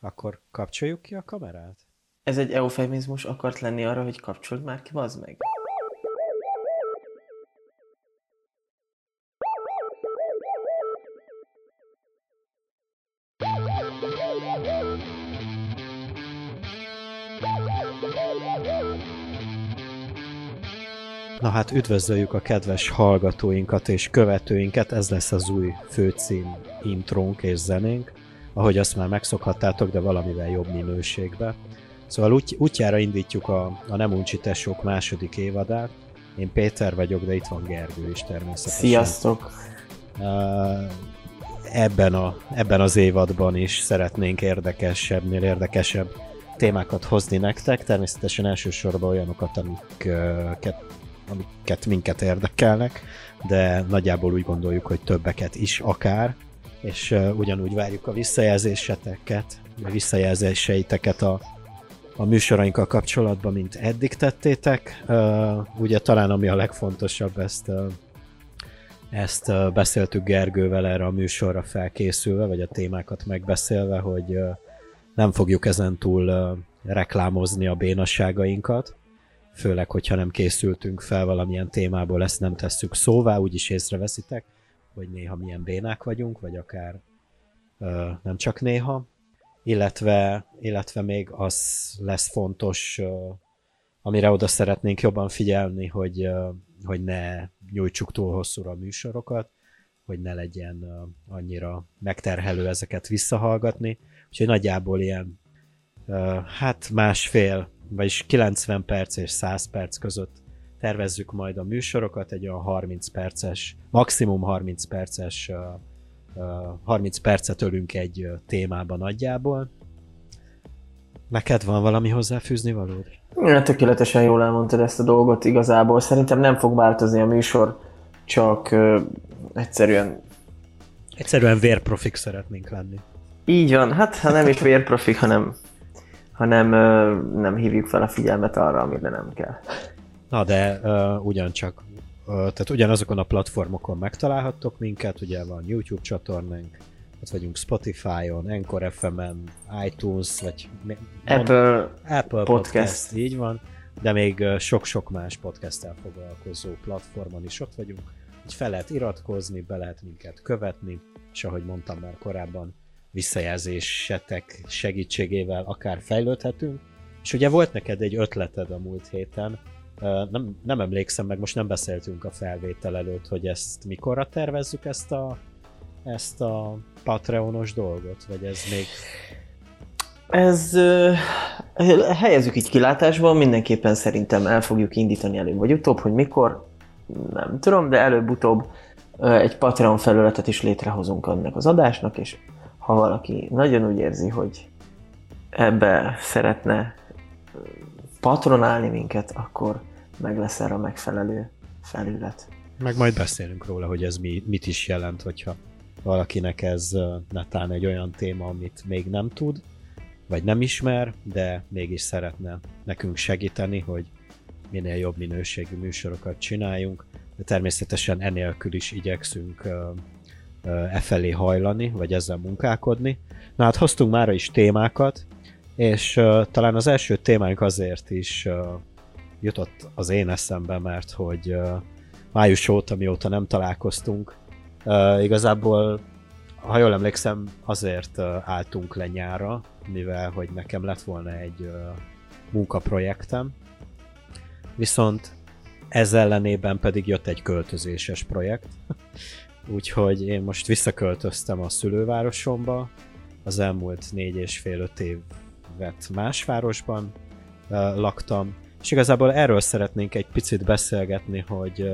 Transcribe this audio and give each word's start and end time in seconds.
Akkor 0.00 0.40
kapcsoljuk 0.50 1.02
ki 1.02 1.14
a 1.14 1.22
kamerát? 1.22 1.78
Ez 2.22 2.38
egy 2.38 2.52
eufemizmus 2.52 3.24
akart 3.24 3.58
lenni 3.58 3.84
arra, 3.84 4.02
hogy 4.02 4.20
kapcsold 4.20 4.62
már 4.62 4.82
ki, 4.82 4.92
bazd 4.92 5.20
meg. 5.20 5.36
Na 21.40 21.48
hát 21.48 21.70
üdvözöljük 21.70 22.32
a 22.32 22.40
kedves 22.40 22.88
hallgatóinkat 22.88 23.88
és 23.88 24.08
követőinket, 24.10 24.92
ez 24.92 25.10
lesz 25.10 25.32
az 25.32 25.48
új 25.48 25.72
főcím 25.88 26.56
intrónk 26.82 27.42
és 27.42 27.58
zenénk, 27.58 28.12
ahogy 28.58 28.78
azt 28.78 28.96
már 28.96 29.08
megszokhattátok, 29.08 29.90
de 29.90 30.00
valamivel 30.00 30.48
jobb 30.48 30.72
minőségbe. 30.72 31.54
Szóval 32.06 32.32
úgy, 32.32 32.56
útjára 32.58 32.98
indítjuk 32.98 33.48
a, 33.48 33.80
a 33.88 33.96
Nem 33.96 34.12
Uncsi 34.12 34.38
Tesók 34.38 34.82
második 34.82 35.36
évadát. 35.36 35.88
Én 36.36 36.52
Péter 36.52 36.94
vagyok, 36.94 37.24
de 37.24 37.34
itt 37.34 37.46
van 37.46 37.64
Gergő 37.64 38.10
is 38.10 38.22
természetesen. 38.22 38.80
Sziasztok! 38.80 39.50
Uh, 40.18 40.90
ebben, 41.72 42.14
a, 42.14 42.36
ebben 42.54 42.80
az 42.80 42.96
évadban 42.96 43.56
is 43.56 43.78
szeretnénk 43.78 44.42
érdekesebbnél 44.42 45.42
érdekesebb 45.42 46.12
témákat 46.56 47.04
hozni 47.04 47.36
nektek, 47.36 47.84
természetesen 47.84 48.46
elsősorban 48.46 49.10
olyanokat, 49.10 49.56
amiket, 49.56 50.84
amiket 51.30 51.86
minket 51.86 52.22
érdekelnek, 52.22 53.02
de 53.48 53.84
nagyjából 53.88 54.32
úgy 54.32 54.42
gondoljuk, 54.42 54.86
hogy 54.86 55.00
többeket 55.00 55.54
is 55.54 55.80
akár, 55.80 56.36
és 56.80 57.16
ugyanúgy 57.36 57.74
várjuk 57.74 58.06
a 58.06 58.12
visszajelzéseteket, 58.12 59.60
a 59.84 59.90
visszajelzéseiteket 59.90 61.22
a, 61.22 61.40
a 62.16 62.24
műsorainkkal 62.24 62.86
kapcsolatban, 62.86 63.52
mint 63.52 63.74
eddig 63.74 64.14
tettétek. 64.14 65.04
Ugye 65.76 65.98
talán 65.98 66.30
ami 66.30 66.48
a 66.48 66.56
legfontosabb, 66.56 67.38
ezt 67.38 67.70
ezt 69.10 69.72
beszéltük 69.72 70.24
Gergővel 70.24 70.86
erre 70.86 71.04
a 71.04 71.10
műsorra 71.10 71.62
felkészülve, 71.62 72.46
vagy 72.46 72.60
a 72.60 72.66
témákat 72.66 73.26
megbeszélve, 73.26 73.98
hogy 73.98 74.38
nem 75.14 75.32
fogjuk 75.32 75.66
ezen 75.66 75.98
túl 75.98 76.56
reklámozni 76.84 77.66
a 77.66 77.74
bénasságainkat, 77.74 78.96
főleg, 79.54 79.90
hogyha 79.90 80.14
nem 80.14 80.30
készültünk 80.30 81.00
fel 81.00 81.24
valamilyen 81.24 81.70
témából, 81.70 82.22
ezt 82.22 82.40
nem 82.40 82.56
tesszük 82.56 82.94
szóvá, 82.94 83.36
úgyis 83.36 83.70
észreveszitek, 83.70 84.44
hogy 84.98 85.10
néha 85.10 85.36
milyen 85.36 85.62
bénák 85.62 86.02
vagyunk, 86.02 86.40
vagy 86.40 86.56
akár 86.56 87.00
uh, 87.78 88.10
nem 88.22 88.36
csak 88.36 88.60
néha, 88.60 89.06
illetve, 89.62 90.46
illetve 90.60 91.02
még 91.02 91.30
az 91.30 91.96
lesz 92.00 92.30
fontos, 92.30 92.98
uh, 93.02 93.34
amire 94.02 94.30
oda 94.30 94.46
szeretnénk 94.46 95.00
jobban 95.00 95.28
figyelni, 95.28 95.86
hogy, 95.86 96.26
uh, 96.26 96.54
hogy 96.84 97.04
ne 97.04 97.48
nyújtsuk 97.72 98.12
túl 98.12 98.32
hosszúra 98.32 98.70
a 98.70 98.74
műsorokat, 98.74 99.50
hogy 100.04 100.20
ne 100.20 100.34
legyen 100.34 100.76
uh, 100.82 101.34
annyira 101.36 101.86
megterhelő 101.98 102.68
ezeket 102.68 103.06
visszahallgatni. 103.06 103.98
Úgyhogy 104.28 104.46
nagyjából 104.46 105.00
ilyen 105.00 105.40
uh, 106.06 106.44
hát 106.44 106.90
másfél, 106.90 107.70
vagyis 107.88 108.24
90 108.26 108.84
perc 108.84 109.16
és 109.16 109.30
100 109.30 109.70
perc 109.70 109.96
között 109.96 110.46
tervezzük 110.80 111.32
majd 111.32 111.56
a 111.56 111.64
műsorokat, 111.64 112.32
egy 112.32 112.48
olyan 112.48 112.60
30 112.60 113.08
perces, 113.08 113.76
maximum 113.90 114.40
30 114.40 114.84
perces, 114.84 115.50
uh, 115.52 116.44
uh, 116.44 116.78
30 116.84 117.18
percet 117.18 117.62
ölünk 117.62 117.94
egy 117.94 118.26
témában 118.46 118.98
nagyjából. 118.98 119.70
Neked 121.28 121.64
van 121.64 121.82
valami 121.82 122.08
hozzáfűzni 122.08 122.72
valód? 122.72 123.04
Ja, 123.36 123.62
tökéletesen 123.62 124.22
jól 124.22 124.42
elmondtad 124.42 124.80
ezt 124.80 125.00
a 125.00 125.02
dolgot 125.02 125.44
igazából. 125.44 126.00
Szerintem 126.00 126.40
nem 126.40 126.56
fog 126.56 126.76
változni 126.76 127.20
a 127.20 127.26
műsor, 127.26 127.78
csak 128.24 128.74
egyszerűen... 129.54 130.20
Egyszerűen 131.16 131.58
vérprofik 131.58 132.14
szeretnénk 132.14 132.70
lenni. 132.70 132.96
Így 133.44 133.74
van, 133.74 133.92
hát 133.92 134.16
ha 134.16 134.30
nem 134.30 134.48
is 134.48 134.60
vérprofik, 134.60 135.18
hanem, 135.18 135.54
hanem 136.32 136.66
uh, 136.66 137.40
nem 137.40 137.56
hívjuk 137.56 137.86
fel 137.86 138.02
a 138.02 138.08
figyelmet 138.08 138.56
arra, 138.56 138.80
amire 138.80 139.08
nem 139.08 139.32
kell. 139.34 139.54
Na 140.28 140.44
de 140.44 140.80
uh, 140.82 141.26
ugyancsak, 141.26 141.82
uh, 142.26 142.34
tehát 142.34 142.70
ugyanazokon 142.70 143.18
a 143.18 143.22
platformokon 143.22 143.98
megtalálhattok 143.98 144.78
minket, 144.78 145.20
ugye 145.20 145.44
van 145.44 145.64
YouTube 145.66 146.00
csatornánk, 146.00 146.78
ott 147.22 147.28
vagyunk 147.28 147.56
Spotify-on, 147.56 148.50
Anchor 148.50 148.92
FM-en, 148.92 149.42
iTunes, 149.84 150.40
vagy 150.40 150.68
Apple, 151.26 151.90
Apple 152.08 152.42
Podcast. 152.42 152.72
Podcast, 152.72 153.12
így 153.16 153.36
van, 153.36 153.60
de 154.02 154.12
még 154.12 154.44
sok-sok 154.58 155.10
más 155.10 155.36
podcasttel 155.36 155.94
foglalkozó 156.02 156.70
platformon 156.84 157.44
is 157.44 157.60
ott 157.60 157.74
vagyunk, 157.74 158.00
így 158.46 158.54
fel 158.54 158.70
lehet 158.70 158.90
iratkozni, 158.90 159.60
be 159.60 159.76
lehet 159.76 160.02
minket 160.02 160.42
követni, 160.42 161.00
és 161.32 161.44
ahogy 161.44 161.64
mondtam 161.64 161.98
már 161.98 162.16
korábban, 162.18 162.74
visszajelzésetek 163.10 164.60
segítségével 164.66 165.64
akár 165.66 166.00
fejlődhetünk. 166.00 166.80
És 167.22 167.32
ugye 167.32 167.48
volt 167.48 167.72
neked 167.72 168.02
egy 168.02 168.16
ötleted 168.16 168.70
a 168.70 168.78
múlt 168.78 169.08
héten, 169.08 169.58
nem, 170.00 170.56
nem 170.64 170.80
emlékszem 170.80 171.26
meg, 171.26 171.38
most 171.38 171.54
nem 171.54 171.66
beszéltünk 171.66 172.24
a 172.24 172.30
felvétel 172.30 172.96
előtt, 172.96 173.28
hogy 173.28 173.46
ezt 173.46 173.84
mikorra 173.84 174.28
tervezzük 174.28 174.84
ezt 174.84 175.12
a, 175.12 175.38
ezt 176.04 176.40
a 176.40 176.76
Patreonos 177.04 177.74
dolgot, 177.74 178.24
vagy 178.28 178.44
ez 178.44 178.58
még... 178.70 178.84
Ez 180.28 180.74
uh, 180.74 181.16
helyezzük 182.14 182.56
így 182.56 182.70
kilátásban, 182.70 183.36
mindenképpen 183.36 183.94
szerintem 183.94 184.46
el 184.46 184.60
fogjuk 184.60 184.96
indítani 184.96 185.38
előbb 185.38 185.58
vagy 185.58 185.72
utóbb, 185.72 185.98
hogy 185.98 186.12
mikor, 186.12 186.66
nem 187.32 187.58
tudom, 187.60 187.88
de 187.88 187.98
előbb-utóbb 187.98 188.66
egy 189.18 189.58
Patreon 189.58 189.98
felületet 189.98 190.46
is 190.46 190.62
létrehozunk 190.62 191.26
annak 191.26 191.56
az 191.56 191.66
adásnak, 191.66 192.18
és 192.18 192.36
ha 192.78 192.94
valaki 192.94 193.48
nagyon 193.50 193.90
úgy 193.90 193.98
érzi, 193.98 194.28
hogy 194.28 194.68
ebbe 195.50 196.16
szeretne 196.20 196.94
patronálni 198.20 198.88
minket, 198.88 199.30
akkor 199.34 199.82
meg 200.16 200.38
lesz 200.38 200.60
erre 200.60 200.74
a 200.74 200.78
megfelelő 200.78 201.50
felület. 201.82 202.48
Meg 202.78 202.96
majd 202.96 203.14
beszélünk 203.14 203.66
róla, 203.66 203.86
hogy 203.86 204.04
ez 204.04 204.16
mi, 204.16 204.42
mit 204.46 204.66
is 204.66 204.88
jelent, 204.88 205.22
hogyha 205.22 205.54
valakinek 206.02 206.62
ez 206.62 206.90
netán 207.30 207.70
egy 207.70 207.86
olyan 207.86 208.10
téma, 208.10 208.46
amit 208.46 208.82
még 208.86 209.06
nem 209.06 209.28
tud, 209.28 209.62
vagy 210.26 210.44
nem 210.44 210.60
ismer, 210.60 211.14
de 211.22 211.64
mégis 211.68 212.00
szeretne 212.00 212.58
nekünk 212.84 213.16
segíteni, 213.16 213.78
hogy 213.78 214.06
minél 214.70 214.96
jobb 214.96 215.16
minőségű 215.16 215.76
műsorokat 215.76 216.38
csináljunk, 216.38 217.06
de 217.36 217.42
természetesen 217.42 218.20
enélkül 218.20 218.74
is 218.74 218.92
igyekszünk 218.92 219.68
e 220.92 221.00
felé 221.00 221.30
hajlani, 221.30 221.90
vagy 221.90 222.12
ezzel 222.12 222.36
munkálkodni. 222.36 223.18
Na 223.56 223.64
hát 223.64 223.76
hoztunk 223.76 224.10
már 224.10 224.28
is 224.28 224.50
témákat, 224.50 225.26
és 225.78 226.16
uh, 226.16 226.44
talán 226.50 226.74
az 226.74 226.86
első 226.86 227.16
témánk 227.16 227.60
azért 227.60 228.10
is 228.10 228.46
uh, 228.46 228.66
jutott 229.40 229.88
az 229.94 230.08
én 230.08 230.28
eszembe, 230.28 230.78
mert 230.78 231.10
hogy 231.10 231.54
uh, 231.54 231.82
május 232.32 232.68
óta, 232.68 232.96
mióta 232.96 233.28
nem 233.28 233.46
találkoztunk, 233.46 234.36
uh, 234.84 235.22
igazából, 235.22 236.00
ha 236.56 236.78
jól 236.78 236.92
emlékszem, 236.92 237.44
azért 237.64 238.18
uh, 238.18 238.26
álltunk 238.44 238.96
le 238.96 239.06
nyára, 239.06 239.60
mivel 239.86 240.30
hogy 240.30 240.48
nekem 240.54 240.84
lett 240.84 241.02
volna 241.02 241.38
egy 241.38 241.60
uh, 241.60 241.72
munkaprojektem, 242.50 243.52
viszont 244.76 245.32
ez 245.88 246.12
ellenében 246.12 246.78
pedig 246.78 247.06
jött 247.06 247.26
egy 247.26 247.42
költözéses 247.42 248.22
projekt, 248.22 248.68
úgyhogy 249.76 250.26
én 250.26 250.42
most 250.42 250.66
visszaköltöztem 250.66 251.60
a 251.60 251.68
szülővárosomba, 251.68 252.90
az 253.44 253.58
elmúlt 253.58 254.12
négy 254.12 254.36
és 254.36 254.58
fél 254.58 254.80
öt 254.80 255.00
évet 255.78 256.08
más 256.14 256.44
városban 256.44 257.12
laktam, 257.94 258.56
és 258.80 258.90
igazából 258.90 259.32
erről 259.32 259.60
szeretnénk 259.60 260.14
egy 260.14 260.26
picit 260.26 260.64
beszélgetni, 260.64 261.44
hogy 261.48 261.90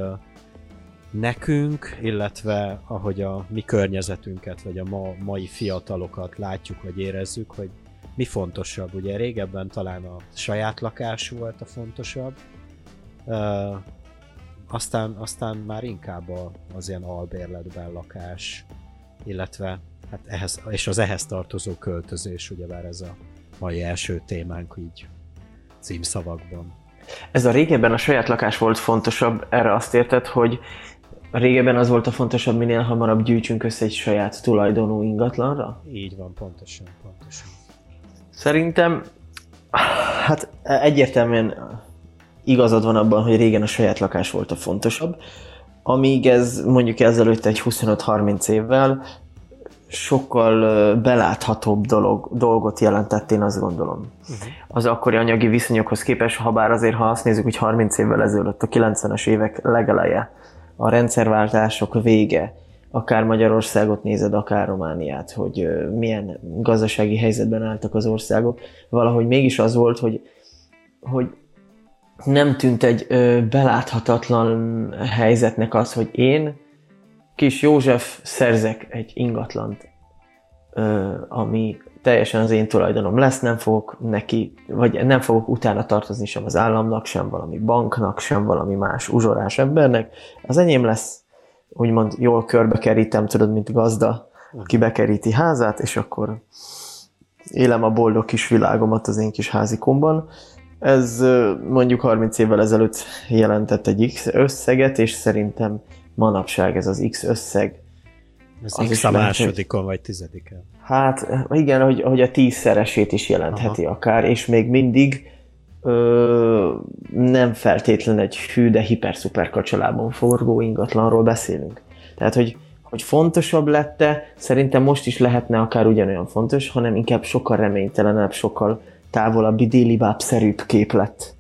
nekünk, 1.11 1.99
illetve 2.03 2.81
ahogy 2.87 3.23
a 3.23 3.47
mi 3.49 3.63
környezetünket, 3.63 4.63
vagy 4.63 4.79
a 4.79 4.85
ma, 4.85 5.15
mai 5.19 5.47
fiatalokat 5.47 6.39
látjuk, 6.39 6.83
vagy 6.83 6.99
érezzük, 6.99 7.51
hogy 7.51 7.71
mi 8.15 8.25
fontosabb. 8.25 8.95
Ugye 8.95 9.17
régebben 9.17 9.69
talán 9.69 10.05
a 10.05 10.17
saját 10.35 10.81
lakás 10.81 11.29
volt 11.29 11.61
a 11.61 11.65
fontosabb, 11.65 12.35
uh, 13.25 13.77
aztán, 14.69 15.11
aztán 15.11 15.57
már 15.57 15.85
inkább 15.85 16.29
a, 16.29 16.51
az 16.75 16.89
ilyen 16.89 17.03
albérletben 17.03 17.93
lakás, 17.93 18.67
illetve 19.25 19.81
hát 20.11 20.21
ehhez, 20.27 20.61
és 20.69 20.87
az 20.87 20.99
ehhez 20.99 21.27
tartozó 21.27 21.73
költözés, 21.73 22.51
ugyebár 22.51 22.85
ez 22.85 23.01
a 23.01 23.17
mai 23.59 23.83
első 23.83 24.23
témánk 24.27 24.75
így 24.79 25.07
címszavakban. 25.81 26.75
Ez 27.31 27.45
a 27.45 27.51
régebben 27.51 27.93
a 27.93 27.97
saját 27.97 28.29
lakás 28.29 28.59
volt 28.59 28.79
fontosabb, 28.79 29.47
erre 29.49 29.75
azt 29.75 29.95
érted, 29.95 30.27
hogy 30.27 30.59
régebben 31.31 31.77
az 31.77 31.89
volt 31.89 32.07
a 32.07 32.11
fontosabb, 32.11 32.59
minél 32.59 32.81
hamarabb 32.81 33.23
gyűjtsünk 33.23 33.63
össze 33.63 33.85
egy 33.85 33.93
saját 33.93 34.43
tulajdonú 34.43 35.03
ingatlanra? 35.03 35.83
Így 35.93 36.17
van, 36.17 36.35
pontosan, 36.35 36.87
pontosan. 37.03 37.49
Szerintem, 38.31 39.03
hát 40.27 40.49
egyértelműen 40.63 41.55
igazad 42.45 42.85
van 42.85 42.97
abban, 42.97 43.23
hogy 43.23 43.37
régen 43.37 43.63
a 43.63 43.67
saját 43.67 43.99
lakás 43.99 44.31
volt 44.31 44.51
a 44.51 44.57
fontosabb, 44.57 45.17
amíg 45.83 46.27
ez 46.27 46.65
mondjuk 46.65 47.01
ezelőtt 47.01 47.45
egy 47.45 47.63
25-30 47.65 48.49
évvel 48.49 49.03
sokkal 49.95 50.95
beláthatóbb 50.97 51.87
dolog, 51.87 52.29
dolgot 52.33 52.81
jelentett, 52.81 53.31
én 53.31 53.43
azt 53.43 53.61
gondolom. 53.61 53.99
Uh-huh. 53.99 54.53
Az 54.69 54.87
akkori 54.87 55.17
anyagi 55.17 55.47
viszonyokhoz 55.47 56.03
képest, 56.03 56.37
ha 56.37 56.53
bár 56.53 56.71
azért, 56.71 56.95
ha 56.95 57.05
azt 57.05 57.25
nézzük, 57.25 57.45
hogy 57.45 57.57
30 57.57 57.99
évvel 57.99 58.23
ezelőtt, 58.23 58.63
a 58.63 58.69
90-es 58.69 59.27
évek 59.29 59.61
legeleje, 59.63 60.33
a 60.77 60.89
rendszerváltások 60.89 62.03
vége, 62.03 62.55
akár 62.91 63.25
Magyarországot 63.25 64.03
nézed, 64.03 64.35
akár 64.35 64.69
Romániát, 64.69 65.31
hogy 65.31 65.69
milyen 65.95 66.39
gazdasági 66.43 67.17
helyzetben 67.17 67.63
álltak 67.63 67.95
az 67.95 68.07
országok, 68.07 68.61
valahogy 68.89 69.27
mégis 69.27 69.59
az 69.59 69.75
volt, 69.75 69.99
hogy, 69.99 70.21
hogy 71.01 71.27
nem 72.25 72.57
tűnt 72.57 72.83
egy 72.83 73.07
beláthatatlan 73.51 74.93
helyzetnek 74.93 75.75
az, 75.75 75.93
hogy 75.93 76.09
én, 76.13 76.63
kis 77.35 77.63
József, 77.63 78.21
szerzek 78.23 78.87
egy 78.91 79.11
ingatlant, 79.15 79.89
ami 81.29 81.77
teljesen 82.03 82.41
az 82.41 82.51
én 82.51 82.69
tulajdonom 82.69 83.19
lesz, 83.19 83.41
nem 83.41 83.57
fogok 83.57 83.97
neki, 84.01 84.53
vagy 84.67 85.07
nem 85.07 85.21
fogok 85.21 85.49
utána 85.49 85.87
tartozni 85.87 86.27
sem 86.27 86.45
az 86.45 86.57
államnak, 86.57 87.07
sem 87.07 87.29
valami 87.29 87.59
banknak, 87.59 88.19
sem 88.19 88.45
valami 88.45 88.75
más 88.75 89.09
uzsorás 89.09 89.59
embernek. 89.59 90.15
Az 90.47 90.57
enyém 90.57 90.85
lesz, 90.85 91.23
úgymond 91.69 92.13
jól 92.19 92.45
körbekerítem, 92.45 93.27
tudod, 93.27 93.53
mint 93.53 93.73
gazda, 93.73 94.31
aki 94.59 94.79
bekeríti 94.79 95.33
házát, 95.33 95.81
és 95.81 95.97
akkor 95.97 96.43
élem 97.51 97.83
a 97.83 97.91
boldog 97.91 98.25
kis 98.25 98.49
világomat 98.49 99.07
az 99.07 99.17
én 99.17 99.31
kis 99.31 99.51
házikomban. 99.51 100.29
Ez 100.79 101.25
mondjuk 101.69 102.01
30 102.01 102.39
évvel 102.39 102.61
ezelőtt 102.61 102.97
jelentett 103.29 103.87
egy 103.87 104.13
összeget, 104.33 104.99
és 104.99 105.11
szerintem 105.11 105.83
manapság 106.15 106.77
ez 106.77 106.87
az 106.87 107.07
X 107.11 107.25
összeg. 107.25 107.83
Ez 108.65 108.73
az 108.77 108.89
X 108.89 109.05
a 109.05 109.11
másodikon 109.11 109.85
vagy 109.85 110.01
tizediken. 110.01 110.65
Hát 110.83 111.27
igen, 111.51 111.83
hogy, 111.83 112.03
hogy 112.03 112.21
a 112.21 112.31
tízszeresét 112.31 113.13
is 113.13 113.29
jelentheti 113.29 113.85
Aha. 113.85 113.95
akár, 113.95 114.25
és 114.25 114.47
még 114.47 114.69
mindig 114.69 115.31
ö, 115.83 116.75
nem 117.13 117.53
feltétlen 117.53 118.19
egy 118.19 118.37
hű, 118.37 118.71
de 118.71 118.81
hiper-szuper 118.81 119.51
kacsalában 119.51 120.11
forgó 120.11 120.61
ingatlanról 120.61 121.23
beszélünk. 121.23 121.81
Tehát, 122.17 122.35
hogy, 122.35 122.57
hogy 122.83 123.03
fontosabb 123.03 123.67
lette, 123.67 124.33
szerintem 124.37 124.83
most 124.83 125.07
is 125.07 125.19
lehetne 125.19 125.61
akár 125.61 125.87
ugyanolyan 125.87 126.27
fontos, 126.27 126.69
hanem 126.69 126.97
inkább 126.97 127.25
sokkal 127.25 127.57
reménytelenebb, 127.57 128.33
sokkal 128.33 128.81
távolabbi, 129.11 129.67
délibább-szerűbb 129.67 130.63
kép 130.67 130.93
lett. 130.93 131.34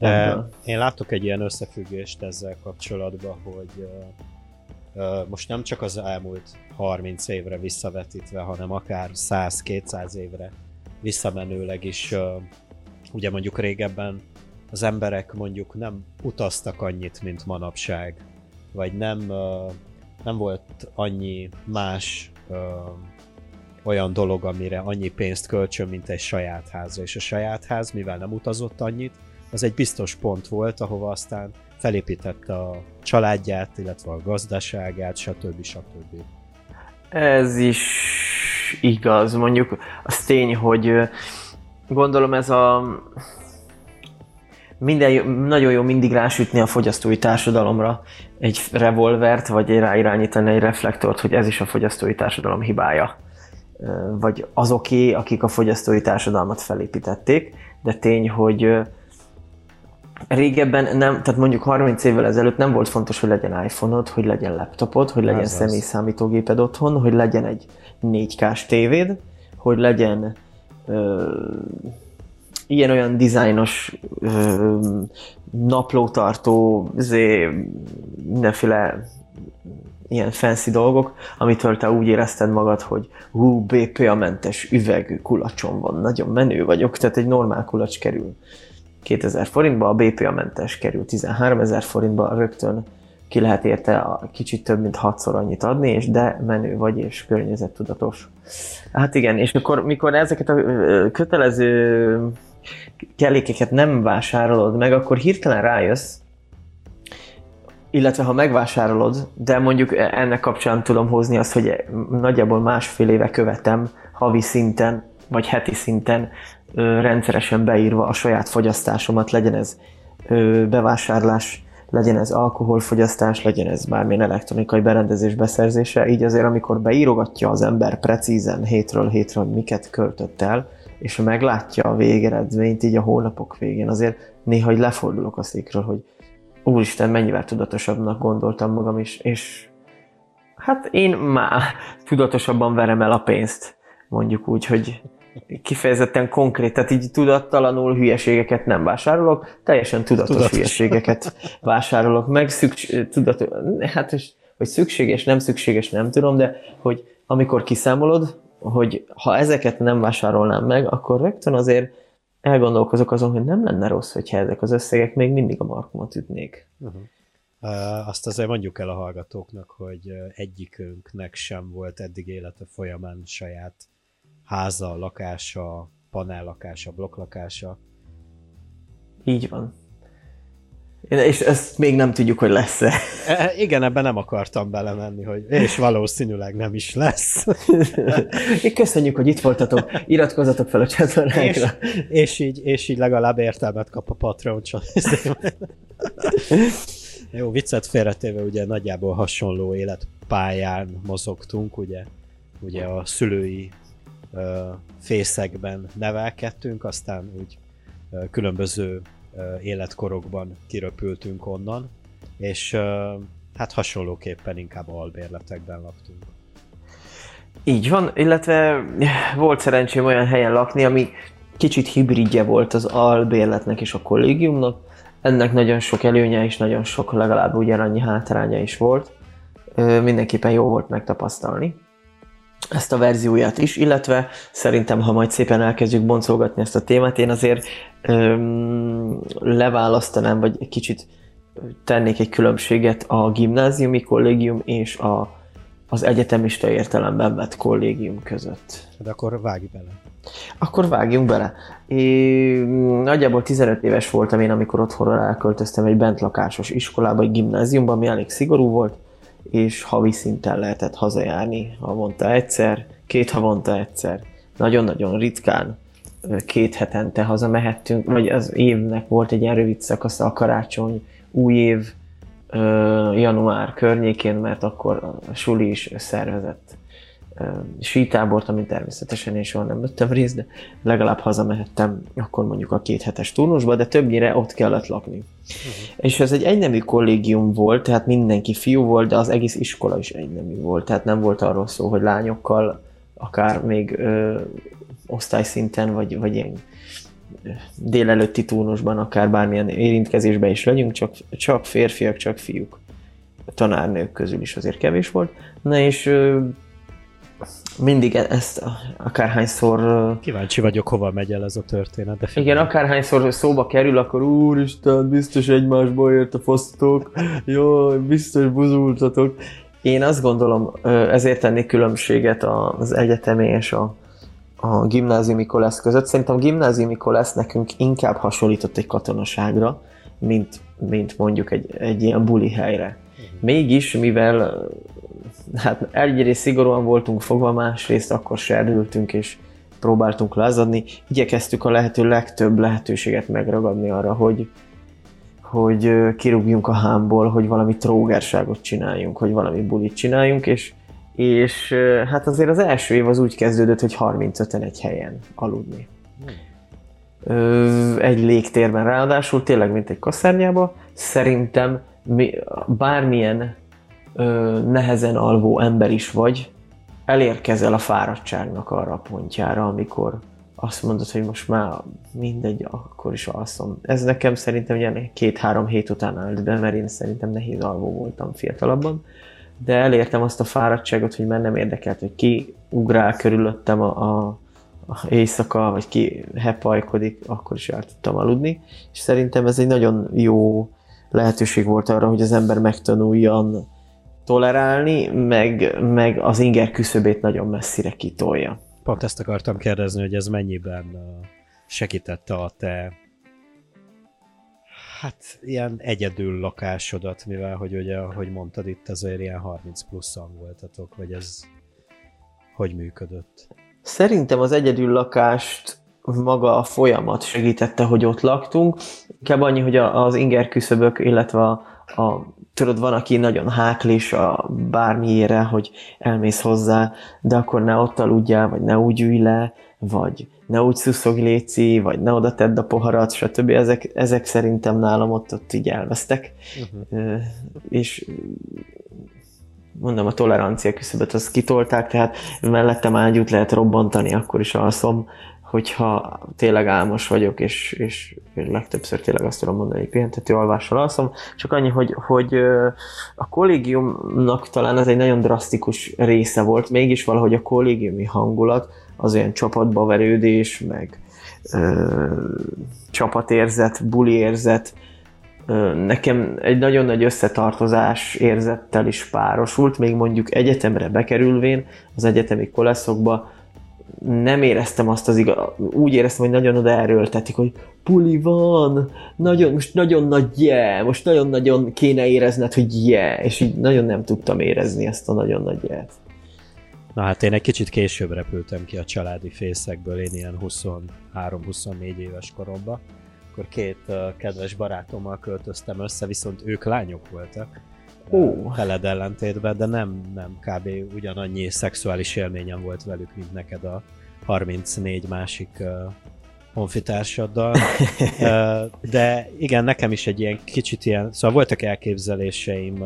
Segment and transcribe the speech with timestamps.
[0.00, 3.88] De én látok egy ilyen összefüggést ezzel kapcsolatban, hogy
[5.28, 10.52] most nem csak az elmúlt 30 évre visszavetítve, hanem akár 100-200 évre
[11.00, 12.14] visszamenőleg is,
[13.12, 14.20] ugye mondjuk régebben
[14.70, 18.14] az emberek mondjuk nem utaztak annyit, mint manapság,
[18.72, 19.18] vagy nem,
[20.24, 22.32] nem volt annyi más
[23.82, 27.02] olyan dolog, amire annyi pénzt költsön, mint egy saját házra.
[27.02, 29.14] És a saját ház, mivel nem utazott annyit,
[29.52, 35.62] az egy biztos pont volt, ahova aztán felépítette a családját, illetve a gazdaságát, stb.
[35.62, 36.22] stb.
[37.08, 37.82] Ez is
[38.80, 39.34] igaz.
[39.34, 40.92] Mondjuk az tény, hogy
[41.88, 42.84] gondolom ez a
[44.78, 48.02] minden, nagyon jó mindig rásütni a fogyasztói társadalomra
[48.38, 53.16] egy revolvert, vagy ráirányítani egy reflektort, hogy ez is a fogyasztói társadalom hibája
[54.20, 58.80] vagy azoké, akik a fogyasztói társadalmat felépítették, de tény, hogy
[60.28, 64.54] régebben nem, tehát mondjuk 30 évvel ezelőtt nem volt fontos, hogy legyen iPhone-od, hogy legyen
[64.54, 67.66] laptopod, hogy legyen személy számítógéped otthon, hogy legyen egy
[68.02, 69.16] 4K-s tévéd,
[69.56, 70.34] hogy legyen
[70.86, 71.32] ö,
[72.66, 74.78] ilyen-olyan dizájnos ö,
[75.50, 77.48] naplótartó, zé,
[78.24, 79.08] mindenféle
[80.08, 86.28] ilyen fancy dolgok, amitől te úgy érezted magad, hogy hú, BPA-mentes üvegű kulacsom van, nagyon
[86.28, 88.36] menő vagyok, tehát egy normál kulacs kerül
[89.02, 92.84] 2000 forintba, a BPA-mentes kerül 13 ezer forintba, rögtön
[93.28, 97.26] ki lehet érte a kicsit több mint hatszor annyit adni, és de menő vagy, és
[97.26, 98.28] környezettudatos.
[98.92, 100.54] Hát igen, és mikor, mikor ezeket a
[101.12, 102.30] kötelező
[103.16, 106.14] kellékeket nem vásárolod meg, akkor hirtelen rájössz,
[107.90, 113.90] illetve ha megvásárolod, de mondjuk ennek kapcsán tudom hozni azt, hogy nagyjából másfél éve követem
[114.12, 116.28] havi szinten, vagy heti szinten
[116.74, 119.78] rendszeresen beírva a saját fogyasztásomat, legyen ez
[120.68, 127.62] bevásárlás, legyen ez alkoholfogyasztás, legyen ez bármilyen elektronikai berendezés beszerzése, így azért amikor beírogatja az
[127.62, 133.88] ember precízen hétről hogy miket költött el, és meglátja a végeredményt így a hónapok végén,
[133.88, 136.04] azért néha hogy lefordulok a székről, hogy
[136.64, 139.68] úristen, mennyivel tudatosabbnak gondoltam magam is, és
[140.56, 141.62] hát én már
[142.08, 143.76] tudatosabban verem el a pénzt,
[144.08, 145.02] mondjuk úgy, hogy
[145.62, 150.56] kifejezetten konkrét, tehát így tudattalanul hülyeségeket nem vásárolok, teljesen tudatos, tudatos.
[150.56, 153.48] hülyeségeket vásárolok meg, szükség, tudatos,
[153.80, 154.10] hát
[154.56, 160.64] hogy szükséges, nem szükséges, nem tudom, de hogy amikor kiszámolod, hogy ha ezeket nem vásárolnám
[160.64, 161.92] meg, akkor rögtön azért
[162.40, 166.66] elgondolkozok azon, hogy nem lenne rossz, hogyha ezek az összegek még mindig a markomat ütnék.
[166.78, 167.00] Uh-huh.
[167.60, 173.74] Uh, azt azért mondjuk el a hallgatóknak, hogy egyikünknek sem volt eddig élete folyamán saját
[174.50, 177.78] háza, lakása, panellakása, blokklakása.
[179.24, 179.74] Így van.
[181.08, 182.92] És ezt még nem tudjuk, hogy lesz-e.
[183.26, 187.46] E, igen, ebben nem akartam belemenni, hogy és valószínűleg nem is lesz.
[188.74, 191.70] Köszönjük, hogy itt voltatok, iratkozzatok fel a csatornánkra.
[191.80, 194.62] És, és, így, és így legalább értelmet kap a Patreon
[197.30, 202.04] Jó, viccet félretéve, ugye nagyjából hasonló életpályán mozogtunk, ugye,
[202.60, 203.70] ugye a szülői
[204.98, 207.58] fészekben nevelkedtünk, aztán úgy
[208.30, 209.00] különböző
[209.62, 211.90] életkorokban kiröpültünk onnan,
[212.36, 212.76] és
[213.56, 216.18] hát hasonlóképpen inkább albérletekben laktunk.
[217.64, 218.84] Így van, illetve
[219.36, 221.08] volt szerencsém olyan helyen lakni, ami
[221.56, 224.88] kicsit hibridje volt az albérletnek és a kollégiumnak.
[225.20, 229.12] Ennek nagyon sok előnye és nagyon sok legalább ugyanannyi hátránya is volt.
[229.76, 231.74] Mindenképpen jó volt megtapasztalni
[232.70, 237.30] ezt a verzióját is, illetve szerintem, ha majd szépen elkezdjük boncolgatni ezt a témát, én
[237.30, 237.66] azért
[238.02, 241.06] öm, leválasztanám, vagy egy kicsit
[241.84, 245.28] tennék egy különbséget a gimnáziumi kollégium és a,
[245.88, 248.88] az egyetemista értelemben vett kollégium között.
[248.98, 249.90] De akkor vágj bele.
[250.58, 251.52] Akkor vágjunk bele.
[251.86, 252.66] Én
[253.02, 258.30] nagyjából 15 éves voltam én, amikor otthonról elköltöztem egy bentlakásos iskolába, egy gimnáziumban, ami elég
[258.30, 258.94] szigorú volt,
[259.50, 264.20] és havi szinten lehetett hazajárni havonta egyszer, két havonta egyszer.
[264.56, 265.78] Nagyon-nagyon ritkán
[266.46, 271.92] két hetente hazamehettünk, vagy az évnek volt egy ilyen rövid szakasza, a karácsony, új év,
[273.14, 276.78] január környékén, mert akkor a suli is szervezett
[277.80, 280.46] sítábort, amit természetesen én soha nem vettem részt, de
[280.82, 285.16] legalább hazamehettem akkor mondjuk a két hetes turnusba, de többnyire ott kellett lakni.
[285.16, 285.96] Uh-huh.
[285.96, 290.10] És ez egy egynemű kollégium volt, tehát mindenki fiú volt, de az egész iskola is
[290.10, 292.82] egynemű volt, tehát nem volt arról szó, hogy lányokkal
[293.14, 294.40] akár még ö,
[295.06, 296.52] osztályszinten, vagy, vagy ilyen
[297.74, 302.78] délelőtti turnusban akár bármilyen érintkezésben is legyünk, csak, csak férfiak, csak fiúk.
[303.54, 305.32] Tanárnők közül is azért kevés volt.
[305.62, 306.10] Na és
[307.78, 308.64] mindig e- ezt
[308.96, 309.80] akárhányszor...
[310.20, 312.18] Kíváncsi vagyok, hova megy el ez a történet.
[312.18, 317.12] De igen, akárhányszor szóba kerül, akkor úristen, biztos egymásba ért a fasztok,
[317.44, 319.34] jó, biztos buzultatok.
[319.82, 320.72] Én azt gondolom,
[321.10, 322.44] ezért tennék különbséget
[322.78, 323.94] az egyetemi és a,
[324.56, 326.06] a gimnáziumi kolesz között.
[326.06, 329.82] Szerintem a gimnáziumi kolesz nekünk inkább hasonlított egy katonaságra,
[330.18, 332.96] mint, mint mondjuk egy, egy ilyen buli helyre.
[333.16, 333.46] Mhm.
[333.46, 334.68] Mégis, mivel
[335.54, 339.36] hát egyrészt szigorúan voltunk fogva, másrészt akkor serdültünk és
[339.80, 340.84] próbáltunk lázadni.
[341.08, 344.50] Igyekeztük a lehető legtöbb lehetőséget megragadni arra, hogy,
[345.40, 350.72] hogy kirúgjunk a hámból, hogy valami trógerságot csináljunk, hogy valami bulit csináljunk, és,
[351.14, 351.74] és
[352.10, 355.88] hát azért az első év az úgy kezdődött, hogy 35-en egy helyen aludni.
[357.98, 360.74] Egy légtérben ráadásul, tényleg mint egy kaszárnyába.
[360.92, 362.34] Szerintem mi,
[362.66, 363.54] bármilyen
[364.66, 366.50] nehezen alvó ember is vagy,
[367.04, 370.18] elérkezel a fáradtságnak arra a pontjára, amikor
[370.54, 371.72] azt mondod, hogy most már
[372.12, 373.78] mindegy, akkor is alszom.
[373.82, 378.32] Ez nekem szerintem ilyen két-három hét után állt be, mert én szerintem nehéz alvó voltam
[378.32, 379.04] fiatalabban,
[379.64, 384.38] de elértem azt a fáradtságot, hogy már nem érdekelt, hogy ki ugrál körülöttem a, a,
[384.86, 388.60] a éjszaka, vagy ki hepajkodik, akkor is el tudtam aludni,
[388.92, 390.68] és szerintem ez egy nagyon jó
[391.10, 393.66] lehetőség volt arra, hogy az ember megtanuljon
[394.30, 398.60] tolerálni, meg, meg az inger küszöbét nagyon messzire kitolja.
[398.82, 400.96] Pont ezt akartam kérdezni, hogy ez mennyiben
[401.66, 402.92] segítette a te
[405.00, 410.96] hát ilyen egyedül lakásodat, mivel hogy ugye, ahogy mondtad, itt azért ilyen 30 pluszan voltatok,
[410.96, 411.40] vagy ez
[412.56, 413.48] hogy működött?
[413.82, 418.76] Szerintem az egyedül lakást maga a folyamat segítette, hogy ott laktunk.
[419.08, 424.50] Inkább annyi, hogy az inger küszöbök, illetve a, a tudod, van, aki nagyon háklis a
[424.70, 430.28] bármiére, hogy elmész hozzá, de akkor ne ott aludjál, vagy ne úgy ülj le, vagy
[430.46, 433.50] ne úgy szuszog léci, vagy ne oda tedd a poharat, stb.
[433.50, 436.32] Ezek, ezek szerintem nálam ott, ott így elvesztek.
[436.90, 437.20] Uh-huh.
[437.68, 438.04] És
[439.80, 445.08] mondom, a tolerancia küszöböt azt kitolták, tehát mellettem ágyút lehet robbantani, akkor is alszom
[445.50, 451.10] hogyha tényleg álmos vagyok, és, és, legtöbbször tényleg azt tudom mondani, hogy pihentető alvással alszom,
[451.36, 452.34] csak annyi, hogy, hogy
[453.14, 459.14] a kollégiumnak talán ez egy nagyon drasztikus része volt, mégis valahogy a kollégiumi hangulat, az
[459.14, 461.00] olyan csapatba verődés, meg
[461.52, 462.06] ö,
[462.90, 464.74] csapatérzet, buli érzet,
[465.86, 471.66] nekem egy nagyon nagy összetartozás érzettel is párosult, még mondjuk egyetemre bekerülvén,
[471.96, 473.30] az egyetemi koleszokba,
[473.98, 479.52] nem éreztem azt az igaz, úgy éreztem, hogy nagyon oda erőltetik, hogy puli van, nagyon,
[479.52, 484.40] most nagyon nagy yeah, most nagyon-nagyon kéne érezned, hogy yeah, és így nagyon nem tudtam
[484.40, 485.86] érezni ezt a nagyon nagy yeah
[486.94, 492.32] Na hát én egy kicsit később repültem ki a családi fészekből, én ilyen 23-24 éves
[492.36, 492.80] koromban.
[493.30, 497.60] Akkor két uh, kedves barátommal költöztem össze, viszont ők lányok voltak
[498.10, 498.56] uh.
[498.56, 500.94] veled ellentétben, de nem, nem kb.
[500.94, 503.82] ugyanannyi szexuális élményem volt velük, mint neked a,
[504.24, 505.92] 34 másik uh,
[506.52, 507.54] honfitársaddal.
[508.90, 512.84] De igen, nekem is egy ilyen kicsit ilyen, szóval voltak elképzeléseim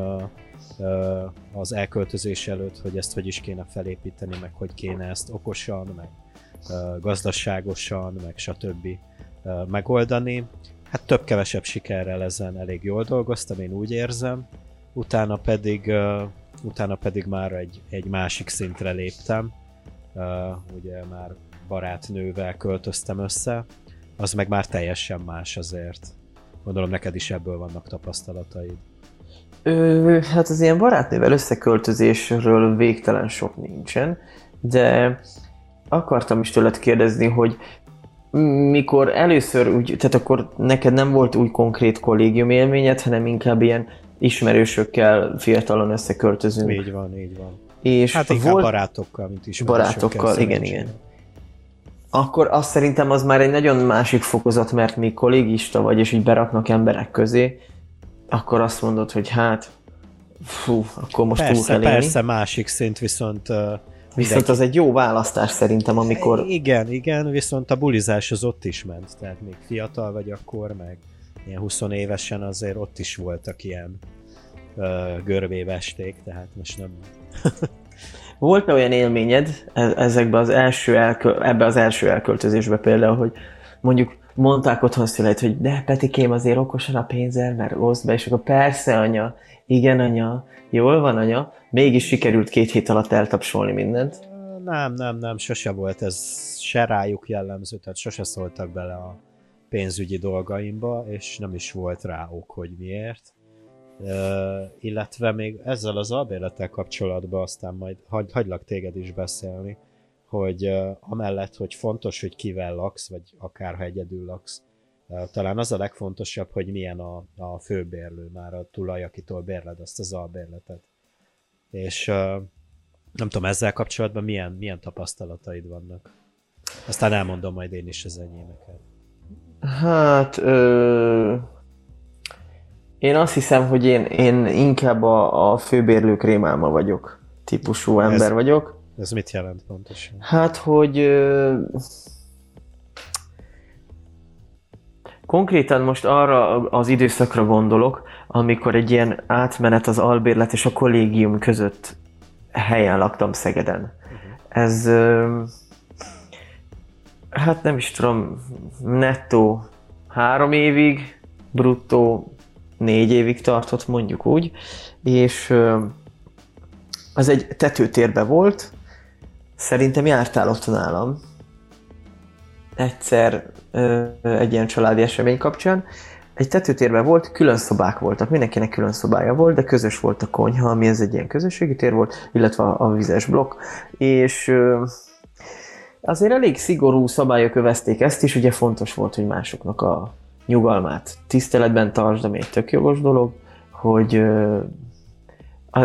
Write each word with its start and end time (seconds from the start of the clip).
az 1.53 1.73
elköltözés 1.73 2.49
előtt, 2.49 2.79
hogy 2.79 2.97
ezt 2.97 3.15
hogy 3.15 3.27
is 3.27 3.41
kéne 3.41 3.67
felépíteni, 3.71 4.37
meg 4.41 4.51
hogy 4.53 4.75
kéne 4.75 5.09
ezt 5.09 5.31
okosan, 5.33 5.93
meg 5.97 6.09
gazdaságosan, 7.01 8.17
meg 8.25 8.33
stb. 8.37 8.87
megoldani. 9.67 10.45
Hát 10.91 11.07
több-kevesebb 11.07 11.65
sikerrel 11.65 12.23
ezen 12.23 12.59
elég 12.59 12.83
jól 12.83 13.03
dolgoztam, 13.03 13.61
én 13.61 13.73
úgy 13.73 13.91
érzem. 13.91 14.49
Utána 14.95 15.37
pedig, 15.37 15.93
utána 16.63 16.95
pedig 16.95 17.27
már 17.27 17.53
egy, 17.53 17.81
egy 17.91 18.05
másik 18.05 18.49
szintre 18.49 18.91
léptem. 18.91 19.53
Ugye 20.81 21.05
már 21.11 21.31
barátnővel 21.69 22.57
költöztem 22.57 23.19
össze, 23.19 23.65
az 24.17 24.33
meg 24.33 24.49
már 24.49 24.67
teljesen 24.67 25.21
más 25.21 25.57
azért. 25.57 26.07
Gondolom 26.65 26.91
neked 26.91 27.15
is 27.15 27.31
ebből 27.31 27.59
vannak 27.59 27.89
tapasztalataid. 27.89 28.77
Ö, 29.63 30.19
hát 30.33 30.49
az 30.49 30.61
ilyen 30.61 30.79
barátnővel 30.79 31.33
összeköltözésről 31.33 32.77
végtelen 32.77 33.29
sok 33.29 33.57
nincsen, 33.57 34.19
de 34.61 35.19
akartam 35.89 36.41
is 36.41 36.51
tőled 36.51 36.79
kérdezni, 36.79 37.27
hogy 37.27 37.57
mikor 38.71 39.17
először 39.17 39.69
úgy, 39.69 39.95
tehát 39.99 40.15
akkor 40.15 40.49
neked 40.57 40.93
nem 40.93 41.11
volt 41.11 41.35
úgy 41.35 41.51
konkrét 41.51 42.01
kollégium 42.01 42.51
élményed, 42.51 43.01
hanem 43.01 43.27
inkább 43.27 43.63
ilyen 43.63 43.87
ismerősökkel 44.19 45.35
fiatalon 45.39 45.91
összeköltözünk. 45.91 46.71
Így 46.71 46.93
van, 46.93 47.19
így 47.19 47.37
van. 47.37 47.59
És 47.83 48.13
hát 48.13 48.31
inkább 48.31 48.53
volt... 48.53 48.65
barátokkal, 48.65 49.29
mint 49.29 49.47
ismerősökkel. 49.47 49.93
Barátokkal, 49.95 50.39
igen, 50.39 50.63
igen 50.63 50.89
akkor 52.15 52.49
azt 52.51 52.71
szerintem 52.71 53.11
az 53.11 53.23
már 53.23 53.41
egy 53.41 53.51
nagyon 53.51 53.77
másik 53.77 54.23
fokozat, 54.23 54.73
mert 54.73 54.97
még 54.97 55.15
kollégista 55.15 55.81
vagy, 55.81 55.99
és 55.99 56.13
így 56.13 56.23
beraknak 56.23 56.69
emberek 56.69 57.11
közé, 57.11 57.61
akkor 58.29 58.61
azt 58.61 58.83
mondod, 58.83 59.11
hogy 59.11 59.29
hát, 59.29 59.71
fú, 60.45 60.87
akkor 60.95 61.27
most 61.27 61.41
persze, 61.41 61.55
túl 61.55 61.65
kell 61.65 61.83
élni. 61.83 61.95
Persze, 61.95 62.23
másik 62.23 62.69
szint 62.69 62.99
viszont 62.99 63.49
uh, 63.49 63.57
Viszont 64.15 64.49
az 64.49 64.61
egy 64.61 64.75
jó 64.75 64.93
választás 64.93 65.51
szerintem, 65.51 65.99
amikor... 65.99 66.45
Igen, 66.49 66.93
igen, 66.93 67.31
viszont 67.31 67.71
a 67.71 67.77
bulizás 67.77 68.33
az 68.33 68.45
ott 68.45 68.65
is 68.65 68.85
ment, 68.85 69.17
tehát 69.21 69.41
még 69.41 69.57
fiatal 69.67 70.13
vagy 70.13 70.31
akkor, 70.31 70.75
meg 70.79 70.99
ilyen 71.47 71.61
20 71.61 71.81
évesen 71.81 72.43
azért 72.43 72.77
ott 72.77 72.99
is 72.99 73.17
voltak 73.17 73.65
ilyen 73.65 73.99
uh, 74.77 75.23
görbévesték, 75.25 76.17
tehát 76.25 76.49
most 76.55 76.79
nem... 76.79 76.91
Volt-e 78.39 78.73
olyan 78.73 78.93
élményed 78.93 79.65
e- 79.73 79.95
ezekben 79.97 80.41
az 80.41 80.49
első 80.49 80.97
elkö- 80.97 81.43
ebbe 81.43 81.65
az 81.65 81.77
első 81.77 82.11
elköltözésbe 82.11 82.77
például, 82.77 83.17
hogy 83.17 83.33
mondjuk 83.81 84.17
mondták 84.35 84.83
otthon 84.83 85.07
szüleit, 85.07 85.41
hogy 85.41 85.61
de 85.61 85.83
Petikém 85.87 86.31
azért 86.31 86.57
okosan 86.57 86.95
a 86.95 87.05
pénzzel, 87.05 87.55
mert 87.55 87.75
oszd 87.79 88.07
be, 88.07 88.13
és 88.13 88.27
akkor 88.27 88.43
persze 88.43 88.99
anya, 88.99 89.35
igen 89.67 90.01
anya, 90.01 90.47
jól 90.71 91.01
van 91.01 91.17
anya, 91.17 91.53
mégis 91.71 92.07
sikerült 92.07 92.49
két 92.49 92.71
hét 92.71 92.89
alatt 92.89 93.13
eltapsolni 93.13 93.73
mindent. 93.73 94.29
Nem, 94.65 94.95
nem, 94.95 95.19
nem, 95.19 95.39
sose 95.39 95.71
volt 95.71 96.03
ez 96.03 96.45
se 96.59 96.85
rájuk 96.85 97.29
jellemző, 97.29 97.77
tehát 97.77 97.97
sose 97.97 98.25
szóltak 98.25 98.73
bele 98.73 98.95
a 98.95 99.17
pénzügyi 99.75 100.17
dolgaimba, 100.17 101.05
és 101.09 101.39
nem 101.39 101.55
is 101.55 101.73
volt 101.73 102.03
rá 102.03 102.29
ok, 102.31 102.51
hogy 102.51 102.71
miért. 102.77 103.35
Illetve 104.79 105.33
még 105.33 105.61
ezzel 105.65 105.97
az 105.97 106.11
albérlettel 106.11 106.69
kapcsolatban 106.69 107.43
aztán 107.43 107.75
majd 107.75 107.97
hagy, 108.07 108.33
hagylak 108.33 108.65
téged 108.65 108.97
is 108.97 109.13
beszélni, 109.13 109.77
hogy 110.27 110.65
amellett, 111.01 111.57
hogy 111.57 111.75
fontos, 111.75 112.21
hogy 112.21 112.37
kivel 112.37 112.75
laksz, 112.75 113.09
vagy 113.09 113.35
akár 113.39 113.75
ha 113.75 113.83
egyedül 113.83 114.25
laksz, 114.25 114.63
talán 115.33 115.59
az 115.59 115.73
a 115.73 115.77
legfontosabb, 115.77 116.51
hogy 116.51 116.73
milyen 116.73 117.01
a, 117.01 117.25
a 117.37 117.59
főbérlő 117.59 118.31
már 118.33 118.55
a 118.55 118.69
tulaj, 118.71 119.05
akitől 119.05 119.41
bérled 119.41 119.81
azt 119.81 119.99
az 119.99 120.13
albérletet. 120.13 120.83
És 121.71 122.07
nem 123.13 123.29
tudom, 123.29 123.45
ezzel 123.45 123.73
kapcsolatban 123.73 124.25
milyen, 124.25 124.53
milyen 124.53 124.81
tapasztalataid 124.81 125.67
vannak. 125.67 126.17
Aztán 126.89 127.13
elmondom 127.13 127.55
majd 127.55 127.73
én 127.73 127.89
is 127.89 128.05
az 128.05 128.19
enyémeket. 128.19 128.84
Hát, 129.81 130.39
ö- 130.39 131.39
én 132.99 133.17
azt 133.17 133.35
hiszem, 133.35 133.69
hogy 133.69 133.85
én, 133.85 134.05
én 134.05 134.47
inkább 134.47 135.03
a, 135.03 135.53
a 135.53 135.57
főbérlők 135.57 136.23
rémálma 136.23 136.69
vagyok, 136.69 137.19
típusú 137.45 138.01
ember 138.01 138.29
ez, 138.29 138.33
vagyok. 138.33 138.81
Ez 138.99 139.11
mit 139.11 139.31
jelent 139.31 139.63
pontosan? 139.67 140.17
Hát, 140.21 140.57
hogy 140.57 140.99
ö, 140.99 141.55
konkrétan 145.27 145.81
most 145.81 146.05
arra 146.05 146.69
az 146.69 146.89
időszakra 146.89 147.45
gondolok, 147.45 148.03
amikor 148.27 148.75
egy 148.75 148.91
ilyen 148.91 149.23
átmenet 149.27 149.87
az 149.87 149.99
albérlet 149.99 150.53
és 150.53 150.67
a 150.67 150.73
kollégium 150.73 151.39
között 151.39 151.97
helyen 152.53 152.99
laktam 152.99 153.33
Szegeden. 153.33 153.81
Uh-huh. 153.81 154.19
Ez 154.49 154.87
ö, 154.87 155.43
hát 157.35 157.63
nem 157.63 157.77
is 157.77 157.91
tudom, 157.91 158.45
nettó 158.85 159.65
három 160.09 160.53
évig, 160.53 161.21
bruttó 161.51 162.35
négy 162.79 163.13
évig 163.13 163.41
tartott, 163.41 163.89
mondjuk 163.89 164.27
úgy, 164.27 164.51
és 165.05 165.55
az 167.15 167.29
egy 167.29 167.47
tetőtérbe 167.57 168.23
volt, 168.23 168.73
szerintem 169.57 170.07
jártál 170.07 170.49
ott 170.49 170.67
nálam, 170.67 171.21
egyszer 172.77 173.51
egy 174.23 174.53
ilyen 174.53 174.67
családi 174.67 175.03
esemény 175.03 175.39
kapcsán, 175.39 175.85
egy 176.35 176.49
tetőtérben 176.49 177.05
volt, 177.05 177.33
külön 177.33 177.57
szobák 177.57 177.99
voltak, 177.99 178.31
mindenkinek 178.31 178.69
külön 178.69 178.93
szobája 178.93 179.35
volt, 179.35 179.55
de 179.55 179.65
közös 179.65 180.01
volt 180.01 180.23
a 180.23 180.31
konyha, 180.31 180.71
ami 180.71 180.87
ez 180.87 181.01
egy 181.01 181.13
ilyen 181.13 181.27
közösségi 181.27 181.77
tér 181.77 181.93
volt, 181.93 182.31
illetve 182.33 182.65
a 182.65 182.93
vizes 182.93 183.27
blokk, 183.27 183.55
és 183.99 184.53
azért 186.05 186.33
elég 186.33 186.57
szigorú 186.57 187.07
szabályok 187.07 187.55
övezték 187.55 188.01
ezt 188.01 188.23
is, 188.23 188.37
ugye 188.37 188.51
fontos 188.51 188.95
volt, 188.95 189.15
hogy 189.15 189.27
másoknak 189.27 189.81
a 189.81 190.15
nyugalmát 190.47 191.19
tiszteletben 191.27 191.93
tartsd, 191.93 192.25
ami 192.25 192.39
egy 192.39 192.51
tök 192.51 192.73
jogos 192.73 193.01
dolog, 193.01 193.33
hogy 193.71 194.23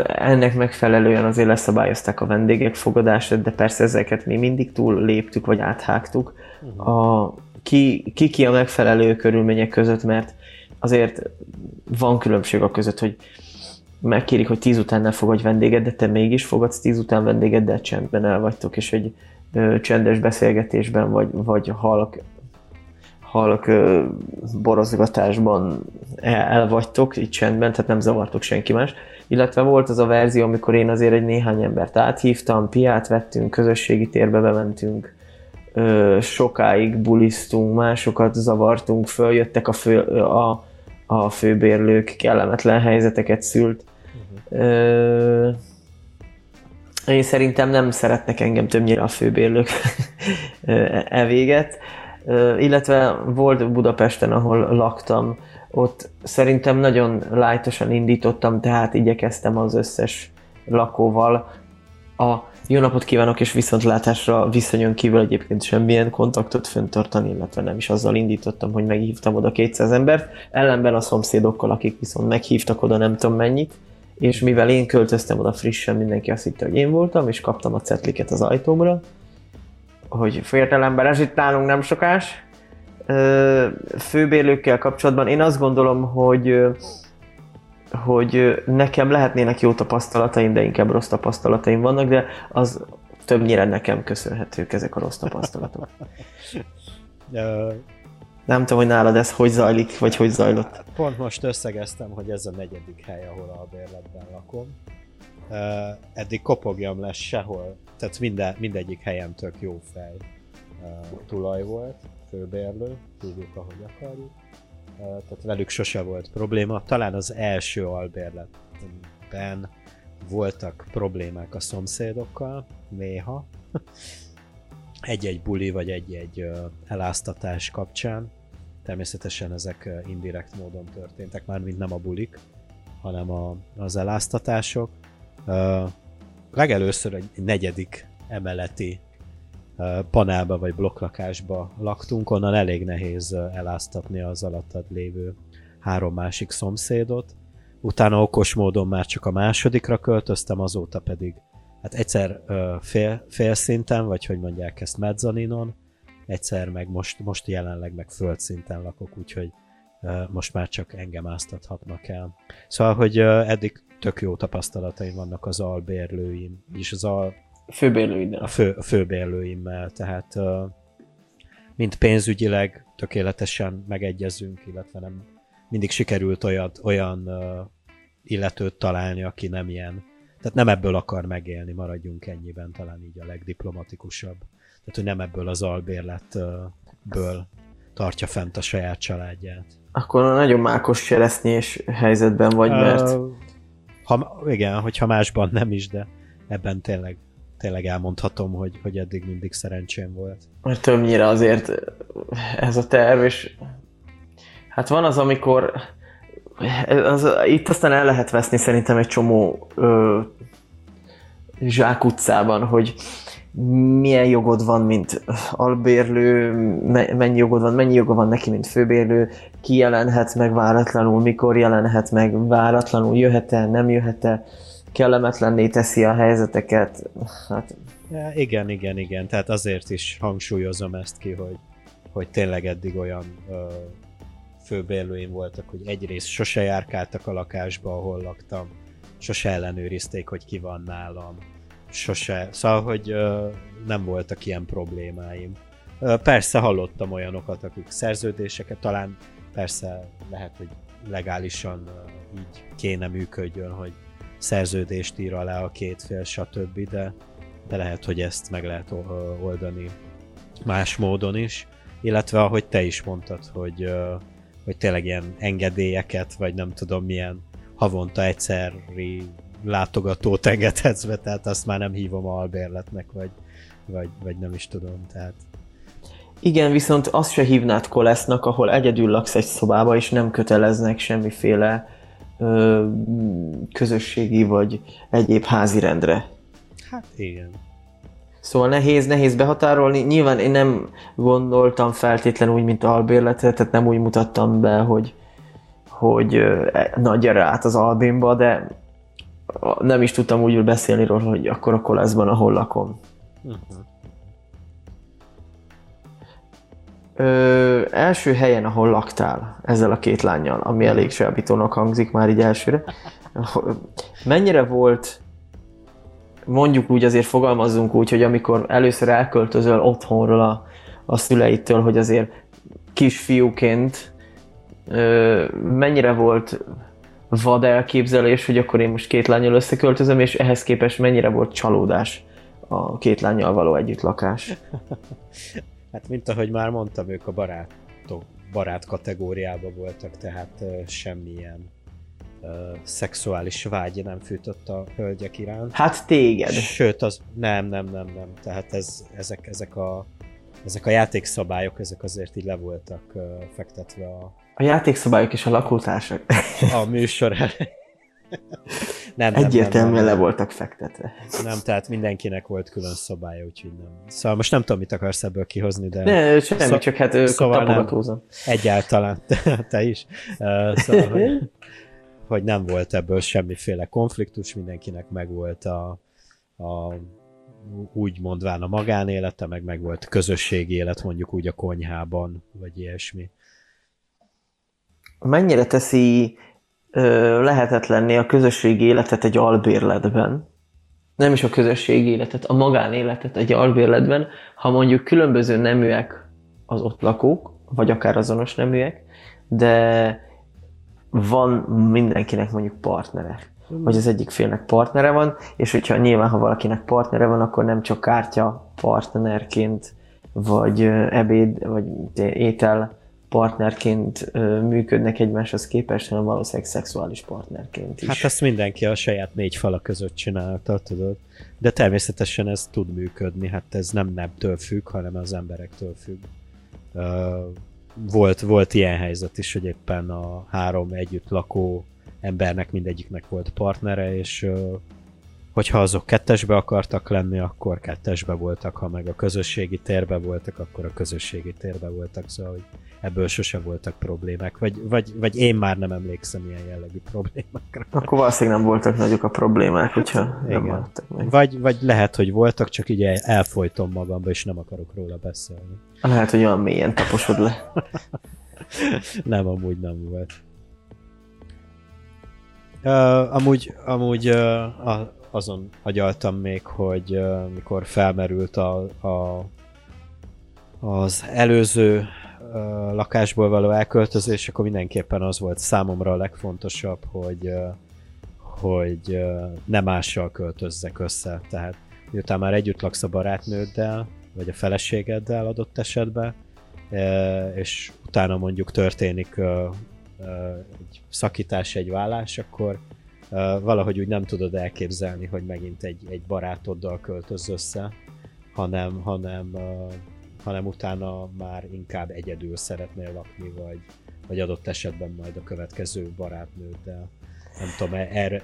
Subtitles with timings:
[0.05, 5.59] ennek megfelelően azért leszabályozták a vendégek fogadását, de persze ezeket mi mindig túl léptük, vagy
[5.59, 6.33] áthágtuk.
[6.61, 6.87] Uh-huh.
[6.87, 10.33] A, ki, ki ki a megfelelő körülmények között, mert
[10.79, 11.21] azért
[11.99, 13.15] van különbség a között, hogy
[13.99, 17.79] megkérik, hogy tíz után ne fogadj vendéget, de te mégis fogadsz tíz után vendéget, de
[17.79, 19.13] csendben el vagytok, és egy
[19.53, 22.17] ö, csendes beszélgetésben, vagy, vagy halk
[23.31, 23.71] halk
[24.61, 25.83] borozgatásban
[26.21, 28.93] el vagytok, itt csendben, tehát nem zavartok senki más.
[29.27, 34.09] Illetve volt az a verzió, amikor én azért egy néhány embert áthívtam, piát vettünk, közösségi
[34.09, 35.15] térbe bementünk,
[36.21, 40.63] sokáig bulisztunk, másokat zavartunk, följöttek a, fő, a,
[41.05, 43.83] a főbérlők, kellemetlen helyzeteket szült.
[44.49, 45.55] Uh-huh.
[47.09, 49.69] Én szerintem nem szeretnek engem többnyire a főbérlők
[51.09, 51.77] e véget.
[52.57, 55.37] Illetve volt Budapesten, ahol laktam,
[55.71, 60.31] ott szerintem nagyon lájtosan indítottam, tehát igyekeztem az összes
[60.65, 61.51] lakóval.
[62.17, 62.35] A
[62.67, 68.15] jó napot kívánok és viszontlátásra viszonyon kívül egyébként semmilyen kontaktot föntartani, illetve nem is azzal
[68.15, 73.35] indítottam, hogy meghívtam oda 200 embert, ellenben a szomszédokkal, akik viszont meghívtak oda nem tudom
[73.35, 73.73] mennyit,
[74.19, 77.81] és mivel én költöztem oda frissen, mindenki azt hitte, hogy én voltam, és kaptam a
[77.81, 78.99] cetliket az ajtómra,
[80.09, 82.43] hogy fiatalember, ez itt nálunk nem sokás.
[83.97, 86.67] Főbérlőkkel kapcsolatban én azt gondolom, hogy
[87.91, 92.85] hogy nekem lehetnének jó tapasztalataim, de inkább rossz tapasztalataim vannak, de az
[93.25, 95.87] többnyire nekem köszönhetők ezek a rossz tapasztalatok.
[98.49, 100.83] Nem tudom, hogy nálad ez hogy zajlik, vagy hogy zajlott.
[100.95, 104.75] Pont most összegeztem, hogy ez a negyedik hely, ahol albérletben lakom.
[105.49, 110.15] Ö, eddig kopogjam lesz sehol, tehát minden, mindegyik helyen tök jó fej
[110.83, 110.87] ö,
[111.25, 111.95] tulaj volt,
[112.29, 114.31] főbérlő, hívjuk ahogy akarjuk.
[114.97, 116.83] Tehát velük sose volt probléma.
[116.83, 119.69] Talán az első albérletben
[120.29, 123.45] voltak problémák a szomszédokkal, néha.
[125.01, 126.45] Egy-egy buli vagy egy-egy
[126.87, 128.37] eláztatás kapcsán.
[128.89, 132.39] Természetesen ezek ö, indirekt módon történtek, már mint nem a bulik,
[133.01, 134.89] hanem a, az eláztatások.
[135.45, 135.83] Ö,
[136.51, 138.99] legelőször egy negyedik emeleti
[139.77, 145.35] ö, panelba vagy blokklakásba laktunk, onnan elég nehéz eláztatni az alattad lévő
[145.79, 147.35] három másik szomszédot.
[147.81, 151.35] Utána okos módon már csak a másodikra költöztem, azóta pedig
[151.81, 155.75] hát egyszer ö, fél, félszinten, vagy hogy mondják ezt mezzaninon,
[156.29, 159.51] egyszer meg most, most jelenleg meg földszinten lakok, úgyhogy
[160.29, 162.35] most már csak engem áztathatnak el.
[162.67, 167.33] Szóval, hogy eddig tök jó tapasztalataim vannak az albérlőim, és az al,
[167.71, 168.41] Főbérlőiddel.
[168.41, 170.65] a, fő, a főbérlőimmel, tehát ö,
[171.75, 175.23] mind pénzügyileg tökéletesen megegyezünk, illetve nem
[175.69, 177.29] mindig sikerült olyat, olyan
[178.23, 180.03] illetőt találni, aki nem ilyen,
[180.37, 184.37] tehát nem ebből akar megélni, maradjunk ennyiben, talán így a legdiplomatikusabb.
[184.89, 187.47] Tehát, hogy nem ebből az albérletből
[187.93, 189.65] tartja fent a saját családját.
[189.91, 193.27] Akkor nagyon mákos cseresznyés helyzetben vagy, mert Ö,
[194.03, 196.07] ha, igen, hogyha másban nem is, de
[196.47, 197.17] ebben tényleg,
[197.57, 200.43] tényleg elmondhatom, hogy, hogy eddig mindig szerencsém volt.
[200.61, 201.71] Mert többnyire azért
[202.57, 203.55] ez a terv, és
[204.69, 205.71] hát van az, amikor
[206.87, 210.19] az, itt aztán el lehet veszni szerintem egy csomó ö,
[211.59, 212.95] zsákutcában, hogy
[214.01, 216.51] milyen jogod van, mint albérlő,
[216.91, 219.29] me- mennyi jogod van, mennyi joga van neki, mint főbérlő,
[219.61, 224.43] ki jelenhet meg váratlanul, mikor jelenhet meg váratlanul, jöhet-e, nem jöhet-e,
[224.91, 227.09] kellemetlenné teszi a helyzeteket.
[227.49, 227.75] Hát
[228.11, 229.27] Ja, igen, igen, igen.
[229.27, 231.57] Tehát azért is hangsúlyozom ezt ki, hogy,
[232.11, 233.65] hogy tényleg eddig olyan ö,
[234.63, 238.69] főbérlőim voltak, hogy egyrészt sose járkáltak a lakásba, ahol laktam,
[239.17, 241.37] sose ellenőrizték, hogy ki van nálam,
[241.89, 242.49] sose.
[242.51, 243.15] Szóval, hogy
[243.87, 245.51] nem voltak ilyen problémáim.
[246.23, 249.17] Persze hallottam olyanokat, akik szerződéseket, talán
[249.53, 250.69] persze lehet, hogy
[251.09, 251.89] legálisan
[252.37, 253.93] így kéne működjön, hogy
[254.37, 257.13] szerződést ír alá a két fél, stb., de
[257.69, 258.91] de lehet, hogy ezt meg lehet
[259.41, 259.85] oldani
[260.65, 261.67] más módon is.
[262.01, 263.91] Illetve ahogy te is mondtad, hogy,
[264.65, 267.43] hogy tényleg ilyen engedélyeket, vagy nem tudom milyen
[267.75, 269.23] havonta egyszeri
[269.63, 273.29] látogatót engedhetsz be, tehát azt már nem hívom albérletnek, vagy,
[273.85, 275.33] vagy, vagy nem is tudom, tehát
[276.39, 281.87] Igen, viszont azt se hívnád kolesznak, ahol egyedül laksz egy szobába, és nem köteleznek semmiféle
[282.37, 282.85] ö,
[283.73, 286.25] közösségi vagy egyéb házi rendre.
[286.91, 287.49] hát igen.
[288.39, 289.99] Szóval nehéz, nehéz behatárolni.
[289.99, 295.13] Nyilván én nem gondoltam feltétlenül úgy, mint albérletre, tehát nem úgy mutattam be, hogy,
[295.89, 298.67] hogy ö, e- na gyere át az albénba, de
[299.79, 302.99] nem is tudtam úgy beszélni róla, hogy akkor a koleszban, ahol lakom.
[303.43, 303.59] Uh-huh.
[307.15, 312.41] Ö, első helyen, ahol laktál ezzel a két lányjal, ami elég csábítónak hangzik már így
[312.41, 312.83] elsőre.
[314.25, 315.21] Mennyire volt,
[316.45, 320.65] mondjuk úgy azért fogalmazzunk úgy, hogy amikor először elköltözöl otthonról a,
[321.05, 322.31] a szüleitől, hogy azért
[322.93, 324.13] kisfiúként
[324.87, 326.59] ö, mennyire volt
[327.29, 332.23] vad elképzelés, hogy akkor én most két lányjal összeköltözöm, és ehhez képest mennyire volt csalódás
[332.67, 334.53] a két lányjal való együttlakás.
[335.91, 341.69] Hát mint ahogy már mondtam, ők a barátok, barát kategóriában voltak, tehát semmilyen
[342.41, 345.71] ö, szexuális vágy nem fűtött a hölgyek iránt.
[345.71, 346.51] Hát téged.
[346.51, 348.33] Sőt, az nem, nem, nem, nem.
[348.43, 350.05] Tehát ez, ezek, ezek, a,
[350.65, 355.49] ezek a játékszabályok, ezek azért így le voltak ö, fektetve a, A játékszabályok és a
[355.49, 356.23] lakótársak
[356.73, 357.77] a műsor elején.
[359.15, 361.11] nem, nem, egyértelműen nem, le nem, voltak fektetve.
[361.43, 364.03] nem, tehát mindenkinek volt külön szabálya, úgyhogy nem.
[364.07, 367.63] Szóval most nem tudom, mit akarsz ebből kihozni, de Ne, semmi, Szó- csak hát szóval
[367.63, 368.21] nem.
[368.45, 370.05] egyáltalán te, te is.
[370.39, 371.49] Uh, szóval, hogy,
[372.27, 375.99] hogy nem volt ebből semmiféle konfliktus, mindenkinek megvolt a,
[376.57, 376.93] a
[377.93, 383.29] úgy mondván a magánélete, meg meg volt közösségi élet, mondjuk úgy a konyhában, vagy ilyesmi.
[385.19, 386.37] Mennyire teszi
[386.91, 390.47] ö, lehetetlenné a közösségi életet egy albérletben?
[391.19, 396.29] nem is a közösségi életet, a magánéletet egy albérletben, ha mondjuk különböző neműek
[396.65, 399.03] az ott lakók, vagy akár azonos neműek,
[399.47, 400.19] de
[401.09, 401.49] van
[401.91, 403.39] mindenkinek mondjuk partnere.
[403.67, 407.81] Vagy az egyik félnek partnere van, és hogyha nyilván, ha valakinek partnere van, akkor nem
[407.81, 409.93] csak kártya partnerként,
[410.33, 412.98] vagy ebéd, vagy étel
[413.29, 414.31] partnerként
[414.69, 418.07] működnek egymáshoz képest, hanem valószínűleg szexuális partnerként is.
[418.07, 421.17] Hát ezt mindenki a saját négy fala között csinálta, tudod.
[421.57, 426.19] De természetesen ez tud működni, hát ez nem nemtől függ, hanem az emberektől függ.
[427.93, 431.85] volt, volt ilyen helyzet is, hogy éppen a három együtt lakó
[432.21, 434.49] embernek mindegyiknek volt partnere, és
[435.53, 440.85] hogyha azok kettesbe akartak lenni, akkor kettesbe voltak, ha meg a közösségi térbe voltak, akkor
[440.85, 442.63] a közösségi térbe voltak, szóval hogy
[443.01, 447.85] ebből sose voltak problémák, vagy, vagy, vagy én már nem emlékszem ilyen jellegű problémákra.
[447.89, 450.63] Akkor valószínűleg nem voltak nagyok a problémák, hogyha Igen.
[450.63, 451.29] nem meg.
[451.29, 455.77] Vagy, vagy lehet, hogy voltak, csak így elfolytom magamba, és nem akarok róla beszélni.
[456.01, 457.71] Lehet, hogy olyan mélyen taposod le.
[459.23, 460.33] nem, amúgy nem volt.
[462.83, 469.45] Uh, amúgy amúgy uh, a, azon agyaltam még, hogy uh, mikor felmerült a, a,
[470.79, 472.05] az előző uh,
[472.93, 477.75] lakásból való elköltözés, akkor mindenképpen az volt számomra a legfontosabb, hogy uh,
[478.37, 481.41] hogy uh, nem mással költözzek össze.
[481.49, 481.75] Tehát
[482.11, 486.33] miután már együtt laksz a barátnőddel, vagy a feleségeddel adott esetben,
[487.55, 489.37] és utána mondjuk történik
[490.79, 492.79] egy szakítás, egy vállás, akkor
[493.61, 497.93] valahogy úgy nem tudod elképzelni, hogy megint egy, egy barátoddal költöz össze,
[498.53, 499.51] hanem, hanem,
[500.43, 503.79] hanem utána már inkább egyedül szeretnél lakni, vagy,
[504.27, 507.09] vagy adott esetben majd a következő barátnőddel.
[507.59, 508.41] Nem tudom, e, erre,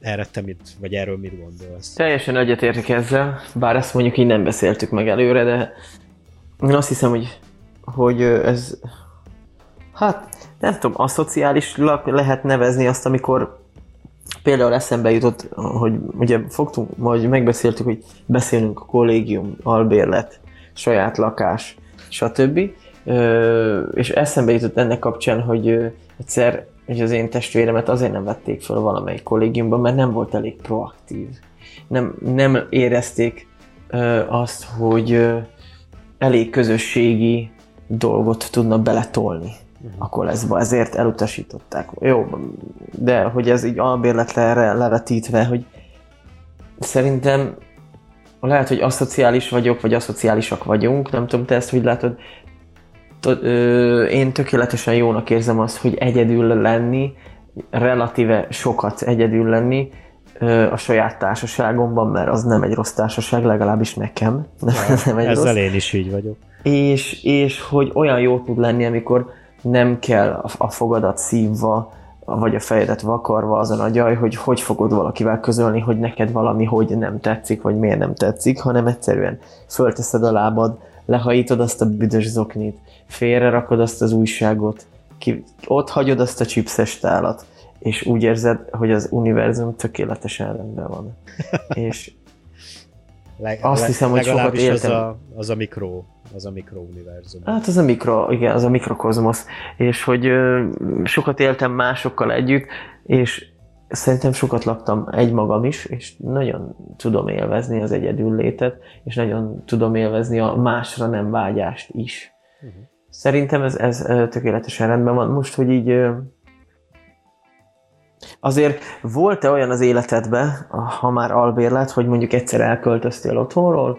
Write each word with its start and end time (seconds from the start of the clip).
erre 0.00 0.26
te 0.26 0.40
mit, 0.40 0.76
vagy 0.80 0.94
erről 0.94 1.18
mit 1.18 1.40
gondolsz? 1.40 1.92
Teljesen 1.94 2.36
egyetértek 2.36 2.88
ezzel, 2.88 3.40
bár 3.54 3.76
ezt 3.76 3.94
mondjuk 3.94 4.18
így 4.18 4.26
nem 4.26 4.44
beszéltük 4.44 4.90
meg 4.90 5.08
előre, 5.08 5.44
de 5.44 5.72
én 6.62 6.74
azt 6.74 6.88
hiszem, 6.88 7.10
hogy, 7.10 7.38
hogy 7.80 8.22
ez 8.22 8.80
hát 9.92 10.48
nem 10.60 10.78
tudom, 10.78 10.92
aszociális 11.00 11.76
lehet 12.04 12.42
nevezni 12.42 12.86
azt, 12.86 13.06
amikor 13.06 13.61
például 14.42 14.74
eszembe 14.74 15.10
jutott, 15.10 15.48
hogy 15.54 15.92
ugye 16.18 16.40
fogtunk, 16.48 16.96
majd 16.96 17.28
megbeszéltük, 17.28 17.84
hogy 17.84 18.04
beszélünk 18.26 18.80
a 18.80 18.84
kollégium, 18.84 19.56
albérlet, 19.62 20.40
saját 20.72 21.18
lakás, 21.18 21.76
stb. 22.08 22.58
és 23.94 24.10
eszembe 24.10 24.52
jutott 24.52 24.76
ennek 24.76 24.98
kapcsán, 24.98 25.40
hogy 25.40 25.92
egyszer 26.18 26.66
hogy 26.86 27.00
az 27.00 27.10
én 27.10 27.30
testvéremet 27.30 27.88
azért 27.88 28.12
nem 28.12 28.24
vették 28.24 28.62
fel 28.62 28.76
valamelyik 28.76 29.22
kollégiumban, 29.22 29.80
mert 29.80 29.96
nem 29.96 30.12
volt 30.12 30.34
elég 30.34 30.56
proaktív. 30.56 31.28
Nem, 31.88 32.14
nem 32.34 32.66
érezték 32.70 33.46
azt, 34.28 34.64
hogy 34.64 35.30
elég 36.18 36.50
közösségi 36.50 37.50
dolgot 37.86 38.48
tudna 38.50 38.78
beletolni 38.78 39.52
a 39.98 40.08
koleszba, 40.08 40.58
ezért 40.58 40.94
elutasították. 40.94 41.88
Jó, 42.00 42.26
de 42.98 43.22
hogy 43.22 43.50
ez 43.50 43.64
így 43.64 43.78
albérletre 43.78 44.72
levetítve, 44.72 45.44
hogy 45.44 45.66
szerintem 46.78 47.56
lehet, 48.40 48.68
hogy 48.68 48.80
aszociális 48.80 49.48
vagyok, 49.48 49.80
vagy 49.80 49.94
aszociálisak 49.94 50.64
vagyunk, 50.64 51.10
nem 51.10 51.26
tudom, 51.26 51.46
te 51.46 51.54
ezt 51.54 51.70
hogy 51.70 51.84
látod. 51.84 52.16
Én 54.10 54.32
tökéletesen 54.32 54.94
jónak 54.94 55.30
érzem 55.30 55.60
azt, 55.60 55.76
hogy 55.76 55.94
egyedül 55.94 56.46
lenni, 56.46 57.12
relatíve 57.70 58.46
sokat 58.50 59.02
egyedül 59.02 59.48
lenni, 59.48 59.88
a 60.70 60.76
saját 60.76 61.18
társaságomban, 61.18 62.06
mert 62.06 62.28
az 62.28 62.44
nem 62.44 62.62
egy 62.62 62.72
rossz 62.72 62.92
társaság, 62.92 63.44
legalábbis 63.44 63.94
nekem. 63.94 64.46
Ja, 64.60 64.72
nem 65.06 65.18
egy 65.18 65.26
ezzel 65.26 65.54
rossz. 65.54 65.62
én 65.62 65.74
is 65.74 65.92
így 65.92 66.10
vagyok. 66.10 66.36
És, 66.62 67.22
és 67.22 67.60
hogy 67.60 67.90
olyan 67.94 68.20
jó 68.20 68.40
tud 68.40 68.58
lenni, 68.58 68.84
amikor 68.84 69.26
nem 69.62 69.98
kell 69.98 70.44
a 70.58 70.70
fogadat 70.70 71.18
szívva, 71.18 71.92
vagy 72.24 72.54
a 72.54 72.60
fejedet 72.60 73.00
vakarva 73.00 73.58
azon 73.58 73.80
a 73.80 73.88
gyaj, 73.88 74.14
hogy 74.14 74.36
hogy 74.36 74.60
fogod 74.60 74.92
valakivel 74.92 75.40
közölni, 75.40 75.80
hogy 75.80 75.98
neked 75.98 76.32
valami 76.32 76.64
hogy 76.64 76.98
nem 76.98 77.20
tetszik, 77.20 77.62
vagy 77.62 77.78
miért 77.78 77.98
nem 77.98 78.14
tetszik, 78.14 78.60
hanem 78.60 78.86
egyszerűen 78.86 79.38
fölteszed 79.68 80.24
a 80.24 80.32
lábad, 80.32 80.78
lehajítod 81.06 81.60
azt 81.60 81.80
a 81.80 81.86
büdös 81.86 82.28
zoknit, 82.28 82.78
félre 83.06 83.50
rakod 83.50 83.80
azt 83.80 84.02
az 84.02 84.12
újságot, 84.12 84.86
ki, 85.18 85.44
ott 85.66 85.90
hagyod 85.90 86.20
azt 86.20 86.40
a 86.40 86.44
chipses 86.44 86.98
tálat, 86.98 87.44
és 87.78 88.06
úgy 88.06 88.22
érzed, 88.22 88.58
hogy 88.70 88.92
az 88.92 89.08
univerzum 89.10 89.76
tökéletesen 89.76 90.56
rendben 90.56 90.88
van. 90.88 91.16
és 91.86 92.12
Leg, 93.36 93.58
azt 93.62 93.86
hiszem, 93.86 94.10
hogy 94.10 94.24
sokat 94.24 94.54
éltem. 94.54 94.90
Az 94.90 94.96
a, 94.96 95.16
az 95.34 95.50
a 95.50 95.54
mikro 95.54 96.02
az 96.34 96.46
a 96.46 96.50
mikrouniverzum. 96.50 97.42
Hát 97.44 97.66
az 97.66 97.76
a 97.76 97.82
mikro, 97.82 98.30
igen, 98.30 98.54
az 98.54 98.64
a 98.64 98.70
mikrokozmosz. 98.70 99.46
És 99.76 100.04
hogy 100.04 100.26
ö, 100.26 100.68
sokat 101.04 101.40
éltem 101.40 101.72
másokkal 101.72 102.32
együtt, 102.32 102.66
és 103.06 103.46
szerintem 103.88 104.32
sokat 104.32 104.64
laktam 104.64 105.08
egymagam 105.10 105.64
is, 105.64 105.84
és 105.84 106.16
nagyon 106.16 106.76
tudom 106.96 107.28
élvezni 107.28 107.82
az 107.82 107.92
egyedül 107.92 108.36
létet, 108.36 108.76
és 109.04 109.14
nagyon 109.14 109.62
tudom 109.64 109.94
élvezni 109.94 110.40
a 110.40 110.54
másra 110.54 111.06
nem 111.06 111.30
vágyást 111.30 111.90
is. 111.92 112.32
Uh-huh. 112.60 112.82
Szerintem 113.08 113.62
ez, 113.62 113.76
ez 113.76 113.98
tökéletesen 114.30 114.88
rendben 114.88 115.14
van. 115.14 115.30
Most, 115.30 115.54
hogy 115.54 115.70
így 115.70 116.10
Azért 118.40 118.82
volt-e 119.02 119.50
olyan 119.50 119.70
az 119.70 119.80
életedben, 119.80 120.50
ha 121.00 121.10
már 121.10 121.30
albérlet, 121.30 121.90
hogy 121.90 122.06
mondjuk 122.06 122.32
egyszer 122.32 122.60
elköltöztél 122.60 123.38
otthonról, 123.38 123.98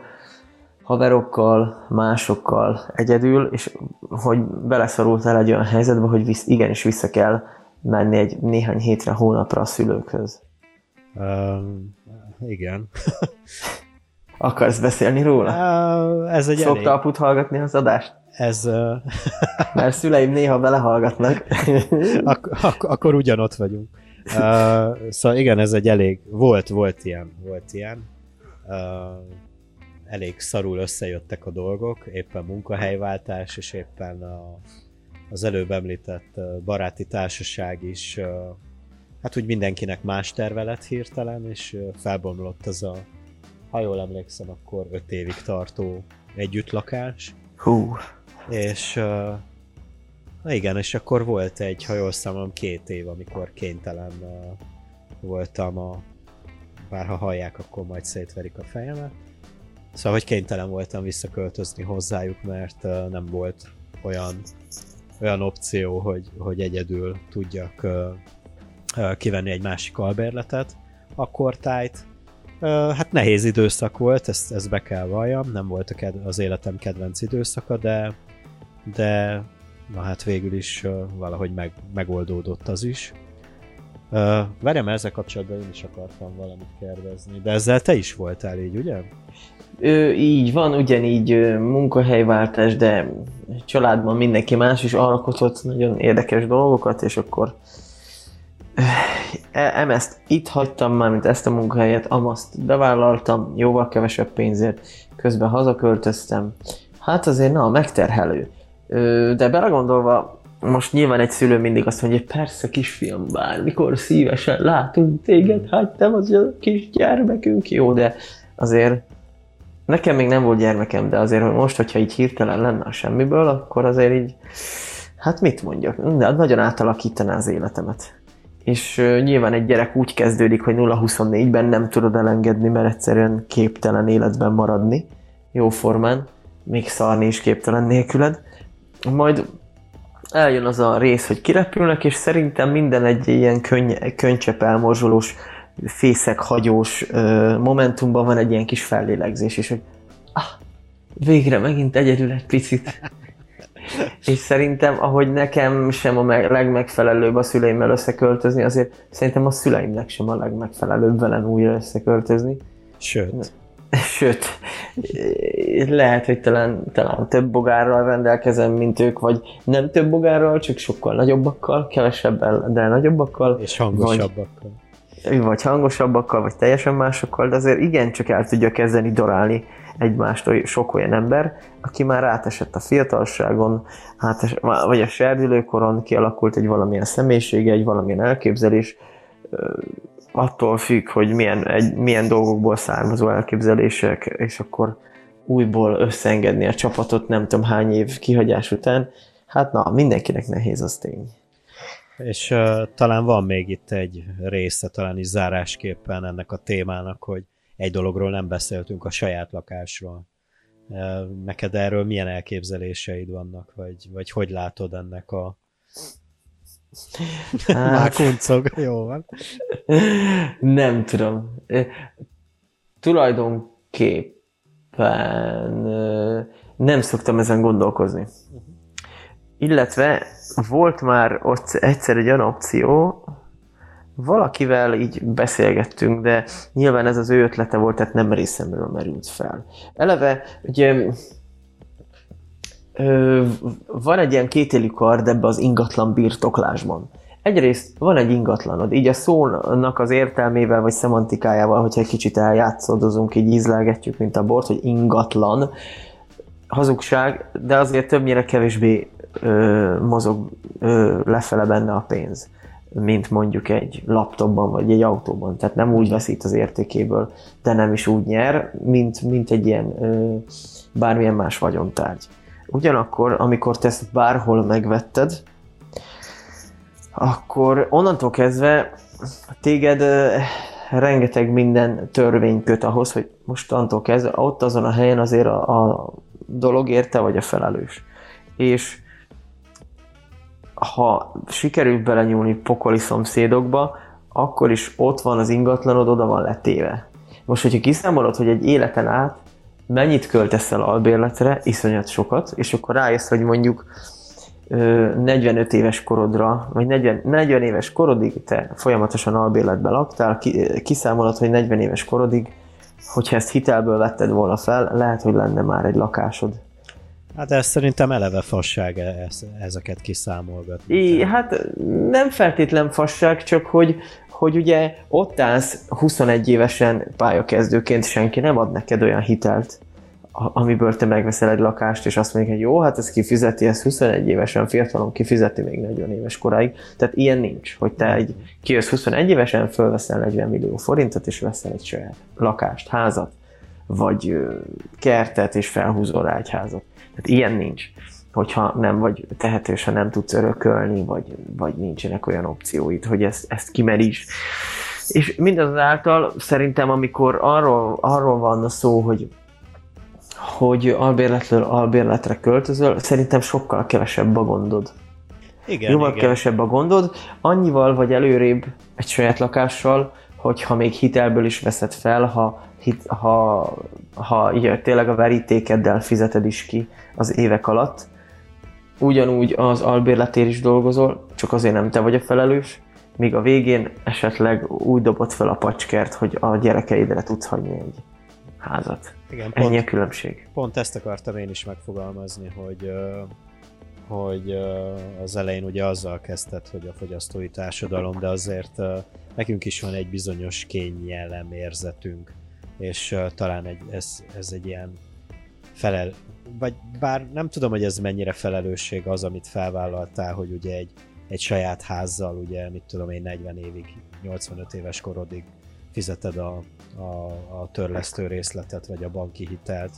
haverokkal, 0.94 1.86
másokkal 1.90 2.80
egyedül, 2.96 3.46
és 3.52 3.78
hogy 4.10 4.40
beleszorultál 4.44 5.38
egy 5.38 5.52
olyan 5.52 5.64
helyzetbe, 5.64 6.08
hogy 6.08 6.26
visz, 6.26 6.48
igenis 6.48 6.84
vissza 6.84 7.10
kell 7.10 7.42
menni 7.82 8.18
egy 8.18 8.38
néhány 8.40 8.80
hétre, 8.80 9.12
hónapra 9.12 9.62
a 9.62 9.66
szülőkhöz. 9.66 10.42
Um, 11.16 11.96
igen. 12.48 12.90
Akarsz 14.38 14.80
beszélni 14.80 15.22
róla? 15.22 15.52
Uh, 15.52 16.36
ez 16.36 16.48
egy 16.48 16.58
Szokta 16.58 16.76
elég... 16.76 16.88
aput 16.88 17.18
hallgatni 17.18 17.60
az 17.60 17.76
adást? 17.76 18.14
Ez... 18.32 18.66
Uh... 18.66 18.92
Mert 19.74 19.96
szüleim 19.96 20.32
néha 20.32 20.60
belehallgatnak. 20.60 21.44
Ak- 22.24 22.64
ak- 22.64 22.84
akkor 22.84 23.16
ugyanott 23.16 23.54
vagyunk. 23.54 23.90
Uh, 24.26 25.10
szóval 25.10 25.38
igen, 25.38 25.60
ez 25.60 25.74
egy 25.74 25.88
elég... 25.88 26.20
Volt, 26.30 26.70
volt 26.70 27.06
ilyen, 27.06 27.32
volt 27.46 27.74
ilyen. 27.74 28.04
Uh, 28.68 29.42
elég 30.14 30.40
szarul 30.40 30.78
összejöttek 30.78 31.46
a 31.46 31.52
dolgok, 31.52 32.06
éppen 32.06 32.44
munkahelyváltás, 32.44 33.58
és 33.58 33.74
éppen 33.74 34.24
a, 34.24 34.60
az 35.30 35.44
előbb 35.44 35.72
említett 35.72 36.40
baráti 36.66 37.06
társaság 37.06 37.84
is, 37.84 38.20
hát 39.22 39.38
úgy 39.38 39.46
mindenkinek 39.46 40.04
más 40.04 40.34
terve 40.34 40.64
lett 40.64 40.84
hirtelen, 40.84 41.50
és 41.50 41.78
felbomlott 41.96 42.66
az 42.66 42.84
a, 42.84 42.96
ha 43.70 43.80
jól 43.80 44.00
emlékszem, 44.00 44.50
akkor 44.50 44.88
öt 44.92 45.12
évig 45.12 45.36
tartó 45.36 46.04
együttlakás. 46.36 47.36
Hú. 47.58 47.96
És 48.50 48.94
na 50.44 50.54
igen, 50.54 50.78
és 50.78 50.94
akkor 50.94 51.26
volt 51.26 51.60
egy, 51.60 51.84
ha 51.84 51.94
jól 51.94 52.12
számolom, 52.12 52.54
két 52.54 52.90
év, 52.90 53.08
amikor 53.08 53.54
kénytelen 53.54 54.12
voltam 55.20 55.78
a 55.78 56.04
bár 56.90 57.06
ha 57.06 57.16
hallják, 57.16 57.60
akkor 57.60 57.86
majd 57.86 58.06
szétverik 58.06 58.58
a 58.58 58.64
fejemet. 58.64 59.33
Szóval, 59.94 60.12
hogy 60.12 60.24
kénytelen 60.24 60.70
voltam 60.70 61.04
visszaköltözni 61.04 61.84
hozzájuk, 61.84 62.44
mert 62.44 62.82
nem 63.10 63.26
volt 63.26 63.68
olyan, 64.02 64.42
olyan 65.22 65.42
opció, 65.42 66.00
hogy, 66.00 66.30
hogy 66.38 66.62
egyedül 66.62 67.18
tudjak 67.30 67.88
kivenni 69.18 69.52
egy 69.52 69.62
másik 69.62 69.98
albérletet. 69.98 70.76
Akkor 71.16 71.58
tájt. 71.58 72.06
Hát 72.70 73.12
nehéz 73.12 73.44
időszak 73.44 73.98
volt, 73.98 74.28
ezt, 74.28 74.52
ezt 74.52 74.70
be 74.70 74.82
kell 74.82 75.06
valljam, 75.06 75.52
nem 75.52 75.68
volt 75.68 75.90
a 75.90 75.96
ked- 75.96 76.26
az 76.26 76.40
életem 76.40 76.78
kedvenc 76.78 77.22
időszaka, 77.22 77.78
de, 77.78 78.14
de 78.96 79.44
na 79.94 80.02
hát 80.02 80.24
végül 80.24 80.54
is 80.54 80.86
valahogy 81.16 81.54
meg, 81.54 81.74
megoldódott 81.94 82.68
az 82.68 82.84
is. 82.84 83.14
Uh, 84.14 84.40
várjam, 84.62 84.88
ezzel 84.88 85.12
kapcsolatban 85.12 85.62
én 85.62 85.70
is 85.72 85.84
akartam 85.84 86.36
valamit 86.36 86.68
kérdezni, 86.80 87.40
de 87.44 87.52
ezzel 87.52 87.80
te 87.80 87.94
is 87.94 88.16
voltál 88.16 88.60
így, 88.60 88.76
ugye? 88.76 89.02
Ö, 89.80 90.12
így 90.12 90.54
van, 90.54 90.74
ugyanígy 90.74 91.58
munkahelyváltás, 91.60 92.76
de 92.76 93.14
családban 93.66 94.16
mindenki 94.16 94.56
más 94.56 94.84
is 94.84 94.94
alkotott 94.94 95.64
nagyon 95.64 96.00
érdekes 96.00 96.48
dolgokat, 96.48 97.02
és 97.02 97.18
akkor 97.18 97.56
em 99.52 99.90
ezt 99.90 100.22
itt 100.28 100.48
hagytam 100.48 100.94
már, 100.94 101.10
mint 101.10 101.26
ezt 101.26 101.48
a 101.48 101.52
munkahelyet, 101.52 102.06
amaszt 102.06 102.66
bevállaltam, 102.66 103.54
jóval 103.56 103.88
kevesebb 103.88 104.32
pénzért, 104.32 104.88
közben 105.16 105.50
hazaköltöztem. 105.50 106.54
Hát 107.00 107.28
azért 107.28 107.54
na, 107.54 107.70
megterhelő. 107.70 108.50
De 109.36 109.50
belegondolva, 109.50 110.42
most 110.64 110.94
nyilván 110.94 111.20
egy 111.20 111.32
szülő 111.32 111.58
mindig 111.58 111.88
azt 111.88 112.02
mondja, 112.02 112.20
hogy 112.20 112.38
persze 112.38 112.70
kisfiam, 112.70 113.26
bármikor 113.32 113.98
szívesen 113.98 114.62
látunk 114.62 115.24
téged, 115.24 115.70
hát 115.70 115.98
te 115.98 116.08
az 116.08 116.32
a 116.32 116.58
kis 116.60 116.90
gyermekünk, 116.90 117.70
jó, 117.70 117.94
de 117.94 118.16
azért 118.56 119.02
nekem 119.86 120.16
még 120.16 120.28
nem 120.28 120.44
volt 120.44 120.60
gyermekem, 120.60 121.10
de 121.10 121.20
azért 121.20 121.44
hogy 121.44 121.54
most, 121.54 121.76
hogyha 121.76 122.00
így 122.00 122.14
hirtelen 122.14 122.62
lenne 122.62 122.84
a 122.84 122.92
semmiből, 122.92 123.48
akkor 123.48 123.86
azért 123.86 124.14
így, 124.14 124.36
hát 125.18 125.42
mit 125.42 125.64
mondjak, 125.64 125.96
de 126.18 126.32
nagyon 126.32 126.60
átalakítaná 126.60 127.36
az 127.36 127.48
életemet. 127.48 128.22
És 128.64 128.96
nyilván 129.24 129.54
egy 129.54 129.66
gyerek 129.66 129.96
úgy 129.96 130.14
kezdődik, 130.14 130.62
hogy 130.62 130.76
0-24-ben 130.78 131.66
nem 131.66 131.90
tudod 131.90 132.16
elengedni, 132.16 132.70
mert 132.70 132.94
egyszerűen 132.94 133.46
képtelen 133.48 134.08
életben 134.08 134.52
maradni, 134.52 135.06
jó 135.52 135.70
formán, 135.70 136.28
még 136.64 136.88
szarni 136.88 137.26
is 137.26 137.42
képtelen 137.42 137.84
nélküled. 137.84 138.42
Majd 139.12 139.46
eljön 140.36 140.66
az 140.66 140.80
a 140.80 140.98
rész, 140.98 141.28
hogy 141.28 141.42
kirepülnek, 141.42 142.04
és 142.04 142.14
szerintem 142.14 142.70
minden 142.70 143.06
egy 143.06 143.28
ilyen 143.28 143.62
könny- 143.62 144.16
könycsepp 144.16 144.62
elmorzsolós, 144.62 145.36
fészek 145.86 146.40
hagyós 146.40 147.10
ö, 147.12 147.58
momentumban 147.58 148.26
van 148.26 148.38
egy 148.38 148.52
ilyen 148.52 148.66
kis 148.66 148.84
fellélegzés, 148.84 149.58
és 149.58 149.70
hogy 149.70 149.82
ah, 150.34 150.44
végre 151.14 151.58
megint 151.58 151.96
egyedül 151.96 152.32
egy 152.32 152.46
picit. 152.46 153.02
és 154.26 154.38
szerintem, 154.38 154.98
ahogy 155.00 155.34
nekem 155.34 155.92
sem 155.92 156.18
a 156.18 156.24
me- 156.24 156.50
legmegfelelőbb 156.50 157.36
a 157.36 157.44
szüleimmel 157.44 157.90
összeköltözni, 157.90 158.64
azért 158.64 159.06
szerintem 159.10 159.46
a 159.46 159.52
szüleimnek 159.52 160.10
sem 160.10 160.30
a 160.30 160.36
legmegfelelőbb 160.36 161.20
velem 161.20 161.46
újra 161.46 161.74
összeköltözni. 161.74 162.58
Sőt. 162.98 163.52
Sőt, 163.94 164.46
lehet, 165.90 166.26
hogy 166.26 166.42
talán, 166.42 166.84
talán 166.94 167.30
több 167.30 167.46
bogárral 167.46 168.06
rendelkezem, 168.06 168.72
mint 168.72 169.00
ők, 169.00 169.20
vagy 169.20 169.42
nem 169.64 169.92
több 169.92 170.10
bogárral, 170.10 170.60
csak 170.60 170.78
sokkal 170.78 171.16
nagyobbakkal, 171.16 171.88
kevesebbel, 171.88 172.66
de 172.70 172.88
nagyobbakkal. 172.88 173.60
És 173.62 173.78
hangosabbakkal. 173.78 174.72
Vagy, 175.24 175.42
vagy 175.42 175.62
hangosabbakkal, 175.62 176.42
vagy 176.42 176.56
teljesen 176.56 176.94
másokkal, 176.94 177.50
de 177.50 177.56
azért 177.56 177.80
igencsak 177.80 178.30
el 178.30 178.48
tudja 178.48 178.72
kezdeni 178.72 179.12
dorálni 179.12 179.66
egymást 179.98 180.50
sok 180.66 180.94
olyan 180.94 181.14
ember, 181.14 181.58
aki 181.82 182.04
már 182.04 182.24
átesett 182.24 182.76
a 182.76 182.80
fiatalságon, 182.80 183.86
átes, 184.18 184.56
vagy 184.62 185.02
a 185.02 185.08
serdülőkoron, 185.08 186.04
kialakult 186.04 186.56
egy 186.56 186.68
valamilyen 186.68 187.06
személyisége, 187.06 187.72
egy 187.72 187.84
valamilyen 187.84 188.22
elképzelés, 188.22 188.98
attól 190.34 190.78
függ, 190.78 191.10
hogy 191.10 191.34
milyen, 191.34 191.68
egy, 191.68 191.94
milyen 191.94 192.28
dolgokból 192.28 192.76
származó 192.76 193.30
elképzelések, 193.30 194.26
és 194.38 194.60
akkor 194.60 194.98
újból 195.46 196.00
összeengedni 196.00 196.68
a 196.68 196.74
csapatot 196.74 197.28
nem 197.28 197.48
tudom 197.48 197.66
hány 197.66 197.94
év 197.94 198.20
kihagyás 198.20 198.72
után, 198.72 199.10
hát 199.46 199.72
na, 199.72 199.92
mindenkinek 199.92 200.48
nehéz 200.48 200.82
az 200.82 200.98
tény. 200.98 201.30
És 202.18 202.52
uh, 202.52 202.88
talán 202.96 203.26
van 203.26 203.44
még 203.44 203.70
itt 203.70 203.92
egy 203.92 204.24
része, 204.42 204.88
talán 204.88 205.18
is 205.18 205.28
zárásképpen 205.28 206.26
ennek 206.26 206.52
a 206.52 206.58
témának, 206.58 207.24
hogy 207.24 207.44
egy 207.76 207.92
dologról 207.92 208.30
nem 208.30 208.48
beszéltünk, 208.48 209.06
a 209.06 209.10
saját 209.10 209.52
lakásról. 209.52 210.28
Uh, 210.88 211.30
neked 211.46 211.76
erről 211.76 212.04
milyen 212.04 212.28
elképzeléseid 212.28 213.30
vannak, 213.30 213.74
vagy, 213.76 214.08
vagy 214.12 214.30
hogy 214.30 214.50
látod 214.50 214.94
ennek 214.94 215.32
a 215.32 215.58
Hát, 217.68 217.92
Már 217.92 218.14
kuncog, 218.14 218.68
jó 218.76 219.06
van. 219.06 219.26
Nem 220.60 221.06
tudom. 221.06 221.56
Tulajdonképpen 223.00 225.74
nem 226.76 227.02
szoktam 227.02 227.40
ezen 227.40 227.62
gondolkozni. 227.62 228.28
Illetve 229.58 230.26
volt 230.70 231.02
már 231.02 231.40
ott 231.44 231.70
egyszer 231.70 232.18
egy 232.18 232.26
olyan 232.26 232.42
opció, 232.42 233.18
valakivel 234.16 234.94
így 234.94 235.26
beszélgettünk, 235.26 236.24
de 236.24 236.46
nyilván 236.74 237.06
ez 237.06 237.18
az 237.18 237.30
ő 237.30 237.44
ötlete 237.44 237.78
volt, 237.78 237.96
tehát 237.96 238.14
nem 238.14 238.34
részemről 238.34 238.88
merült 238.88 239.28
fel. 239.28 239.66
Eleve, 239.94 240.44
ugye 240.62 241.06
van 243.88 244.20
egy 244.20 244.32
ilyen 244.32 244.48
kétélű 244.48 244.88
kard 244.88 245.28
ebbe 245.28 245.48
az 245.48 245.58
ingatlan 245.58 246.14
birtoklásban. 246.14 247.10
Egyrészt 247.42 247.98
van 247.98 248.18
egy 248.18 248.32
ingatlanod, 248.32 248.94
így 248.94 249.08
a 249.08 249.14
szónak 249.14 250.00
az 250.00 250.10
értelmével 250.10 250.82
vagy 250.82 250.92
szemantikájával, 250.92 251.82
hogyha 251.82 252.02
egy 252.02 252.08
kicsit 252.08 252.38
eljátszódozunk, 252.38 253.36
így 253.36 253.52
ízlelgetjük, 253.52 254.18
mint 254.18 254.36
a 254.36 254.46
bort, 254.46 254.68
hogy 254.68 254.80
ingatlan, 254.82 255.70
hazugság, 256.68 257.50
de 257.66 257.78
azért 257.78 258.08
többnyire 258.08 258.46
kevésbé 258.46 259.10
ö, 259.42 259.98
mozog 260.02 260.50
ö, 260.80 261.20
lefele 261.26 261.66
benne 261.66 261.94
a 261.94 262.06
pénz, 262.08 262.50
mint 262.90 263.32
mondjuk 263.32 263.70
egy 263.70 264.04
laptopban 264.06 264.72
vagy 264.72 264.92
egy 264.92 265.02
autóban. 265.02 265.58
Tehát 265.58 265.76
nem 265.76 265.94
úgy 265.94 266.10
veszít 266.10 266.44
az 266.44 266.54
értékéből, 266.54 267.32
de 267.64 267.74
nem 267.74 267.94
is 267.94 268.08
úgy 268.08 268.26
nyer, 268.26 268.74
mint, 268.84 269.22
mint 269.22 269.52
egy 269.52 269.68
ilyen 269.68 270.04
ö, 270.04 270.36
bármilyen 270.92 271.34
más 271.34 271.58
vagyontárgy. 271.58 272.28
Ugyanakkor, 272.74 273.36
amikor 273.38 273.78
te 273.78 273.88
ezt 273.88 274.12
bárhol 274.14 274.64
megvetted, 274.66 275.32
akkor 277.12 277.88
onnantól 277.90 278.30
kezdve 278.30 278.94
téged 279.62 280.04
rengeteg 280.90 281.52
minden 281.52 282.10
törvény 282.12 282.64
köt 282.64 282.84
ahhoz, 282.84 283.12
hogy 283.12 283.30
mostantól 283.46 284.02
kezdve 284.02 284.32
ott 284.36 284.62
azon 284.62 284.84
a 284.84 284.92
helyen 284.92 285.20
azért 285.20 285.46
a, 285.46 285.92
a 285.92 286.10
dolog 286.46 286.90
érte 286.90 287.20
vagy 287.20 287.38
a 287.38 287.42
felelős. 287.42 288.04
És 288.58 289.02
ha 290.74 291.34
sikerül 291.48 292.04
belenyúlni 292.04 292.54
pokoli 292.54 292.98
szomszédokba, 292.98 293.98
akkor 294.30 294.72
is 294.72 294.94
ott 294.98 295.22
van 295.22 295.40
az 295.40 295.50
ingatlanod, 295.50 296.08
oda 296.08 296.26
van 296.26 296.42
letéve. 296.42 297.10
Most, 297.46 297.62
hogyha 297.62 297.80
kiszámolod, 297.80 298.36
hogy 298.36 298.48
egy 298.48 298.66
életen 298.66 299.08
át 299.08 299.43
mennyit 299.86 300.28
költesz 300.28 300.72
el 300.72 300.82
albérletre, 300.82 301.60
iszonyat 301.64 302.08
sokat, 302.08 302.52
és 302.56 302.74
akkor 302.74 302.96
rájössz, 302.96 303.28
hogy 303.28 303.42
mondjuk 303.42 303.86
45 304.68 305.74
éves 305.74 306.04
korodra, 306.04 306.70
vagy 306.74 306.88
40, 306.88 307.22
40 307.24 307.62
éves 307.62 307.92
korodig 307.92 308.44
te 308.44 308.72
folyamatosan 308.76 309.36
albérletbe 309.36 309.90
laktál, 309.90 310.40
kiszámolod, 310.84 311.38
hogy 311.38 311.50
40 311.50 311.80
éves 311.80 312.06
korodig, 312.06 312.52
hogyha 313.14 313.36
ezt 313.36 313.50
hitelből 313.50 313.98
vetted 313.98 314.30
volna 314.30 314.58
fel, 314.58 314.92
lehet, 314.94 315.22
hogy 315.22 315.34
lenne 315.34 315.62
már 315.62 315.86
egy 315.86 315.96
lakásod. 315.96 316.54
Hát 317.38 317.52
ez 317.52 317.66
szerintem 317.66 318.12
eleve 318.12 318.42
fasság 318.42 318.98
e- 318.98 319.28
ezeket 319.60 320.02
kiszámolgatni. 320.02 320.96
I, 320.96 321.24
hát 321.24 321.68
nem 322.10 322.30
feltétlen 322.30 322.92
fasság, 322.92 323.44
csak 323.44 323.66
hogy, 323.66 323.96
hogy 324.34 324.56
ugye 324.56 324.96
ott 325.08 325.40
állsz 325.40 325.86
21 325.88 326.50
évesen 326.50 327.08
pályakezdőként, 327.18 328.06
senki 328.06 328.40
nem 328.40 328.58
ad 328.58 328.72
neked 328.72 329.02
olyan 329.02 329.22
hitelt, 329.22 329.80
amiből 330.32 330.96
te 330.96 331.06
megveszel 331.06 331.50
egy 331.50 331.60
lakást, 331.60 332.06
és 332.06 332.18
azt 332.18 332.34
mondják, 332.34 332.56
hogy 332.56 332.66
jó, 332.66 332.80
hát 332.80 332.98
ez 332.98 333.12
kifizeti, 333.12 333.66
ez 333.66 333.84
21 333.84 334.28
évesen, 334.28 334.68
fiatalon 334.68 335.12
kifizeti 335.12 335.62
még 335.62 335.80
40 335.80 336.12
éves 336.12 336.38
koráig. 336.38 336.76
Tehát 336.98 337.16
ilyen 337.16 337.38
nincs, 337.38 337.76
hogy 337.80 337.92
te 337.92 338.14
egy, 338.14 338.36
kijössz 338.64 338.90
21 338.90 339.30
évesen, 339.30 339.70
fölveszel 339.70 340.20
40 340.20 340.50
millió 340.50 340.78
forintot, 340.78 341.28
és 341.28 341.40
veszel 341.40 341.72
egy 341.72 341.86
saját 341.86 342.16
lakást, 342.36 342.88
házat, 342.88 343.32
vagy 343.86 344.38
kertet, 345.00 345.56
és 345.56 345.68
felhúzol 345.68 346.24
rá 346.24 346.38
egy 346.38 346.50
házat. 346.50 346.84
Tehát 346.96 347.28
ilyen 347.28 347.52
nincs 347.52 347.84
hogyha 348.34 348.74
nem 348.80 349.00
vagy 349.00 349.26
tehetős, 349.38 349.84
ha 349.84 349.92
nem 349.92 350.10
tudsz 350.10 350.34
örökölni, 350.34 351.04
vagy, 351.04 351.36
vagy 351.58 351.74
nincsenek 351.74 352.28
olyan 352.28 352.46
opcióid, 352.46 353.06
hogy 353.06 353.24
ezt, 353.24 353.46
ezt 353.48 353.72
kimeríts. 353.72 354.26
És 355.08 355.36
mindazáltal 355.36 356.34
szerintem, 356.38 356.90
amikor 356.90 357.38
arról, 357.42 357.98
arról 358.02 358.38
van 358.38 358.64
a 358.64 358.70
szó, 358.70 359.00
hogy 359.00 359.30
hogy 360.36 360.90
albérletről 360.90 361.64
albérletre 361.64 362.40
költözöl, 362.40 363.00
szerintem 363.00 363.42
sokkal 363.42 363.86
kevesebb 363.86 364.38
a 364.38 364.44
gondod. 364.44 364.92
Igen, 365.66 365.92
Jóval 365.92 366.08
igen. 366.10 366.20
kevesebb 366.20 366.60
a 366.60 366.66
gondod, 366.66 367.12
annyival 367.42 367.96
vagy 367.96 368.14
előrébb 368.14 368.66
egy 368.96 369.08
saját 369.08 369.40
lakással, 369.40 370.14
hogyha 370.36 370.76
még 370.76 370.92
hitelből 370.92 371.46
is 371.46 371.60
veszed 371.60 371.94
fel, 371.94 372.26
ha, 372.26 372.62
hit, 372.80 373.06
ha, 373.08 373.74
ha 374.16 374.52
ja, 374.52 374.82
tényleg 374.82 375.10
a 375.10 375.16
verítékeddel 375.16 376.02
fizeted 376.02 376.46
is 376.46 376.66
ki 376.66 376.88
az 377.16 377.38
évek 377.38 377.68
alatt. 377.68 378.08
Ugyanúgy 379.00 379.54
az 379.58 379.82
albérletért 379.82 380.48
is 380.48 380.62
dolgozol, 380.62 381.26
csak 381.36 381.54
azért 381.54 381.74
nem 381.74 381.92
te 381.92 382.00
vagy 382.00 382.16
a 382.16 382.20
felelős, 382.20 382.82
míg 383.18 383.36
a 383.36 383.42
végén 383.42 383.92
esetleg 384.04 384.72
úgy 384.72 385.02
dobod 385.02 385.32
fel 385.32 385.50
a 385.50 385.56
pacskert, 385.56 386.14
hogy 386.14 386.38
a 386.40 386.58
gyerekeidre 386.58 387.24
tudsz 387.24 387.46
hagyni 387.46 387.72
egy 387.80 387.96
házat. 388.58 389.14
Igen, 389.30 389.52
Ennyi 389.54 389.68
pont, 389.68 389.80
a 389.80 389.84
különbség. 389.84 390.48
pont 390.54 390.78
ezt 390.78 390.96
akartam 390.96 391.38
én 391.38 391.50
is 391.50 391.66
megfogalmazni, 391.66 392.52
hogy 392.56 392.92
hogy 394.08 394.52
az 395.24 395.36
elején 395.36 395.64
ugye 395.64 395.86
azzal 395.86 396.20
kezdted, 396.20 396.68
hogy 396.68 396.88
a 396.88 396.94
fogyasztói 396.94 397.50
társadalom, 397.50 398.20
de 398.20 398.28
azért 398.28 398.82
nekünk 399.36 399.66
is 399.66 399.82
van 399.82 399.94
egy 399.94 400.10
bizonyos 400.10 400.66
kényelem 400.66 401.52
érzetünk, 401.52 402.34
és 402.78 403.16
talán 403.36 403.66
egy, 403.66 403.78
ez, 403.90 404.24
ez 404.38 404.52
egy 404.52 404.66
ilyen 404.66 404.92
felel, 405.72 406.12
vagy 406.60 406.74
bár 407.00 407.28
nem 407.34 407.50
tudom, 407.50 407.70
hogy 407.70 407.84
ez 407.84 407.98
mennyire 407.98 408.32
felelősség 408.32 409.08
az, 409.08 409.24
amit 409.24 409.48
felvállaltál, 409.48 410.34
hogy 410.34 410.52
ugye 410.52 410.76
egy, 410.76 410.92
egy 411.28 411.40
saját 411.40 411.82
házzal, 411.82 412.36
ugye 412.36 412.70
mit 412.70 412.84
tudom 412.88 413.10
én 413.10 413.22
40 413.22 413.58
évig, 413.58 413.86
85 414.22 414.74
éves 414.74 415.02
korodig 415.02 415.44
fizeted 415.92 416.38
a, 416.38 416.62
a, 416.96 417.26
a 417.62 417.70
törlesztő 417.72 418.28
részletet, 418.28 418.88
vagy 418.88 419.04
a 419.04 419.10
banki 419.10 419.48
hitelt, 419.48 419.94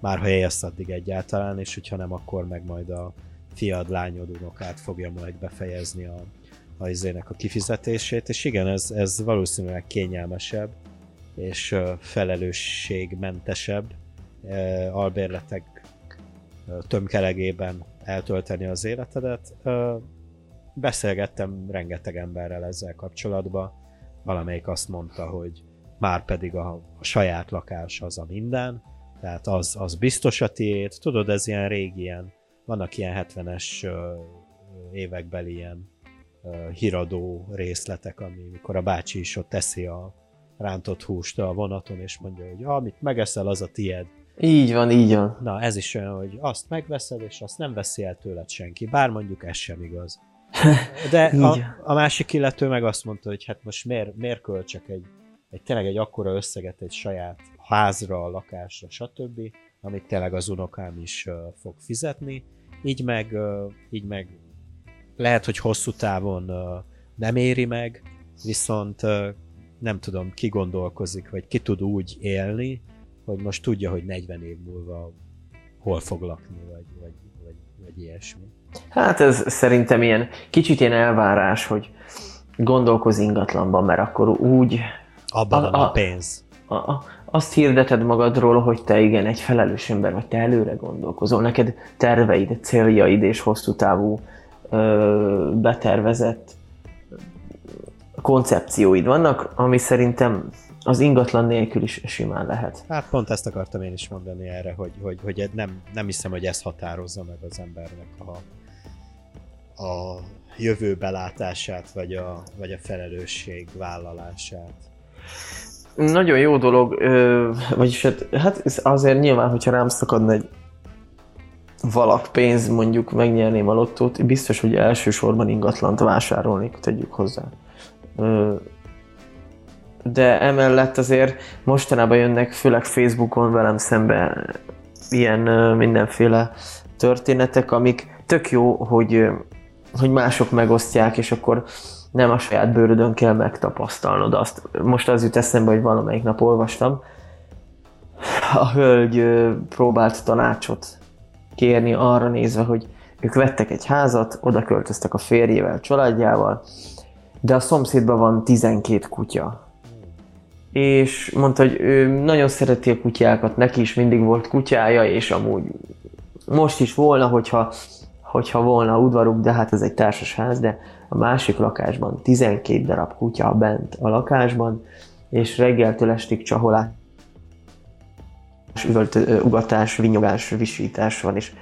már 0.00 0.18
ha 0.18 0.28
élsz 0.28 0.62
addig 0.62 0.90
egyáltalán, 0.90 1.58
és 1.58 1.74
hogyha 1.74 1.96
nem, 1.96 2.12
akkor 2.12 2.46
meg 2.46 2.64
majd 2.64 2.90
a 2.90 3.12
fiad, 3.54 3.90
lányod, 3.90 4.30
unokát 4.40 4.80
fogja 4.80 5.10
majd 5.10 5.34
befejezni 5.34 6.04
a, 6.04 6.16
a 6.76 6.88
izének 6.88 7.30
a 7.30 7.34
kifizetését, 7.34 8.28
és 8.28 8.44
igen, 8.44 8.66
ez, 8.66 8.90
ez 8.90 9.22
valószínűleg 9.24 9.86
kényelmesebb, 9.86 10.70
és 11.34 11.76
felelősségmentesebb 11.98 13.94
albérletek 14.92 15.77
tömkelegében 16.88 17.84
eltölteni 17.98 18.66
az 18.66 18.84
életedet. 18.84 19.54
Beszélgettem 20.74 21.70
rengeteg 21.70 22.16
emberrel 22.16 22.64
ezzel 22.64 22.94
kapcsolatban, 22.94 23.72
valamelyik 24.24 24.68
azt 24.68 24.88
mondta, 24.88 25.28
hogy 25.28 25.64
már 25.98 26.24
pedig 26.24 26.54
a, 26.54 26.72
a 26.98 27.04
saját 27.04 27.50
lakás 27.50 28.00
az 28.00 28.18
a 28.18 28.26
minden, 28.28 28.82
tehát 29.20 29.46
az, 29.46 29.76
az 29.78 29.94
biztos 29.94 30.40
a 30.40 30.48
tiéd. 30.48 30.92
Tudod, 31.00 31.28
ez 31.28 31.46
ilyen 31.46 31.68
régi 31.68 32.00
ilyen, 32.00 32.32
vannak 32.64 32.96
ilyen 32.96 33.26
70-es 33.26 33.84
ö, 33.84 34.14
évekbeli 34.92 35.54
ilyen 35.54 35.88
híradó 36.72 37.48
részletek, 37.50 38.20
ami, 38.20 38.42
mikor 38.50 38.76
a 38.76 38.82
bácsi 38.82 39.18
is 39.18 39.36
ott 39.36 39.48
teszi 39.48 39.86
a 39.86 40.14
rántott 40.58 41.02
húst 41.02 41.38
a 41.38 41.52
vonaton, 41.52 42.00
és 42.00 42.18
mondja, 42.18 42.48
hogy 42.48 42.64
amit 42.64 43.02
megeszel, 43.02 43.46
az 43.46 43.62
a 43.62 43.66
tied. 43.66 44.06
Így 44.40 44.72
van, 44.72 44.90
így 44.90 45.14
van. 45.14 45.38
Na, 45.42 45.60
ez 45.60 45.76
is 45.76 45.94
olyan, 45.94 46.16
hogy 46.16 46.38
azt 46.40 46.68
megveszed, 46.68 47.20
és 47.20 47.40
azt 47.40 47.58
nem 47.58 47.72
veszi 47.72 48.04
el 48.04 48.16
tőled 48.16 48.48
senki. 48.48 48.86
Bár 48.86 49.10
mondjuk 49.10 49.44
ez 49.44 49.56
sem 49.56 49.82
igaz. 49.82 50.20
De 51.10 51.24
a, 51.24 51.58
a 51.84 51.94
másik 51.94 52.32
illető 52.32 52.68
meg 52.68 52.84
azt 52.84 53.04
mondta, 53.04 53.28
hogy 53.28 53.44
hát 53.44 53.64
most 53.64 53.84
miért, 53.84 54.16
miért 54.16 54.40
költsek 54.40 54.88
egy, 54.88 55.04
egy 55.50 55.62
tényleg 55.62 55.86
egy 55.86 55.96
akkora 55.96 56.34
összeget 56.34 56.80
egy 56.80 56.92
saját 56.92 57.40
házra, 57.58 58.28
lakásra, 58.28 58.90
stb., 58.90 59.40
amit 59.80 60.06
tényleg 60.06 60.34
az 60.34 60.48
unokám 60.48 60.98
is 60.98 61.26
uh, 61.26 61.34
fog 61.54 61.74
fizetni. 61.78 62.44
Így 62.82 63.04
meg, 63.04 63.28
uh, 63.32 63.72
így 63.90 64.04
meg 64.04 64.38
lehet, 65.16 65.44
hogy 65.44 65.58
hosszú 65.58 65.92
távon 65.92 66.50
uh, 66.50 66.84
nem 67.14 67.36
éri 67.36 67.64
meg, 67.64 68.02
viszont 68.44 69.02
uh, 69.02 69.28
nem 69.78 70.00
tudom, 70.00 70.32
ki 70.34 70.48
gondolkozik, 70.48 71.30
vagy 71.30 71.46
ki 71.46 71.58
tud 71.58 71.82
úgy 71.82 72.16
élni, 72.20 72.82
hogy 73.34 73.42
most 73.44 73.62
tudja, 73.62 73.90
hogy 73.90 74.04
40 74.04 74.42
év 74.42 74.56
múlva 74.64 75.12
hol 75.78 76.00
fog 76.00 76.22
lakni, 76.22 76.56
vagy, 76.70 76.84
vagy, 77.00 77.12
vagy, 77.44 77.54
vagy 77.84 78.02
ilyesmi. 78.02 78.42
Hát 78.88 79.20
ez 79.20 79.44
szerintem 79.52 80.02
ilyen 80.02 80.28
kicsit 80.50 80.80
ilyen 80.80 80.92
elvárás, 80.92 81.66
hogy 81.66 81.90
gondolkoz 82.56 83.18
ingatlanban, 83.18 83.84
mert 83.84 84.00
akkor 84.00 84.28
úgy 84.28 84.80
Abban 85.26 85.64
A- 85.64 85.78
a, 85.78 85.84
a- 85.84 85.90
pénz. 85.90 86.44
a, 86.66 86.74
a, 86.74 87.02
azt 87.24 87.52
hirdeted 87.52 88.02
magadról, 88.02 88.60
hogy 88.62 88.84
te 88.84 89.00
igen, 89.00 89.26
egy 89.26 89.40
felelős 89.40 89.90
ember 89.90 90.12
vagy, 90.12 90.26
te 90.26 90.38
előre 90.38 90.74
gondolkozol, 90.74 91.40
neked 91.40 91.74
terveid, 91.96 92.58
céljaid 92.62 93.22
és 93.22 93.40
hosszú 93.40 93.74
távú 93.74 94.18
ö, 94.70 95.50
betervezett 95.54 96.56
koncepcióid 98.22 99.04
vannak, 99.06 99.52
ami 99.54 99.78
szerintem 99.78 100.48
az 100.88 101.00
ingatlan 101.00 101.44
nélkül 101.44 101.82
is 101.82 102.00
simán 102.04 102.46
lehet. 102.46 102.84
Hát 102.88 103.08
pont 103.08 103.30
ezt 103.30 103.46
akartam 103.46 103.82
én 103.82 103.92
is 103.92 104.08
mondani 104.08 104.48
erre, 104.48 104.74
hogy, 104.76 104.90
hogy, 105.02 105.18
hogy 105.22 105.50
nem, 105.54 105.82
nem 105.94 106.06
hiszem, 106.06 106.30
hogy 106.30 106.44
ez 106.44 106.62
határozza 106.62 107.24
meg 107.24 107.36
az 107.50 107.58
embernek 107.58 108.06
a, 108.18 108.30
a 109.84 110.20
jövő 110.58 110.94
belátását, 110.94 111.90
vagy 111.90 112.14
a, 112.14 112.42
vagy 112.58 112.72
a 112.72 112.78
felelősség 112.78 113.68
vállalását. 113.76 114.72
Nagyon 115.94 116.38
jó 116.38 116.56
dolog, 116.56 117.02
vagyis 117.76 118.02
hát, 118.02 118.28
hát 118.32 118.62
azért 118.82 119.20
nyilván, 119.20 119.50
hogyha 119.50 119.70
rám 119.70 119.88
szakadna 119.88 120.32
egy 120.32 120.48
valak 121.92 122.28
pénz, 122.32 122.68
mondjuk 122.68 123.10
megnyerném 123.10 123.68
a 123.68 123.74
lottót, 123.74 124.26
biztos, 124.26 124.60
hogy 124.60 124.74
elsősorban 124.74 125.48
ingatlant 125.48 126.00
vásárolnék, 126.00 126.78
tegyük 126.80 127.12
hozzá. 127.12 127.42
De 130.12 130.40
emellett 130.40 130.98
azért 130.98 131.34
mostanában 131.64 132.16
jönnek, 132.16 132.52
főleg 132.52 132.84
Facebookon 132.84 133.52
velem 133.52 133.78
szembe 133.78 134.46
ilyen 135.10 135.40
mindenféle 135.76 136.52
történetek, 136.96 137.72
amik 137.72 138.22
tök 138.26 138.50
jó, 138.50 138.74
hogy, 138.74 139.26
hogy 140.00 140.10
mások 140.10 140.50
megosztják, 140.50 141.16
és 141.16 141.32
akkor 141.32 141.64
nem 142.10 142.30
a 142.30 142.38
saját 142.38 142.72
bőrödön 142.72 143.14
kell 143.14 143.32
megtapasztalnod 143.32 144.34
azt. 144.34 144.62
Most 144.82 145.08
az 145.08 145.22
jut 145.22 145.36
eszembe, 145.36 145.70
hogy 145.70 145.82
valamelyik 145.82 146.22
nap 146.22 146.40
olvastam. 146.40 147.00
A 148.54 148.70
hölgy 148.70 149.24
próbált 149.68 150.24
tanácsot 150.24 150.86
kérni 151.54 151.94
arra 151.94 152.28
nézve, 152.28 152.62
hogy 152.62 152.86
ők 153.20 153.34
vettek 153.34 153.70
egy 153.70 153.84
házat, 153.84 154.38
oda 154.40 154.62
költöztek 154.62 155.14
a 155.14 155.18
férjével, 155.18 155.80
családjával, 155.80 156.62
de 157.40 157.54
a 157.54 157.60
szomszédban 157.60 158.18
van 158.18 158.44
12 158.44 159.06
kutya. 159.08 159.67
És 160.72 161.30
mondta, 161.30 161.62
hogy 161.62 161.80
ő 161.80 162.06
nagyon 162.06 162.48
szereti 162.48 162.90
a 162.90 163.00
kutyákat, 163.00 163.56
neki 163.56 163.80
is 163.80 163.94
mindig 163.94 164.20
volt 164.20 164.48
kutyája, 164.48 165.04
és 165.04 165.30
amúgy 165.30 165.62
most 166.46 166.80
is 166.80 166.94
volna, 166.94 167.26
hogyha, 167.26 167.72
hogyha 168.22 168.62
volna 168.62 168.98
udvaruk, 168.98 169.40
de 169.40 169.52
hát 169.52 169.72
ez 169.72 169.82
egy 169.82 169.94
társasház, 169.94 170.60
de 170.60 170.78
a 171.08 171.16
másik 171.16 171.58
lakásban 171.58 172.22
12 172.22 172.84
darab 172.84 173.14
kutya 173.14 173.54
bent 173.54 173.96
a 174.00 174.08
lakásban, 174.08 174.84
és 175.30 175.58
reggeltől 175.58 176.10
estig 176.10 176.42
csaholás, 176.42 176.88
üvölt, 178.88 179.18
ugatás, 179.42 179.96
vinyogás, 179.96 180.48
visítás 180.48 181.20
van, 181.20 181.36
és 181.36 181.52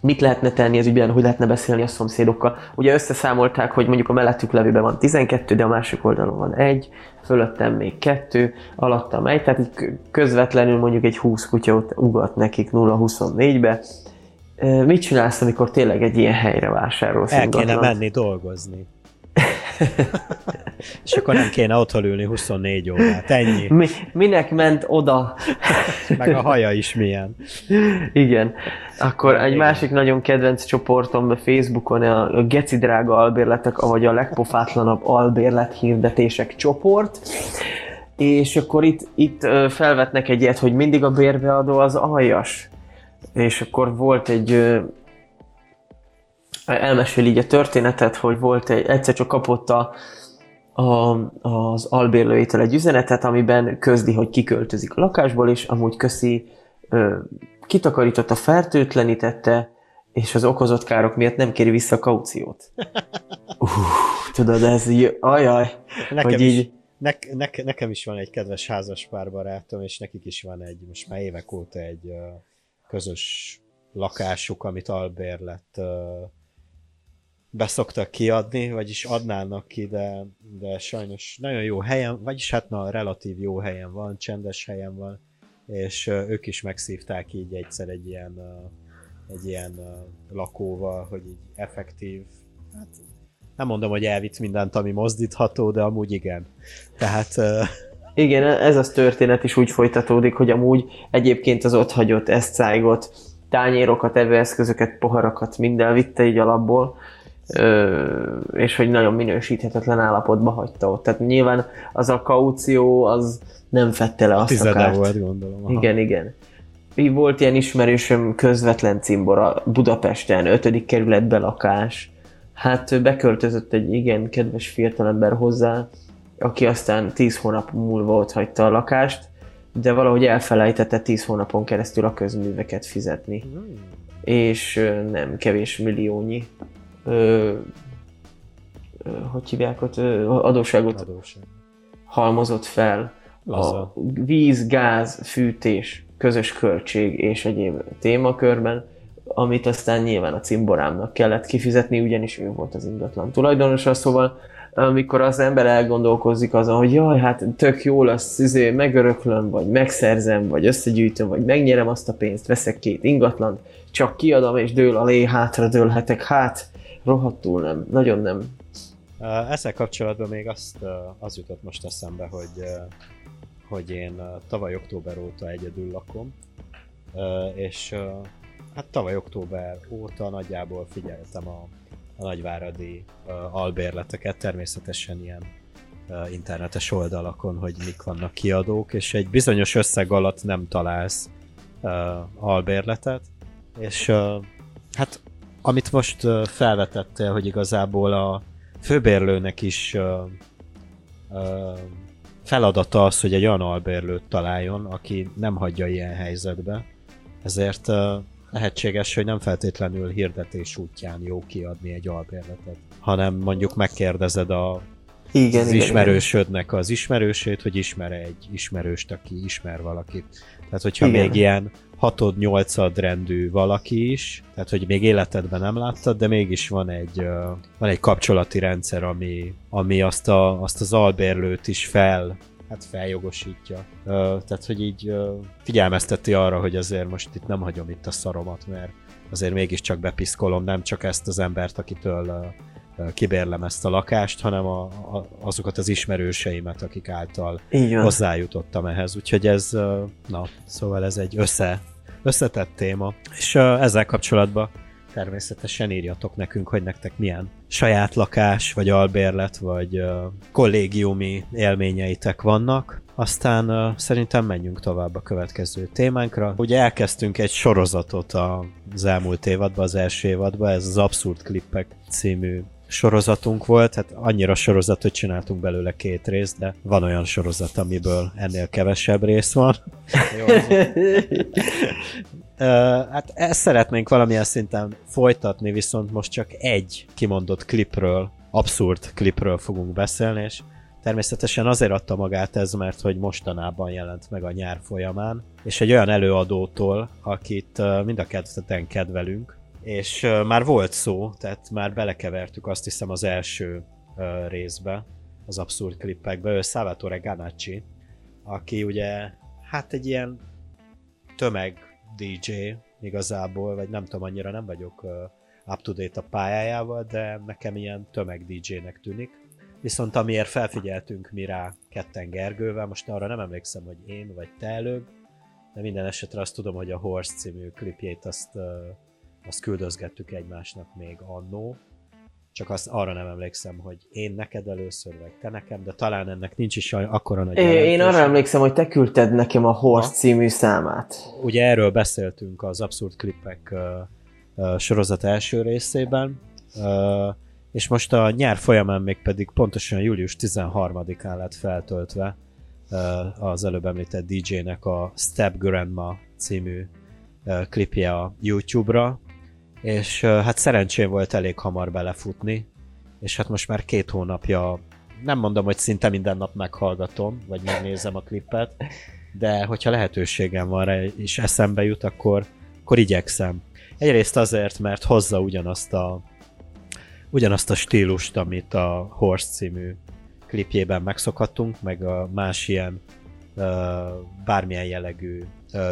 mit 0.00 0.20
lehetne 0.20 0.50
tenni 0.50 0.78
az 0.78 0.86
ügyben, 0.86 1.10
hogy 1.10 1.22
lehetne 1.22 1.46
beszélni 1.46 1.82
a 1.82 1.86
szomszédokkal. 1.86 2.56
Ugye 2.74 2.92
összeszámolták, 2.92 3.72
hogy 3.72 3.86
mondjuk 3.86 4.08
a 4.08 4.12
mellettük 4.12 4.52
levőben 4.52 4.82
van 4.82 4.98
12, 4.98 5.54
de 5.54 5.64
a 5.64 5.68
másik 5.68 6.04
oldalon 6.04 6.38
van 6.38 6.54
egy, 6.54 6.88
fölöttem 7.32 7.74
még 7.74 7.98
kettő, 7.98 8.54
alattam 8.76 9.26
egy, 9.26 9.42
tehát 9.42 9.60
így 9.60 9.70
kö- 9.74 9.98
közvetlenül 10.10 10.78
mondjuk 10.78 11.04
egy 11.04 11.18
20 11.18 11.48
kutya 11.48 11.84
ugat 11.94 12.36
nekik 12.36 12.70
0-24-be. 12.72 13.80
Ö, 14.56 14.84
Mit 14.84 15.00
csinálsz, 15.00 15.40
amikor 15.40 15.70
tényleg 15.70 16.02
egy 16.02 16.16
ilyen 16.18 16.32
helyre 16.32 16.70
vásárolsz 16.70 17.32
El 17.32 17.48
kéne 17.48 17.62
ingatlant? 17.62 17.98
menni 17.98 18.08
dolgozni. 18.10 18.86
És 21.04 21.12
akkor 21.12 21.34
nem 21.34 21.50
kéne 21.50 21.76
otthon 21.76 22.04
ülni 22.04 22.24
24 22.24 22.90
órát, 22.90 23.30
ennyi. 23.30 23.66
Mi, 23.68 23.86
minek 24.12 24.50
ment 24.50 24.84
oda? 24.86 25.34
Meg 26.18 26.34
a 26.34 26.40
haja 26.40 26.72
is 26.72 26.94
milyen. 26.94 27.36
Igen. 28.12 28.54
Akkor 28.98 29.34
egy 29.34 29.46
Igen. 29.46 29.58
másik 29.58 29.90
nagyon 29.90 30.20
kedvenc 30.20 30.64
csoportom 30.64 31.36
Facebookon 31.36 32.02
a 32.02 32.38
a 32.38 32.42
geci 32.42 32.78
drága 32.78 33.16
albérletek, 33.16 33.78
vagy 33.78 34.06
a 34.06 34.12
legpofátlanabb 34.12 35.06
albérlet 35.06 35.74
hirdetések 35.74 36.56
csoport. 36.56 37.18
És 38.16 38.56
akkor 38.56 38.84
itt, 38.84 39.00
itt 39.14 39.40
felvetnek 39.68 40.28
egy 40.28 40.40
ilyet, 40.40 40.58
hogy 40.58 40.74
mindig 40.74 41.04
a 41.04 41.10
bérbeadó 41.10 41.78
az 41.78 41.94
aljas. 41.94 42.68
És 43.34 43.60
akkor 43.60 43.96
volt 43.96 44.28
egy 44.28 44.80
elmesél 46.66 47.26
így 47.26 47.38
a 47.38 47.46
történetet, 47.46 48.16
hogy 48.16 48.38
volt 48.38 48.70
egy, 48.70 48.86
egyszer 48.86 49.14
csak 49.14 49.28
kapott 49.28 49.70
a, 49.70 49.94
a, 50.72 51.16
az 51.48 51.84
albérlőjétől 51.84 52.60
egy 52.60 52.74
üzenetet, 52.74 53.24
amiben 53.24 53.78
közli, 53.78 54.12
hogy 54.14 54.28
kiköltözik 54.28 54.94
a 54.94 55.00
lakásból, 55.00 55.50
és 55.50 55.64
amúgy 55.64 55.96
köszi, 55.96 56.48
ö, 56.88 57.18
kitakarította, 57.66 58.34
fertőtlenítette, 58.34 59.70
és 60.12 60.34
az 60.34 60.44
okozott 60.44 60.84
károk 60.84 61.16
miatt 61.16 61.36
nem 61.36 61.52
kéri 61.52 61.70
vissza 61.70 61.96
a 61.96 61.98
kauciót. 61.98 62.70
Uh, 63.58 63.68
tudod, 64.32 64.62
ez 64.62 64.88
így, 64.88 65.16
ajaj, 65.20 65.74
Nekem 66.10 66.30
hogy 66.30 66.40
is, 66.40 66.52
így, 66.52 66.72
ne, 66.98 67.10
ne, 67.32 67.46
nekem 67.64 67.90
is 67.90 68.04
van 68.04 68.18
egy 68.18 68.30
kedves 68.30 68.66
házas 68.66 69.06
párbarátom, 69.10 69.80
és 69.80 69.98
nekik 69.98 70.24
is 70.24 70.42
van 70.42 70.62
egy, 70.62 70.78
most 70.88 71.08
már 71.08 71.20
évek 71.20 71.52
óta 71.52 71.78
egy 71.78 72.04
uh, 72.04 72.16
közös 72.88 73.56
lakásuk, 73.92 74.64
amit 74.64 74.88
albérlet 74.88 75.64
uh, 75.76 75.84
beszoktak 77.54 78.10
kiadni, 78.10 78.70
vagyis 78.70 79.04
adnának 79.04 79.68
ki, 79.68 79.86
de, 79.86 80.26
de 80.58 80.78
sajnos 80.78 81.38
nagyon 81.40 81.62
jó 81.62 81.80
helyen, 81.80 82.22
vagyis 82.22 82.50
hát 82.50 82.70
na, 82.70 82.90
relatív 82.90 83.40
jó 83.40 83.58
helyen 83.58 83.92
van, 83.92 84.18
csendes 84.18 84.66
helyen 84.66 84.96
van, 84.96 85.20
és 85.66 86.06
ők 86.06 86.46
is 86.46 86.62
megszívták 86.62 87.32
így 87.32 87.54
egyszer 87.54 87.88
egy 87.88 88.06
ilyen, 88.06 88.38
egy 89.28 89.46
ilyen 89.46 89.80
lakóval, 90.30 91.06
hogy 91.10 91.26
így 91.26 91.38
effektív, 91.54 92.22
hát 92.74 92.88
nem 93.56 93.66
mondom, 93.66 93.90
hogy 93.90 94.04
elvitt 94.04 94.38
mindent, 94.38 94.74
ami 94.74 94.90
mozdítható, 94.90 95.70
de 95.70 95.82
amúgy 95.82 96.12
igen. 96.12 96.46
Tehát 96.98 97.34
igen, 98.14 98.42
ez 98.42 98.76
az 98.76 98.90
történet 98.90 99.44
is 99.44 99.56
úgy 99.56 99.70
folytatódik, 99.70 100.34
hogy 100.34 100.50
amúgy 100.50 100.84
egyébként 101.10 101.64
az 101.64 101.74
ott 101.74 101.90
hagyott 101.90 102.28
eszcájgot, 102.28 103.10
tányérokat, 103.50 104.16
evőeszközöket, 104.16 104.98
poharakat 104.98 105.58
minden 105.58 105.94
vitte 105.94 106.24
így 106.24 106.38
alapból, 106.38 106.96
ö, 107.54 108.36
és 108.52 108.76
hogy 108.76 108.90
nagyon 108.90 109.14
minősíthetetlen 109.14 109.98
állapotba 109.98 110.50
hagyta 110.50 110.90
ott. 110.90 111.02
Tehát 111.02 111.20
nyilván 111.20 111.66
az 111.92 112.08
a 112.08 112.22
kaució, 112.22 113.04
az 113.04 113.40
nem 113.68 113.90
fette 113.90 114.26
le 114.26 114.34
azt 114.34 114.44
a 114.44 114.46
tizede 114.46 114.72
kárt. 114.72 114.96
volt, 114.96 115.20
gondolom. 115.20 115.64
aha. 115.64 115.72
Igen, 115.72 115.98
igen. 115.98 116.34
Így 116.94 117.12
volt 117.12 117.40
ilyen 117.40 117.54
ismerősöm, 117.54 118.34
közvetlen 118.34 119.00
cimbora, 119.00 119.62
Budapesten, 119.64 120.46
5. 120.46 120.84
kerületbe 120.84 121.38
lakás. 121.38 122.10
Hát 122.52 123.02
beköltözött 123.02 123.72
egy 123.72 123.92
igen 123.92 124.28
kedves 124.28 124.68
fiatalember 124.68 125.32
hozzá, 125.32 125.88
aki 126.38 126.66
aztán 126.66 127.12
10 127.12 127.36
hónap 127.36 127.70
múlva 127.72 128.16
ott 128.16 128.32
hagyta 128.32 128.66
a 128.66 128.70
lakást, 128.70 129.28
de 129.72 129.92
valahogy 129.92 130.24
elfelejtette 130.24 131.00
10 131.00 131.24
hónapon 131.24 131.64
keresztül 131.64 132.04
a 132.04 132.14
közműveket 132.14 132.86
fizetni. 132.86 133.40
Hmm. 133.40 133.74
És 134.24 134.90
nem 135.10 135.36
kevés 135.36 135.78
milliónyi 135.78 136.46
ö, 137.04 137.52
hogy 139.32 139.48
hívják 139.48 139.82
ott, 139.82 139.96
adósságot 140.26 141.00
Adóság. 141.00 141.42
halmozott 142.04 142.64
fel 142.64 143.12
Laza. 143.44 143.80
a 143.80 143.92
víz, 144.24 144.66
gáz, 144.66 145.20
fűtés, 145.24 146.06
közös 146.18 146.52
költség 146.52 147.20
és 147.20 147.44
egyéb 147.44 147.80
témakörben, 147.98 148.84
amit 149.24 149.66
aztán 149.66 150.02
nyilván 150.02 150.34
a 150.34 150.40
cimborámnak 150.40 151.12
kellett 151.12 151.46
kifizetni, 151.46 152.00
ugyanis 152.00 152.38
ő 152.38 152.52
volt 152.52 152.74
az 152.74 152.84
ingatlan 152.86 153.30
tulajdonosa, 153.30 153.94
szóval 153.94 154.38
amikor 154.74 155.20
az 155.20 155.38
ember 155.38 155.66
elgondolkozik 155.66 156.54
azon, 156.54 156.76
hogy 156.76 156.92
jaj, 156.92 157.18
hát 157.18 157.44
tök 157.56 157.84
jó 157.84 158.04
lesz, 158.04 158.38
izé, 158.38 158.70
megöröklöm, 158.70 159.50
vagy 159.50 159.66
megszerzem, 159.66 160.48
vagy 160.48 160.66
összegyűjtöm, 160.66 161.28
vagy 161.28 161.44
megnyerem 161.44 161.88
azt 161.88 162.08
a 162.08 162.14
pénzt, 162.14 162.46
veszek 162.46 162.78
két 162.78 163.04
ingatlant, 163.04 163.60
csak 163.90 164.16
kiadom 164.16 164.56
és 164.56 164.72
dől 164.72 164.96
alé, 164.96 165.24
hátra 165.24 165.68
dőlhetek, 165.68 166.22
hát 166.22 166.70
rohadtul 167.04 167.60
nem, 167.60 167.86
nagyon 167.90 168.18
nem. 168.18 168.56
Ezzel 169.50 169.72
kapcsolatban 169.72 170.28
még 170.28 170.48
azt, 170.48 170.78
az 171.18 171.36
jutott 171.36 171.62
most 171.62 171.84
eszembe, 171.84 172.26
hogy, 172.26 172.64
hogy 173.68 173.90
én 173.90 174.22
tavaly 174.48 174.74
október 174.74 175.18
óta 175.18 175.48
egyedül 175.48 175.90
lakom, 175.90 176.34
és 177.54 177.94
hát 178.74 178.86
tavaly 178.90 179.16
október 179.16 179.78
óta 179.88 180.30
nagyjából 180.30 180.86
figyeltem 180.90 181.48
a, 181.48 181.68
a 182.16 182.22
nagyváradi 182.22 183.04
albérleteket, 183.50 184.38
természetesen 184.38 185.22
ilyen 185.22 185.42
internetes 186.30 186.90
oldalakon, 186.90 187.58
hogy 187.58 187.74
mik 187.84 188.02
vannak 188.02 188.32
kiadók, 188.32 188.94
és 188.94 189.14
egy 189.14 189.28
bizonyos 189.28 189.74
összeg 189.74 190.12
alatt 190.12 190.44
nem 190.44 190.68
találsz 190.68 191.30
albérletet, 192.38 193.22
és 193.78 194.12
hát 194.92 195.20
amit 195.62 195.92
most 195.92 196.26
felvetettél, 196.44 197.32
hogy 197.32 197.46
igazából 197.46 198.12
a 198.12 198.42
főbérlőnek 198.80 199.62
is 199.62 199.96
feladata 202.44 203.04
az, 203.04 203.20
hogy 203.20 203.34
egy 203.34 203.46
olyan 203.46 203.60
albérlőt 203.60 204.22
találjon, 204.28 204.86
aki 204.86 205.30
nem 205.36 205.54
hagyja 205.54 205.86
ilyen 205.86 206.14
helyzetbe, 206.14 206.84
ezért 207.42 207.86
lehetséges, 208.50 209.14
hogy 209.14 209.24
nem 209.24 209.38
feltétlenül 209.38 210.08
hirdetés 210.08 210.76
útján 210.76 211.20
jó 211.22 211.42
kiadni 211.46 211.92
egy 211.92 212.08
albérletet, 212.08 212.76
hanem 213.00 213.34
mondjuk 213.34 213.76
megkérdezed 213.76 214.50
a, 214.50 214.82
Igen, 215.32 215.60
az 215.60 215.68
igen, 215.68 215.82
ismerősödnek 215.82 216.72
az 216.72 216.90
ismerősét, 216.90 217.62
hogy 217.62 217.76
ismer 217.76 218.12
egy 218.12 218.48
ismerőst, 218.52 219.12
aki 219.12 219.44
ismer 219.44 219.82
valakit. 219.82 220.24
Tehát, 220.64 220.82
hogyha 220.82 221.06
Igen. 221.06 221.20
még 221.20 221.34
ilyen 221.34 221.70
hatod, 222.02 222.38
nyolcad 222.38 222.98
rendű 222.98 223.50
valaki 223.50 224.10
is, 224.10 224.42
tehát, 224.54 224.70
hogy 224.70 224.84
még 224.86 225.02
életedben 225.02 225.60
nem 225.60 225.78
láttad, 225.78 226.16
de 226.16 226.26
mégis 226.26 226.68
van 226.68 226.90
egy, 226.90 227.26
van 227.78 227.90
egy 227.90 228.00
kapcsolati 228.00 228.58
rendszer, 228.58 229.04
ami, 229.04 229.54
ami 229.68 230.02
azt, 230.02 230.28
a, 230.28 230.62
azt 230.62 230.80
az 230.80 230.92
albérlőt 230.92 231.68
is 231.68 231.86
fel, 231.86 232.36
hát 232.68 232.84
feljogosítja. 232.84 233.84
Tehát, 234.04 234.64
hogy 234.66 234.82
így 234.82 235.08
ö, 235.08 235.34
figyelmezteti 235.62 236.32
arra, 236.32 236.60
hogy 236.60 236.76
azért 236.76 237.10
most 237.10 237.34
itt 237.34 237.46
nem 237.46 237.60
hagyom 237.60 237.90
itt 237.90 238.06
a 238.06 238.10
szaromat, 238.10 238.66
mert 238.66 238.92
azért 239.30 239.54
mégiscsak 239.54 239.98
bepiszkolom 239.98 240.64
nem 240.64 240.82
csak 240.82 241.04
ezt 241.04 241.28
az 241.28 241.38
embert, 241.38 241.78
akitől 241.78 242.54
kibérlem 243.14 243.62
ezt 243.62 243.84
a 243.84 243.88
lakást, 243.90 244.40
hanem 244.40 244.66
a, 244.66 244.82
a, 244.82 245.26
azokat 245.40 245.78
az 245.78 245.88
ismerőseimet, 245.88 246.82
akik 246.82 247.08
által 247.08 247.60
hozzájutottam 248.02 248.86
ehhez. 248.86 249.16
Úgyhogy 249.16 249.46
ez, 249.46 249.70
na, 250.28 250.46
szóval 250.64 251.04
ez 251.04 251.16
egy 251.16 251.38
össze, 251.38 251.80
összetett 252.22 252.70
téma. 252.76 253.14
És 253.36 253.54
ezzel 253.54 254.06
kapcsolatban 254.06 254.70
természetesen 255.12 255.90
írjatok 255.90 256.36
nekünk, 256.36 256.68
hogy 256.68 256.82
nektek 256.82 257.12
milyen 257.16 257.48
saját 257.66 258.14
lakás, 258.14 258.72
vagy 258.72 258.88
albérlet, 258.88 259.56
vagy 259.56 259.96
ö, 259.96 260.26
kollégiumi 260.52 261.44
élményeitek 261.52 262.42
vannak. 262.42 263.02
Aztán 263.14 263.94
szerintem 263.96 264.44
menjünk 264.44 264.80
tovább 264.80 265.14
a 265.14 265.22
következő 265.22 265.88
témánkra. 265.92 266.54
Ugye 266.56 266.78
elkezdtünk 266.78 267.38
egy 267.38 267.50
sorozatot 267.50 268.32
az 268.92 269.04
elmúlt 269.04 269.46
évadban, 269.46 269.84
az 269.84 269.94
első 269.94 270.28
évadban, 270.28 270.70
ez 270.70 270.86
az 270.86 270.98
Abszurd 270.98 271.42
Klippek 271.42 271.86
című 272.10 272.62
sorozatunk 272.92 273.66
volt, 273.66 273.94
hát 273.94 274.12
annyira 274.14 274.54
sorozat, 274.54 275.02
hogy 275.02 275.10
csináltunk 275.12 275.60
belőle 275.60 275.96
két 275.96 276.28
részt, 276.28 276.58
de 276.58 276.74
van 276.82 277.02
olyan 277.02 277.24
sorozat, 277.24 277.78
amiből 277.78 278.32
ennél 278.34 278.68
kevesebb 278.68 279.24
rész 279.24 279.52
van. 279.52 279.76
Jó, 280.38 280.46
hát 283.10 283.32
ezt 283.34 283.60
szeretnénk 283.60 284.08
valamilyen 284.08 284.44
szinten 284.44 284.94
folytatni, 285.06 285.72
viszont 285.72 286.12
most 286.12 286.30
csak 286.30 286.52
egy 286.58 287.06
kimondott 287.14 287.64
klipről, 287.64 288.30
abszurd 288.50 289.12
klipről 289.14 289.58
fogunk 289.58 289.92
beszélni, 289.92 290.42
és 290.42 290.60
természetesen 291.02 291.66
azért 291.66 291.92
adta 291.92 292.16
magát 292.16 292.56
ez, 292.56 292.72
mert 292.72 293.00
hogy 293.00 293.18
mostanában 293.18 293.90
jelent 293.90 294.30
meg 294.30 294.44
a 294.44 294.52
nyár 294.52 294.78
folyamán, 294.82 295.44
és 295.62 295.80
egy 295.80 295.90
olyan 295.90 296.08
előadótól, 296.08 297.08
akit 297.22 297.82
mind 298.04 298.18
a 298.18 298.26
ketteten 298.26 298.86
kedvelünk, 298.86 299.60
és 299.82 300.22
ö, 300.22 300.42
már 300.42 300.64
volt 300.64 300.92
szó, 300.92 301.30
tehát 301.38 301.70
már 301.70 301.94
belekevertük 301.94 302.66
azt 302.66 302.84
hiszem 302.84 303.10
az 303.10 303.24
első 303.24 303.84
ö, 304.16 304.48
részbe, 304.48 305.06
az 305.46 305.58
abszurd 305.58 305.96
klippekbe, 305.96 306.50
ő 306.50 306.60
Salvatore 306.60 307.18
Ganacci, 307.18 307.84
aki 308.42 308.84
ugye, 308.84 309.30
hát 309.70 309.92
egy 309.92 310.06
ilyen 310.06 310.40
tömeg 311.36 311.78
DJ 312.16 312.52
igazából, 313.00 313.74
vagy 313.74 313.88
nem 313.88 314.04
tudom, 314.04 314.22
annyira 314.22 314.50
nem 314.50 314.66
vagyok 314.66 315.02
uh, 315.02 315.12
up-to-date 315.66 316.20
a 316.20 316.26
pályájával, 316.30 317.04
de 317.04 317.40
nekem 317.46 317.76
ilyen 317.76 318.08
tömeg 318.10 318.46
DJ-nek 318.46 319.00
tűnik. 319.00 319.30
Viszont 319.80 320.16
amiért 320.16 320.48
felfigyeltünk 320.48 321.30
mi 321.30 321.44
rá 321.44 321.72
ketten 321.88 322.30
Gergővel, 322.30 322.86
most 322.86 323.08
arra 323.08 323.26
nem 323.26 323.40
emlékszem, 323.40 323.84
hogy 323.84 323.96
én 324.06 324.34
vagy 324.34 324.48
te 324.58 324.66
előbb, 324.66 325.08
de 325.74 325.80
minden 325.80 326.06
esetre 326.06 326.40
azt 326.40 326.54
tudom, 326.54 326.74
hogy 326.74 326.90
a 326.90 326.98
Horse 326.98 327.34
című 327.36 327.68
klipjét 327.68 328.24
azt, 328.24 328.54
uh, 328.54 328.62
azt 329.46 329.60
küldözgettük 329.60 330.30
egymásnak 330.30 330.86
még 330.96 331.18
annó, 331.26 331.76
csak 332.52 332.70
azt 332.70 332.88
arra 332.88 333.12
nem 333.12 333.26
emlékszem, 333.26 333.78
hogy 333.78 333.96
én 334.10 334.34
neked 334.34 334.68
először, 334.68 335.18
vagy 335.20 335.32
te 335.40 335.50
nekem, 335.50 335.84
de 335.84 335.92
talán 335.92 336.28
ennek 336.28 336.56
nincs 336.56 336.76
is 336.76 336.92
akkora 336.92 337.44
nagy 337.44 337.58
É, 337.58 337.90
Én 337.90 338.00
arra 338.00 338.18
emlékszem, 338.18 338.60
hogy 338.60 338.72
te 338.72 338.88
küldted 338.88 339.32
nekem 339.32 339.64
a 339.64 339.72
Horse 339.72 340.08
Ha? 340.08 340.14
című 340.14 340.48
számát. 340.48 341.14
Ugye 341.42 341.64
erről 341.64 341.90
beszéltünk 341.90 342.62
az 342.62 342.80
Abszurd 342.80 343.16
Klippek 343.16 343.68
uh, 343.72 343.80
uh, 344.54 344.78
sorozat 344.78 345.24
első 345.24 345.62
részében, 345.62 346.40
uh, 346.74 347.34
és 347.72 347.88
most 347.88 348.12
a 348.12 348.30
nyár 348.30 348.56
folyamán 348.56 349.02
még 349.02 349.22
pedig 349.22 349.50
pontosan 349.54 350.00
július 350.00 350.36
13-án 350.40 351.36
lett 351.36 351.54
feltöltve 351.54 352.36
az 353.38 353.64
előbb 353.64 353.86
említett 353.86 354.26
DJ-nek 354.26 354.84
a 354.84 355.12
Step 355.16 355.58
Grandma 355.58 356.16
című 356.36 356.86
klipje 357.68 358.12
a 358.12 358.34
YouTube-ra, 358.40 359.20
és 359.82 360.20
hát 360.20 360.58
szerencsém 360.58 361.10
volt 361.10 361.34
elég 361.34 361.58
hamar 361.58 361.90
belefutni, 361.90 362.66
és 363.20 363.36
hát 363.36 363.48
most 363.48 363.68
már 363.68 363.84
két 363.84 364.10
hónapja, 364.10 364.78
nem 365.24 365.38
mondom, 365.38 365.64
hogy 365.64 365.78
szinte 365.78 366.08
minden 366.08 366.36
nap 366.36 366.54
meghallgatom, 366.54 367.38
vagy 367.46 367.60
megnézem 367.64 368.16
a 368.16 368.20
klippet, 368.20 368.74
de 369.32 369.64
hogyha 369.64 369.90
lehetőségem 369.90 370.68
van 370.68 370.84
rá, 370.84 371.02
és 371.02 371.38
eszembe 371.38 371.84
jut, 371.84 372.04
akkor, 372.04 372.44
akkor 372.80 372.98
igyekszem. 372.98 373.62
Egyrészt 373.98 374.36
azért, 374.36 374.78
mert 374.78 375.04
hozza 375.04 375.40
ugyanazt 375.40 375.92
a, 375.92 376.22
ugyanazt 377.30 377.70
a 377.70 377.74
stílust, 377.74 378.36
amit 378.36 378.74
a 378.74 379.08
Horse 379.10 379.46
című 379.46 379.94
klipjében 380.46 381.02
megszokhattunk, 381.02 381.80
meg 381.80 382.02
a 382.02 382.28
más 382.34 382.68
ilyen 382.68 383.00
bármilyen 384.44 384.84
jellegű 384.84 385.42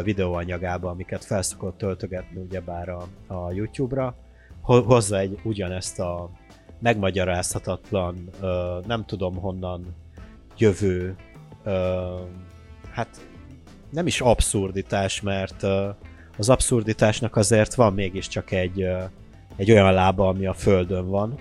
videóanyagába, 0.03 0.89
amiket 0.89 1.25
felszokott 1.25 1.77
töltögetni 1.77 2.39
ugyebár 2.39 2.89
a, 2.89 3.07
a 3.27 3.51
YouTube-ra, 3.51 4.15
hozza 4.61 5.17
egy 5.17 5.39
ugyanezt 5.43 5.99
a 5.99 6.29
megmagyarázhatatlan, 6.79 8.29
nem 8.87 9.05
tudom 9.05 9.35
honnan 9.35 9.95
jövő, 10.57 11.15
hát 12.91 13.21
nem 13.89 14.07
is 14.07 14.21
abszurditás, 14.21 15.21
mert 15.21 15.63
az 16.37 16.49
abszurditásnak 16.49 17.35
azért 17.35 17.73
van 17.73 17.93
mégiscsak 17.93 18.51
egy, 18.51 18.87
egy 19.55 19.71
olyan 19.71 19.93
lába, 19.93 20.27
ami 20.27 20.45
a 20.45 20.53
földön 20.53 21.09
van, 21.09 21.39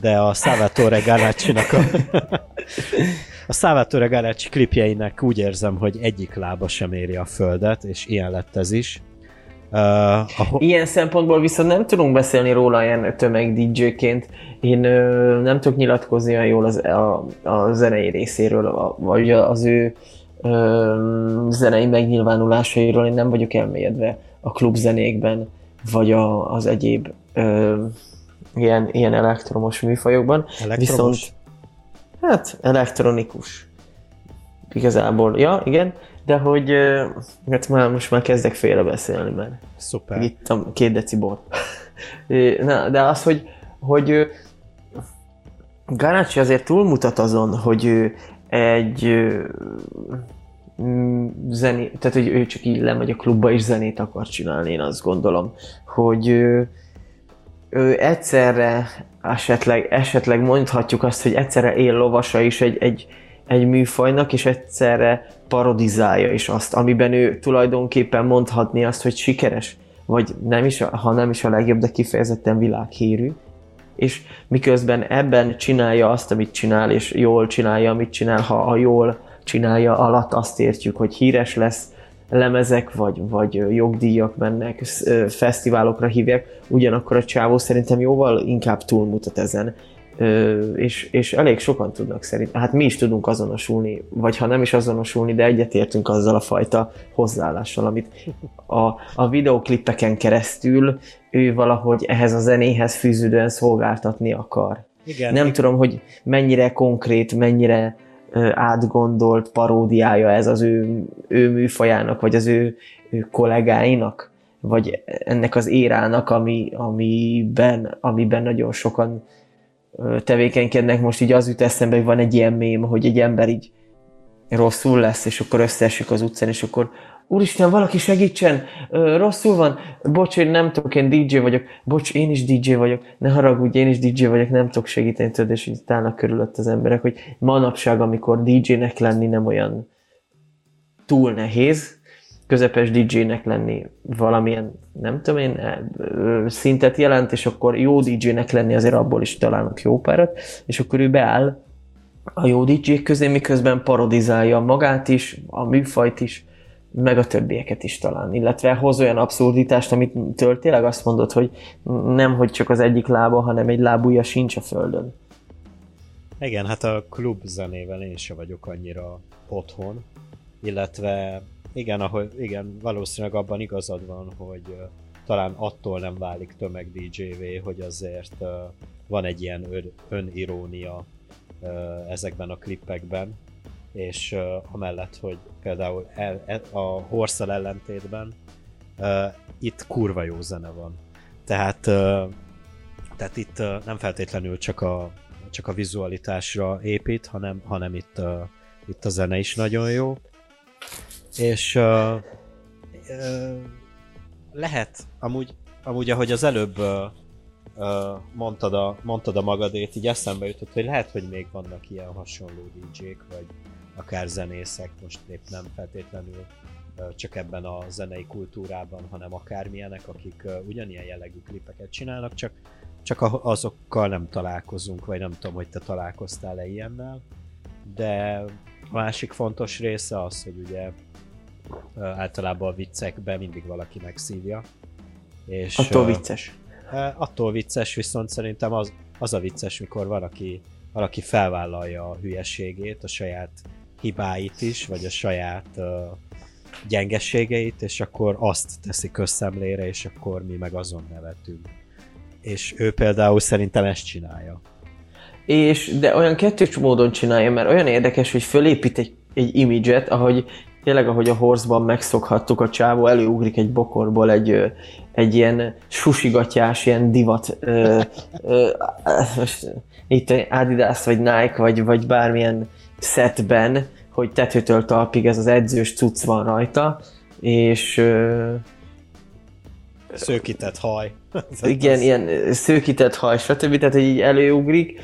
de 0.00 0.18
a 0.18 0.34
Salvatore 0.34 1.00
Galacci-nak 1.00 1.72
a, 1.72 1.78
a 3.46 3.52
Salvatore 3.52 4.06
Galacci 4.06 4.48
klipjeinek 4.48 5.22
úgy 5.22 5.38
érzem, 5.38 5.76
hogy 5.76 5.98
egyik 6.02 6.34
lába 6.34 6.68
sem 6.68 6.92
éri 6.92 7.16
a 7.16 7.24
földet, 7.24 7.84
és 7.84 8.06
ilyen 8.06 8.30
lett 8.30 8.56
ez 8.56 8.72
is. 8.72 9.02
Uh, 9.72 9.78
ahol... 10.38 10.60
Ilyen 10.60 10.86
szempontból 10.86 11.40
viszont 11.40 11.68
nem 11.68 11.86
tudunk 11.86 12.12
beszélni 12.12 12.52
róla 12.52 12.84
ilyen 12.84 13.16
tömeg 13.16 13.54
DJ-ként. 13.54 14.28
Én 14.60 14.84
ö, 14.84 15.40
nem 15.40 15.60
tudok 15.60 15.78
nyilatkozni 15.78 16.32
olyan 16.32 16.46
jól 16.46 16.64
az, 16.64 16.84
a, 16.84 17.26
a 17.42 17.72
zenei 17.72 18.10
részéről, 18.10 18.66
a, 18.66 18.96
vagy 18.98 19.30
az 19.30 19.64
ő 19.64 19.94
ö, 20.42 21.46
zenei 21.48 21.86
megnyilvánulásairól. 21.86 23.06
Én 23.06 23.14
nem 23.14 23.30
vagyok 23.30 23.54
elmélyedve 23.54 24.18
a 24.40 24.52
klubzenékben, 24.52 25.48
vagy 25.92 26.12
a, 26.12 26.52
az 26.52 26.66
egyéb 26.66 27.08
ö, 27.32 27.74
ilyen, 28.54 28.88
ilyen 28.92 29.14
elektromos 29.14 29.80
műfajokban. 29.80 30.44
Elektromos? 30.62 30.78
Viszont, 30.78 31.34
hát 32.28 32.58
elektronikus. 32.60 33.68
Igazából, 34.72 35.38
ja, 35.38 35.62
igen, 35.64 35.92
de 36.24 36.38
hogy 36.38 36.72
hát 37.50 37.68
már 37.68 37.90
most 37.90 38.10
már 38.10 38.22
kezdek 38.22 38.54
félrebeszélni, 38.54 39.30
mert 39.30 39.52
Szuper. 39.76 40.22
itt 40.22 40.48
a 40.48 40.72
két 40.72 40.92
deci 40.92 41.16
bor. 41.16 41.38
Na, 42.60 42.88
de 42.88 43.02
az, 43.02 43.22
hogy, 43.22 43.48
hogy 43.80 44.30
Ganácsi 45.86 46.40
azért 46.40 46.64
túlmutat 46.64 47.18
azon, 47.18 47.58
hogy 47.58 48.12
egy 48.48 49.26
zené, 51.48 51.90
tehát 51.98 52.16
hogy 52.16 52.28
ő 52.28 52.46
csak 52.46 52.64
így 52.64 52.80
lemegy 52.80 53.10
a 53.10 53.16
klubba 53.16 53.50
és 53.50 53.62
zenét 53.62 54.00
akar 54.00 54.26
csinálni, 54.26 54.72
én 54.72 54.80
azt 54.80 55.02
gondolom, 55.02 55.54
hogy 55.84 56.28
ő, 56.28 56.70
ő 57.68 58.00
egyszerre 58.00 58.86
esetleg, 59.30 59.86
esetleg 59.90 60.40
mondhatjuk 60.40 61.02
azt, 61.02 61.22
hogy 61.22 61.34
egyszerre 61.34 61.74
él 61.74 61.92
lovasa 61.92 62.40
is 62.40 62.60
egy, 62.60 62.76
egy, 62.80 63.06
egy 63.46 63.66
műfajnak, 63.66 64.32
és 64.32 64.46
egyszerre 64.46 65.26
parodizálja 65.48 66.32
is 66.32 66.48
azt, 66.48 66.74
amiben 66.74 67.12
ő 67.12 67.38
tulajdonképpen 67.38 68.24
mondhatni 68.24 68.84
azt, 68.84 69.02
hogy 69.02 69.16
sikeres, 69.16 69.76
vagy 70.06 70.34
nem 70.42 70.64
is, 70.64 70.82
ha 70.82 71.12
nem 71.12 71.30
is 71.30 71.44
a 71.44 71.48
legjobb, 71.48 71.78
de 71.78 71.88
kifejezetten 71.88 72.58
világhírű, 72.58 73.32
és 73.96 74.22
miközben 74.48 75.02
ebben 75.02 75.56
csinálja 75.58 76.10
azt, 76.10 76.32
amit 76.32 76.52
csinál, 76.52 76.90
és 76.90 77.12
jól 77.12 77.46
csinálja, 77.46 77.90
amit 77.90 78.10
csinál, 78.10 78.40
ha 78.40 78.62
a 78.62 78.76
jól 78.76 79.18
csinálja 79.44 79.98
alatt 79.98 80.32
azt 80.32 80.60
értjük, 80.60 80.96
hogy 80.96 81.14
híres 81.14 81.54
lesz, 81.54 81.94
lemezek, 82.30 82.94
vagy, 82.94 83.28
vagy 83.28 83.54
jogdíjak 83.54 84.36
mennek, 84.36 84.84
fesztiválokra 85.28 86.06
hívják, 86.06 86.60
ugyanakkor 86.68 87.16
a 87.16 87.24
csávó 87.24 87.58
szerintem 87.58 88.00
jóval 88.00 88.40
inkább 88.40 88.82
túlmutat 88.82 89.38
ezen, 89.38 89.74
és, 90.74 91.08
és 91.10 91.32
elég 91.32 91.58
sokan 91.58 91.92
tudnak 91.92 92.22
szerint, 92.22 92.50
hát 92.52 92.72
mi 92.72 92.84
is 92.84 92.96
tudunk 92.96 93.26
azonosulni, 93.26 94.02
vagy 94.08 94.36
ha 94.36 94.46
nem 94.46 94.62
is 94.62 94.72
azonosulni, 94.72 95.34
de 95.34 95.44
egyetértünk 95.44 96.08
azzal 96.08 96.34
a 96.34 96.40
fajta 96.40 96.92
hozzáállással, 97.12 97.86
amit 97.86 98.34
a, 98.66 98.82
a 99.14 99.28
videoklippeken 99.28 100.16
keresztül 100.16 100.98
ő 101.30 101.54
valahogy 101.54 102.04
ehhez 102.04 102.32
a 102.32 102.38
zenéhez 102.38 102.96
fűződően 102.96 103.48
szolgáltatni 103.48 104.32
akar. 104.32 104.84
Igen, 105.04 105.32
nem 105.32 105.42
igen. 105.42 105.52
tudom, 105.54 105.76
hogy 105.76 106.00
mennyire 106.22 106.72
konkrét, 106.72 107.34
mennyire 107.34 107.96
átgondolt 108.54 109.48
paródiája 109.48 110.30
ez 110.30 110.46
az 110.46 110.62
ő, 110.62 111.04
ő 111.28 111.50
műfajának, 111.50 112.20
vagy 112.20 112.34
az 112.34 112.46
ő, 112.46 112.76
ő 113.10 113.28
kollégáinak, 113.32 114.30
vagy 114.60 115.02
ennek 115.06 115.54
az 115.54 115.66
érának, 115.66 116.30
ami, 116.30 116.72
amiben, 116.74 117.96
amiben 118.00 118.42
nagyon 118.42 118.72
sokan 118.72 119.24
tevékenykednek. 120.24 121.00
Most 121.00 121.20
így 121.20 121.32
az 121.32 121.48
jut 121.48 121.60
eszembe, 121.60 121.96
hogy 121.96 122.04
van 122.04 122.18
egy 122.18 122.34
ilyen 122.34 122.52
mém, 122.52 122.82
hogy 122.82 123.06
egy 123.06 123.20
ember 123.20 123.48
így 123.48 123.70
rosszul 124.48 125.00
lesz, 125.00 125.24
és 125.24 125.40
akkor 125.40 125.60
összeesik 125.60 126.10
az 126.10 126.22
utcán, 126.22 126.48
és 126.48 126.62
akkor 126.62 126.90
Úristen, 127.28 127.70
valaki 127.70 127.98
segítsen, 127.98 128.62
rosszul 129.16 129.56
van, 129.56 129.78
bocs, 130.02 130.36
én 130.36 130.50
nem 130.50 130.72
tudok, 130.72 130.94
én 130.94 131.08
DJ 131.08 131.38
vagyok, 131.38 131.62
bocs, 131.84 132.14
én 132.14 132.30
is 132.30 132.44
DJ 132.44 132.74
vagyok, 132.74 133.02
ne 133.18 133.30
haragudj, 133.30 133.78
én 133.78 133.88
is 133.88 133.98
DJ 133.98 134.26
vagyok, 134.26 134.50
nem 134.50 134.68
tudok 134.68 134.86
segíteni, 134.86 135.30
tudod, 135.30 135.50
és 135.50 135.66
így 135.66 135.78
állnak 135.86 136.16
körülött 136.16 136.56
az 136.56 136.66
emberek, 136.66 137.00
hogy 137.00 137.36
manapság, 137.38 138.00
amikor 138.00 138.42
DJ-nek 138.42 138.98
lenni 138.98 139.26
nem 139.26 139.46
olyan 139.46 139.88
túl 141.06 141.32
nehéz, 141.32 141.98
közepes 142.46 142.90
DJ-nek 142.90 143.44
lenni 143.44 143.86
valamilyen, 144.02 144.72
nem 144.92 145.20
tudom 145.22 145.40
én, 145.40 145.60
szintet 146.46 146.96
jelent, 146.96 147.32
és 147.32 147.46
akkor 147.46 147.78
jó 147.78 148.00
DJ-nek 148.00 148.50
lenni 148.50 148.74
azért 148.74 148.94
abból 148.94 149.22
is 149.22 149.38
találnak 149.38 149.82
jó 149.82 150.00
párat, 150.00 150.38
és 150.66 150.80
akkor 150.80 151.00
ő 151.00 151.10
beáll 151.10 151.64
a 152.34 152.46
jó 152.46 152.64
dj 152.64 152.94
közé, 152.94 153.28
miközben 153.28 153.82
parodizálja 153.82 154.60
magát 154.60 155.08
is, 155.08 155.40
a 155.46 155.64
műfajt 155.64 156.20
is, 156.20 156.45
meg 157.02 157.18
a 157.18 157.26
többieket 157.26 157.82
is 157.82 157.98
talán, 157.98 158.34
illetve 158.34 158.74
hoz 158.74 159.00
olyan 159.00 159.18
abszurditást, 159.18 159.92
amit 159.92 160.12
tényleg 160.36 160.84
azt 160.84 161.04
mondod, 161.04 161.32
hogy 161.32 161.50
nem, 162.04 162.36
hogy 162.36 162.50
csak 162.50 162.70
az 162.70 162.80
egyik 162.80 163.06
lába, 163.06 163.40
hanem 163.40 163.68
egy 163.68 163.78
lábúja 163.78 164.22
sincs 164.22 164.56
a 164.56 164.60
földön. 164.60 165.14
Igen, 166.38 166.66
hát 166.66 166.84
a 166.84 167.04
klub 167.10 167.40
zenével 167.44 168.02
én 168.02 168.16
sem 168.16 168.36
vagyok 168.36 168.66
annyira 168.66 169.20
otthon, 169.48 170.04
illetve 170.62 171.42
igen, 171.72 172.00
ahol, 172.00 172.28
igen, 172.38 172.78
valószínűleg 172.82 173.36
abban 173.36 173.60
igazad 173.60 174.06
van, 174.06 174.32
hogy 174.36 174.76
talán 175.26 175.52
attól 175.56 176.00
nem 176.00 176.14
válik 176.18 176.54
tömeg 176.58 176.92
DJ-vé, 176.92 177.56
hogy 177.56 177.80
azért 177.80 178.44
van 179.06 179.24
egy 179.24 179.42
ilyen 179.42 179.64
ön, 179.70 179.92
önirónia 180.08 181.04
ezekben 182.08 182.50
a 182.50 182.56
klippekben, 182.56 183.34
és 183.96 184.32
uh, 184.32 184.74
amellett, 184.74 185.16
hogy 185.16 185.38
például 185.62 186.10
el, 186.14 186.42
el, 186.46 186.60
a 186.70 187.00
horszal 187.00 187.52
ellentétben 187.52 188.32
uh, 188.98 189.34
itt 189.58 189.86
kurva 189.86 190.22
jó 190.22 190.40
zene 190.40 190.68
van. 190.68 190.98
Tehát, 191.44 191.86
uh, 191.86 192.32
tehát 193.16 193.36
itt 193.36 193.58
uh, 193.58 193.84
nem 193.84 193.96
feltétlenül 193.96 194.58
csak 194.58 194.80
a, 194.80 195.12
csak 195.50 195.66
a 195.66 195.72
vizualitásra 195.72 196.78
épít, 196.82 197.26
hanem, 197.26 197.62
hanem 197.64 197.94
itt, 197.94 198.18
uh, 198.18 198.40
itt 198.86 199.04
a 199.04 199.08
zene 199.08 199.38
is 199.38 199.54
nagyon 199.54 199.90
jó. 199.90 200.16
És 201.36 201.74
uh, 201.74 202.14
uh, 203.08 203.56
lehet, 204.52 205.06
amúgy, 205.18 205.54
amúgy 205.84 206.10
ahogy 206.10 206.32
az 206.32 206.42
előbb 206.42 206.78
uh, 206.78 207.10
mondtad, 208.34 208.74
a, 208.74 208.96
mondtad 209.02 209.36
a 209.36 209.42
magadét, 209.42 209.96
így 209.96 210.06
eszembe 210.06 210.46
jutott, 210.46 210.72
hogy 210.72 210.84
lehet, 210.84 211.10
hogy 211.10 211.28
még 211.28 211.46
vannak 211.52 211.90
ilyen 211.90 212.12
hasonló 212.12 212.70
DJ-k, 212.74 213.24
vagy, 213.30 213.46
akár 213.96 214.28
zenészek, 214.28 214.90
most 215.02 215.18
épp 215.28 215.48
nem 215.48 215.64
feltétlenül 215.74 216.46
csak 217.16 217.36
ebben 217.36 217.64
a 217.64 217.84
zenei 217.88 218.26
kultúrában, 218.26 219.02
hanem 219.10 219.34
akármilyenek, 219.34 220.08
akik 220.08 220.44
ugyanilyen 220.66 221.04
jellegű 221.04 221.42
klipeket 221.42 221.90
csinálnak, 221.90 222.34
csak, 222.34 222.52
csak 223.02 223.22
azokkal 223.42 224.08
nem 224.08 224.28
találkozunk, 224.28 225.04
vagy 225.06 225.18
nem 225.18 225.30
tudom, 225.30 225.54
hogy 225.54 225.68
te 225.68 225.78
találkoztál-e 225.78 226.66
ilyennel, 226.66 227.20
de 227.94 228.44
a 228.90 228.92
másik 228.92 229.32
fontos 229.32 229.78
része 229.78 230.22
az, 230.22 230.44
hogy 230.44 230.56
ugye 230.66 230.92
általában 232.00 232.72
a 232.72 232.74
viccekben 232.74 233.38
mindig 233.38 233.66
valaki 233.66 234.00
megszívja. 234.02 234.62
És, 235.46 235.78
Attól 235.78 236.04
vicces. 236.04 236.54
Attól 237.14 237.52
vicces, 237.52 237.94
viszont 237.94 238.28
szerintem 238.28 238.72
az, 238.72 238.92
az 239.18 239.34
a 239.34 239.40
vicces, 239.40 239.80
mikor 239.80 240.06
valaki, 240.06 240.60
valaki 240.92 241.20
felvállalja 241.20 242.10
a 242.10 242.16
hülyeségét, 242.16 243.04
a 243.04 243.06
saját 243.06 243.50
hibáit 244.00 244.62
is, 244.62 244.86
vagy 244.86 245.04
a 245.04 245.10
saját 245.10 245.66
uh, 245.76 245.84
gyengességeit, 246.88 247.82
és 247.82 248.00
akkor 248.00 248.36
azt 248.38 248.70
teszi 248.82 249.10
közszemlére, 249.10 249.86
és 249.86 250.04
akkor 250.04 250.42
mi 250.46 250.56
meg 250.56 250.72
azon 250.72 251.06
nevetünk. 251.10 251.68
És 252.40 252.74
ő 252.76 252.92
például 252.92 253.40
szerintem 253.40 253.84
ezt 253.84 254.06
csinálja. 254.06 254.60
És, 255.46 255.98
de 255.98 256.16
olyan 256.16 256.36
kettős 256.36 256.76
módon 256.76 257.12
csinálja, 257.12 257.50
mert 257.50 257.68
olyan 257.68 257.86
érdekes, 257.86 258.32
hogy 258.32 258.42
fölépít 258.42 258.98
egy, 258.98 259.14
egy 259.34 259.56
imidzset, 259.56 260.08
ahogy 260.08 260.44
tényleg, 260.84 261.08
ahogy 261.08 261.28
a 261.28 261.34
Horseban 261.34 261.82
megszokhattuk, 261.82 262.60
a 262.60 262.68
csávó 262.68 263.06
előugrik 263.06 263.56
egy 263.56 263.72
bokorból 263.72 264.30
egy, 264.30 264.72
egy 265.12 265.34
ilyen 265.34 265.74
susigatyás, 265.88 266.86
ilyen 266.86 267.12
divat, 267.12 267.56
ö, 267.60 268.00
ö, 268.42 268.68
most 269.36 269.72
itt 270.08 270.30
Adidas, 270.50 271.04
vagy 271.04 271.18
Nike, 271.18 271.54
vagy, 271.56 271.84
vagy 271.84 272.06
bármilyen 272.06 272.68
setben, 272.98 273.86
hogy 274.10 274.32
tetőtől 274.32 274.84
talpig 274.84 275.26
ez 275.26 275.38
az 275.38 275.46
edzős 275.46 275.94
cucc 275.94 276.24
van 276.24 276.44
rajta, 276.44 277.00
és 277.40 277.96
ö, 277.96 278.54
Szőkített 280.12 280.78
haj. 280.78 281.12
igen, 281.62 282.00
ilyen 282.00 282.52
szőkített 282.52 283.14
haj, 283.14 283.38
stb. 283.38 283.78
Tehát, 283.78 283.94
hogy 283.94 284.02
így 284.02 284.20
előugrik, 284.20 285.00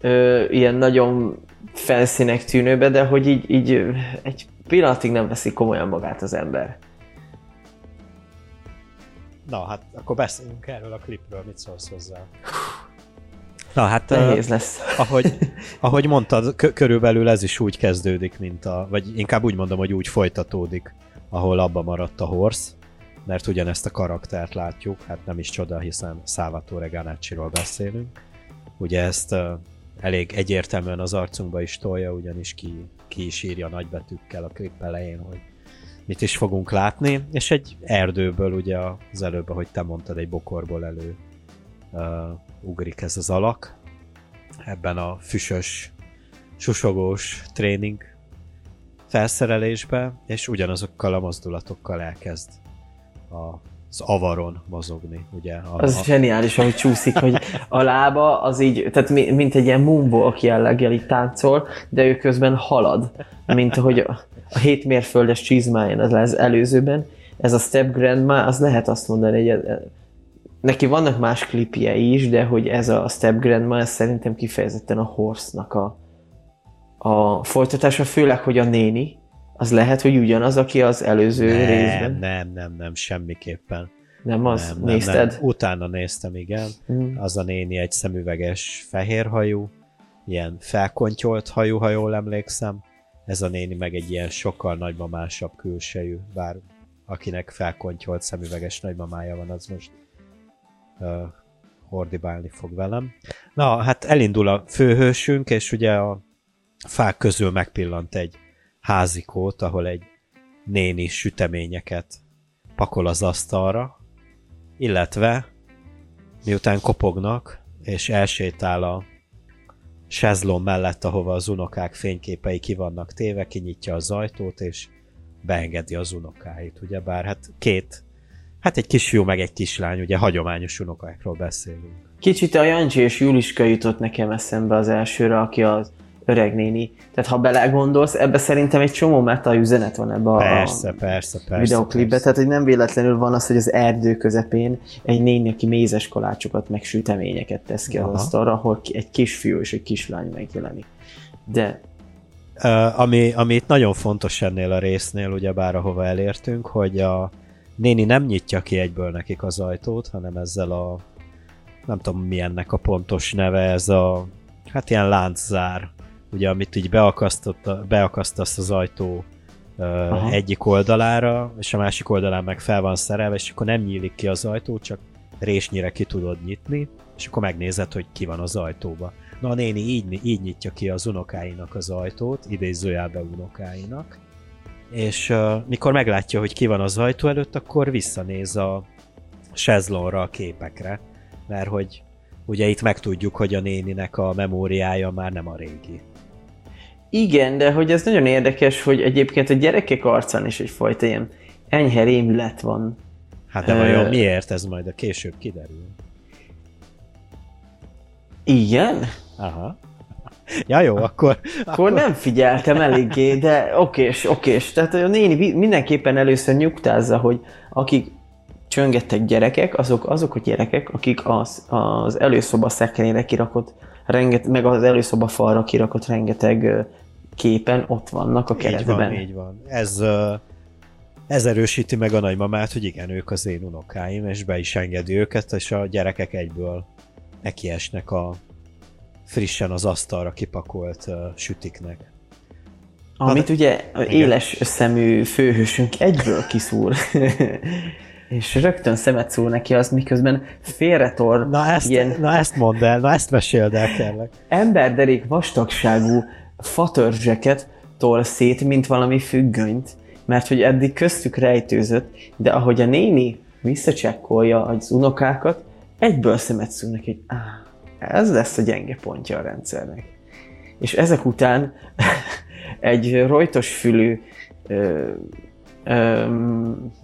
ö, 0.00 0.44
ilyen 0.50 0.74
nagyon 0.74 1.38
felszínek 1.72 2.44
tűnőbe, 2.44 2.88
de 2.88 3.04
hogy 3.04 3.26
így, 3.26 3.50
így 3.50 3.82
egy 4.22 4.46
pillanatig 4.68 5.10
nem 5.10 5.28
veszik 5.28 5.52
komolyan 5.52 5.88
magát 5.88 6.22
az 6.22 6.34
ember. 6.34 6.78
Na, 9.50 9.66
hát 9.66 9.82
akkor 9.94 10.16
beszéljünk 10.16 10.66
erről 10.66 10.92
a 10.92 10.98
klipről, 10.98 11.42
mit 11.46 11.58
szólsz 11.58 11.88
hozzá? 11.88 12.26
Na 13.74 13.82
hát, 13.82 14.08
Nehéz 14.08 14.48
lesz. 14.48 14.78
ahogy, 14.98 15.38
ahogy 15.80 16.06
mondtad, 16.06 16.54
körülbelül 16.56 17.28
ez 17.28 17.42
is 17.42 17.60
úgy 17.60 17.78
kezdődik, 17.78 18.38
mint 18.38 18.64
a, 18.64 18.86
vagy 18.90 19.18
inkább 19.18 19.44
úgy 19.44 19.54
mondom, 19.54 19.78
hogy 19.78 19.92
úgy 19.92 20.08
folytatódik, 20.08 20.94
ahol 21.28 21.58
abba 21.58 21.82
maradt 21.82 22.20
a 22.20 22.24
Horse, 22.24 22.70
mert 23.24 23.46
ugyanezt 23.46 23.86
a 23.86 23.90
karaktert 23.90 24.54
látjuk, 24.54 25.02
hát 25.02 25.18
nem 25.26 25.38
is 25.38 25.50
csoda, 25.50 25.78
hiszen 25.78 26.20
Salvatore 26.26 26.88
Ganacci-ról 26.88 27.48
beszélünk. 27.48 28.08
Ugye 28.76 29.02
ezt 29.02 29.32
uh, 29.32 29.50
elég 30.00 30.32
egyértelműen 30.32 31.00
az 31.00 31.14
arcunkba 31.14 31.62
is 31.62 31.78
tolja, 31.78 32.12
ugyanis 32.12 32.54
ki, 32.54 32.86
ki 33.08 33.26
is 33.26 33.42
írja 33.42 33.68
nagybetűkkel 33.68 34.44
a 34.44 34.48
klip 34.48 34.82
elején, 34.82 35.18
hogy 35.18 35.40
mit 36.04 36.20
is 36.20 36.36
fogunk 36.36 36.70
látni, 36.70 37.24
és 37.32 37.50
egy 37.50 37.76
erdőből, 37.80 38.52
ugye 38.52 38.78
az 39.12 39.22
előbb, 39.22 39.48
ahogy 39.48 39.68
te 39.72 39.82
mondtad, 39.82 40.18
egy 40.18 40.28
bokorból 40.28 40.84
elő 40.84 41.16
uh, 41.90 42.02
ugrik 42.62 43.00
ez 43.00 43.16
az 43.16 43.30
alak, 43.30 43.78
ebben 44.64 44.96
a 44.96 45.16
füsös, 45.20 45.92
susogós 46.56 47.42
tréning 47.54 48.02
felszerelésbe, 49.06 50.12
és 50.26 50.48
ugyanazokkal 50.48 51.14
a 51.14 51.20
mozdulatokkal 51.20 52.00
elkezd 52.00 52.50
a 53.30 53.68
az 53.90 54.00
avaron 54.00 54.62
mozogni, 54.66 55.26
ugye? 55.30 55.54
A, 55.54 55.78
Az 55.78 55.96
a, 55.96 56.02
zseniális, 56.02 56.58
ahogy 56.58 56.74
csúszik, 56.74 57.18
hogy 57.18 57.38
a 57.68 57.82
lába 57.82 58.42
az 58.42 58.60
így, 58.60 58.88
tehát 58.92 59.08
mi- 59.10 59.30
mint 59.30 59.54
egy 59.54 59.64
ilyen 59.64 59.80
moonwalk 59.80 60.42
jelleggel 60.42 60.92
így 60.92 61.06
táncol, 61.06 61.68
de 61.88 62.04
ő 62.04 62.16
közben 62.16 62.56
halad, 62.56 63.10
mint 63.46 63.76
ahogy 63.76 63.98
a, 63.98 64.20
a 64.50 64.58
7 64.58 64.84
mérföldes 64.84 65.40
csizmáján 65.40 66.00
az 66.00 66.36
előzőben. 66.36 67.06
Ez 67.36 67.52
a 67.52 67.58
Step 67.58 67.92
Grandma, 67.92 68.44
az 68.44 68.60
lehet 68.60 68.88
azt 68.88 69.08
mondani, 69.08 69.48
hogy 69.48 69.62
neki 70.60 70.86
vannak 70.86 71.18
más 71.18 71.46
klipjei 71.46 72.12
is, 72.12 72.28
de 72.28 72.44
hogy 72.44 72.68
ez 72.68 72.88
a 72.88 73.08
Step 73.08 73.38
Grandma, 73.38 73.78
ez 73.78 73.88
szerintem 73.88 74.34
kifejezetten 74.34 74.98
a 74.98 75.04
Horse-nak 75.04 75.72
a, 75.72 75.98
a 76.98 77.44
folytatása, 77.44 78.04
főleg, 78.04 78.38
hogy 78.38 78.58
a 78.58 78.64
néni, 78.64 79.18
az 79.56 79.72
lehet, 79.72 80.00
hogy 80.00 80.16
ugyanaz, 80.16 80.56
aki 80.56 80.82
az 80.82 81.02
előző 81.02 81.48
nem, 81.48 81.66
részben. 81.66 82.12
nem, 82.12 82.52
nem, 82.52 82.74
nem, 82.78 82.94
semmiképpen. 82.94 83.90
Nem 84.22 84.46
az? 84.46 84.68
nem, 84.68 84.76
nem, 84.76 84.94
Nézted? 84.94 85.30
Nem. 85.30 85.42
Utána 85.42 85.86
néztem, 85.86 86.36
igen. 86.36 86.68
Mm. 86.92 87.16
Az 87.16 87.36
a 87.36 87.42
néni 87.42 87.78
egy 87.78 87.90
szemüveges 87.90 88.86
fehér 88.90 89.26
hajú, 89.26 89.70
ilyen 90.26 90.56
felkontyolt 90.58 91.48
hajú, 91.48 91.78
ha 91.78 91.88
jól 91.88 92.14
emlékszem. 92.14 92.82
Ez 93.26 93.42
a 93.42 93.48
néni 93.48 93.74
meg 93.74 93.94
egy 93.94 94.10
ilyen 94.10 94.28
sokkal 94.28 94.76
nagymamásabb 94.76 95.52
külsejű, 95.56 96.16
bár 96.34 96.56
akinek 97.06 97.50
felkontyolt 97.50 98.22
szemüveges 98.22 98.80
nagymamája 98.80 99.36
van, 99.36 99.50
az 99.50 99.66
most 99.66 99.90
uh, 101.00 101.22
hordibálni 101.88 102.48
fog 102.48 102.74
velem. 102.74 103.12
Na, 103.54 103.82
hát 103.82 104.04
elindul 104.04 104.48
a 104.48 104.64
főhősünk, 104.66 105.50
és 105.50 105.72
ugye 105.72 105.92
a 105.92 106.22
fák 106.88 107.16
közül 107.16 107.50
megpillant 107.50 108.14
egy 108.14 108.38
házikót, 108.80 109.62
ahol 109.62 109.86
egy 109.86 110.02
néni 110.64 111.06
süteményeket 111.06 112.14
pakol 112.74 113.06
az 113.06 113.22
asztalra, 113.22 113.96
illetve 114.78 115.46
miután 116.44 116.80
kopognak, 116.80 117.60
és 117.82 118.08
elsétál 118.08 118.82
a 118.82 119.04
sezlon 120.06 120.62
mellett, 120.62 121.04
ahova 121.04 121.34
az 121.34 121.48
unokák 121.48 121.94
fényképei 121.94 122.58
ki 122.58 122.74
vannak 122.74 123.12
téve, 123.12 123.46
kinyitja 123.46 123.94
az 123.94 124.10
ajtót, 124.10 124.60
és 124.60 124.88
beengedi 125.42 125.94
az 125.94 126.12
unokáit, 126.12 126.80
ugye 126.82 127.00
bár 127.00 127.24
hát 127.24 127.50
két, 127.58 128.04
hát 128.60 128.76
egy 128.76 128.86
kisfiú 128.86 129.24
meg 129.24 129.40
egy 129.40 129.52
kislány, 129.52 130.00
ugye 130.00 130.16
hagyományos 130.16 130.80
unokákról 130.80 131.34
beszélünk. 131.34 132.08
Kicsit 132.18 132.54
a 132.54 132.62
Jancsi 132.62 133.00
és 133.00 133.20
Juliska 133.20 133.64
jutott 133.64 133.98
nekem 133.98 134.30
eszembe 134.30 134.76
az 134.76 134.88
elsőre, 134.88 135.40
aki 135.40 135.62
az 135.62 135.92
öreg 136.24 136.54
néni. 136.54 136.90
Tehát 137.14 137.30
ha 137.30 137.38
belegondolsz, 137.38 138.14
ebbe 138.14 138.38
szerintem 138.38 138.80
egy 138.80 138.92
csomó 138.92 139.20
meta 139.20 139.54
üzenet 139.54 139.96
van 139.96 140.12
ebbe 140.12 140.30
a 140.30 140.36
Persze, 140.36 140.94
persze, 140.98 141.38
persze. 141.48 141.62
videoklipbe. 141.62 142.08
persze. 142.08 142.24
Tehát, 142.24 142.38
hogy 142.38 142.48
nem 142.48 142.64
véletlenül 142.64 143.18
van 143.18 143.34
az, 143.34 143.46
hogy 143.46 143.56
az 143.56 143.72
erdő 143.72 144.16
közepén 144.16 144.78
egy 145.02 145.22
néni, 145.22 145.50
aki 145.50 145.66
mézes 145.66 146.08
kalácsokat 146.08 146.68
meg 146.68 146.82
süteményeket 146.84 147.60
tesz 147.60 147.86
ki 147.86 147.98
az 147.98 148.04
Aha. 148.04 148.12
asztalra, 148.12 148.52
ahol 148.52 148.80
egy 148.92 149.10
kisfiú 149.10 149.60
és 149.60 149.72
egy 149.72 149.82
kislány 149.82 150.30
megjelenik. 150.34 150.84
De 151.44 151.80
Uh, 152.64 153.00
ami, 153.00 153.32
ami 153.32 153.54
itt 153.54 153.66
nagyon 153.66 153.92
fontos 153.92 154.42
ennél 154.42 154.72
a 154.72 154.78
résznél, 154.78 155.30
ugyebár 155.30 155.74
ahova 155.74 156.04
elértünk, 156.04 156.66
hogy 156.66 156.98
a 156.98 157.30
néni 157.80 158.04
nem 158.04 158.24
nyitja 158.24 158.60
ki 158.60 158.78
egyből 158.78 159.10
nekik 159.10 159.42
az 159.42 159.60
ajtót, 159.60 160.08
hanem 160.08 160.36
ezzel 160.36 160.70
a 160.70 160.98
nem 161.86 161.98
tudom 161.98 162.20
mi 162.20 162.40
ennek 162.40 162.72
a 162.72 162.76
pontos 162.76 163.32
neve, 163.32 163.60
ez 163.60 163.88
a 163.88 164.26
hát 164.66 164.90
ilyen 164.90 165.08
lánczár, 165.08 165.90
ugye 166.32 166.48
amit 166.48 166.76
így 166.76 166.90
beakasztasz 167.88 168.58
az 168.58 168.70
ajtó 168.70 169.24
Aha. 169.78 170.30
egyik 170.30 170.66
oldalára, 170.66 171.52
és 171.58 171.74
a 171.74 171.78
másik 171.78 172.08
oldalán 172.08 172.44
meg 172.44 172.60
fel 172.60 172.80
van 172.80 172.96
szerelve, 172.96 173.34
és 173.34 173.50
akkor 173.50 173.66
nem 173.66 173.80
nyílik 173.80 174.14
ki 174.14 174.28
az 174.28 174.44
ajtó, 174.44 174.78
csak 174.78 174.98
résnyire 175.38 175.90
ki 175.90 176.04
tudod 176.04 176.44
nyitni, 176.44 176.88
és 177.16 177.26
akkor 177.26 177.42
megnézed, 177.42 177.92
hogy 177.92 178.06
ki 178.12 178.26
van 178.26 178.40
az 178.40 178.56
ajtóba. 178.56 179.12
Na 179.40 179.48
a 179.48 179.54
néni 179.54 179.80
így, 179.80 180.20
így 180.22 180.40
nyitja 180.40 180.70
ki 180.70 180.88
az 180.88 181.06
unokáinak 181.06 181.74
az 181.74 181.90
ajtót, 181.90 182.46
idézőjelbe 182.48 183.20
unokáinak, 183.20 184.18
és 184.90 185.30
uh, 185.30 185.52
mikor 185.68 185.92
meglátja, 185.92 186.40
hogy 186.40 186.52
ki 186.52 186.66
van 186.66 186.80
az 186.80 186.98
ajtó 186.98 187.28
előtt, 187.28 187.54
akkor 187.54 187.90
visszanéz 187.90 188.56
a 188.56 188.84
sezlonra, 189.52 190.22
a 190.22 190.28
képekre, 190.28 191.00
mert 191.48 191.68
hogy 191.68 192.02
ugye 192.44 192.66
itt 192.66 192.82
megtudjuk, 192.82 193.36
hogy 193.36 193.54
a 193.54 193.60
néninek 193.60 194.18
a 194.18 194.32
memóriája 194.36 195.10
már 195.10 195.32
nem 195.32 195.48
a 195.48 195.56
régi. 195.56 196.00
igen, 197.10 197.58
de 197.58 197.72
hogy 197.72 197.90
ez 197.90 198.04
nagyon 198.04 198.26
érdekes, 198.26 198.82
hogy 198.82 199.02
egyébként 199.02 199.50
a 199.50 199.54
gyerekek 199.54 200.04
arcán 200.04 200.46
is 200.46 200.60
egyfajta 200.60 201.06
ilyen 201.06 201.28
enyhe 201.68 202.02
rémület 202.02 202.60
van. 202.60 202.96
Hát 203.48 203.64
de 203.64 203.74
vajon 203.74 204.08
miért 204.08 204.50
ez 204.50 204.64
majd 204.64 204.86
a 204.86 204.92
később 204.92 205.34
kiderül? 205.38 205.86
Igen? 208.44 209.04
Aha. 209.36 209.78
Ja 210.66 210.80
jó, 210.80 210.96
akkor... 210.96 211.38
Akkor 211.64 211.92
nem 211.92 212.12
figyeltem 212.12 212.80
eléggé, 212.80 213.36
de 213.38 213.72
okés, 213.76 214.28
okés. 214.28 214.72
Tehát 214.72 214.94
a 214.94 215.08
néni 215.08 215.52
mindenképpen 215.52 216.16
először 216.16 216.54
nyugtázza, 216.54 217.16
hogy 217.18 217.40
akik 217.70 218.10
csöngettek 218.68 219.24
gyerekek, 219.24 219.78
azok, 219.78 220.08
azok 220.08 220.34
a 220.34 220.38
gyerekek, 220.38 220.88
akik 220.92 221.28
az, 221.28 221.66
az 221.68 222.20
előszoba 222.20 222.68
szekrényre 222.68 223.24
kirakott, 223.24 223.74
renget, 224.06 224.46
meg 224.46 224.64
az 224.64 224.82
előszoba 224.82 225.28
falra 225.28 225.64
kirakott 225.64 226.06
rengeteg 226.06 226.86
képen 227.34 227.84
ott 227.86 228.08
vannak 228.08 228.50
a 228.50 228.54
Így 228.54 228.62
van, 228.62 228.70
keretben. 228.70 229.12
így 229.12 229.34
van. 229.34 229.62
Ez, 229.66 230.02
ez 231.26 231.46
erősíti 231.46 231.96
meg 231.96 232.12
a 232.12 232.20
nagymamát, 232.20 232.72
hogy 232.72 232.84
igen, 232.84 233.10
ők 233.10 233.30
az 233.30 233.46
én 233.46 233.62
unokáim, 233.62 234.28
és 234.28 234.44
be 234.44 234.58
is 234.58 234.76
engedi 234.76 235.18
őket, 235.18 235.52
és 235.52 235.72
a 235.72 235.86
gyerekek 235.86 236.32
egyből 236.32 236.84
nekiesnek 237.42 238.10
a 238.10 238.34
frissen 239.30 239.70
az 239.70 239.84
asztalra 239.84 240.32
kipakolt 240.32 241.04
uh, 241.06 241.14
sütiknek. 241.34 242.10
Amit 243.16 243.48
ugye 243.48 243.90
a 243.92 244.02
éles 244.02 244.56
szemű 244.60 245.24
főhősünk 245.24 246.00
egyből 246.00 246.46
kiszúr. 246.46 246.96
és 248.28 248.54
rögtön 248.54 248.96
szemet 248.96 249.30
szól 249.30 249.48
neki 249.50 249.74
az, 249.74 249.88
miközben 249.88 250.42
félretor 250.60 251.48
Na 251.48 251.66
ezt, 251.66 251.90
ilyen 251.90 252.16
na 252.20 252.36
ezt 252.36 252.56
mondd 252.56 252.84
el, 252.84 253.00
na 253.00 253.12
ezt 253.12 253.30
meséld 253.30 253.74
el 253.74 253.94
kérlek. 253.96 254.30
emberderék 254.48 255.24
vastagságú 255.26 256.24
fatörzseket 256.58 257.68
tol 257.98 258.22
szét, 258.22 258.64
mint 258.64 258.86
valami 258.86 259.18
függönyt, 259.18 259.90
mert 260.24 260.48
hogy 260.48 260.62
eddig 260.62 260.92
köztük 260.92 261.36
rejtőzött, 261.36 262.16
de 262.36 262.50
ahogy 262.50 262.80
a 262.80 262.86
néni 262.86 263.40
visszacsekkolja 263.60 264.64
az 264.64 264.90
unokákat, 264.90 265.64
egyből 265.98 266.36
szemet 266.36 266.70
szúr 266.70 266.90
neki, 266.90 267.04
hogy 267.12 267.22
áh, 267.26 267.59
ez 268.00 268.32
lesz 268.32 268.58
a 268.58 268.62
gyenge 268.62 268.96
pontja 269.00 269.38
a 269.38 269.42
rendszernek. 269.42 270.04
És 270.80 270.94
ezek 270.94 271.24
után 271.24 271.72
egy 272.80 273.26
rojtos 273.26 273.74
fülű, 273.74 274.20
ö, 274.66 275.10
ö, 275.84 276.26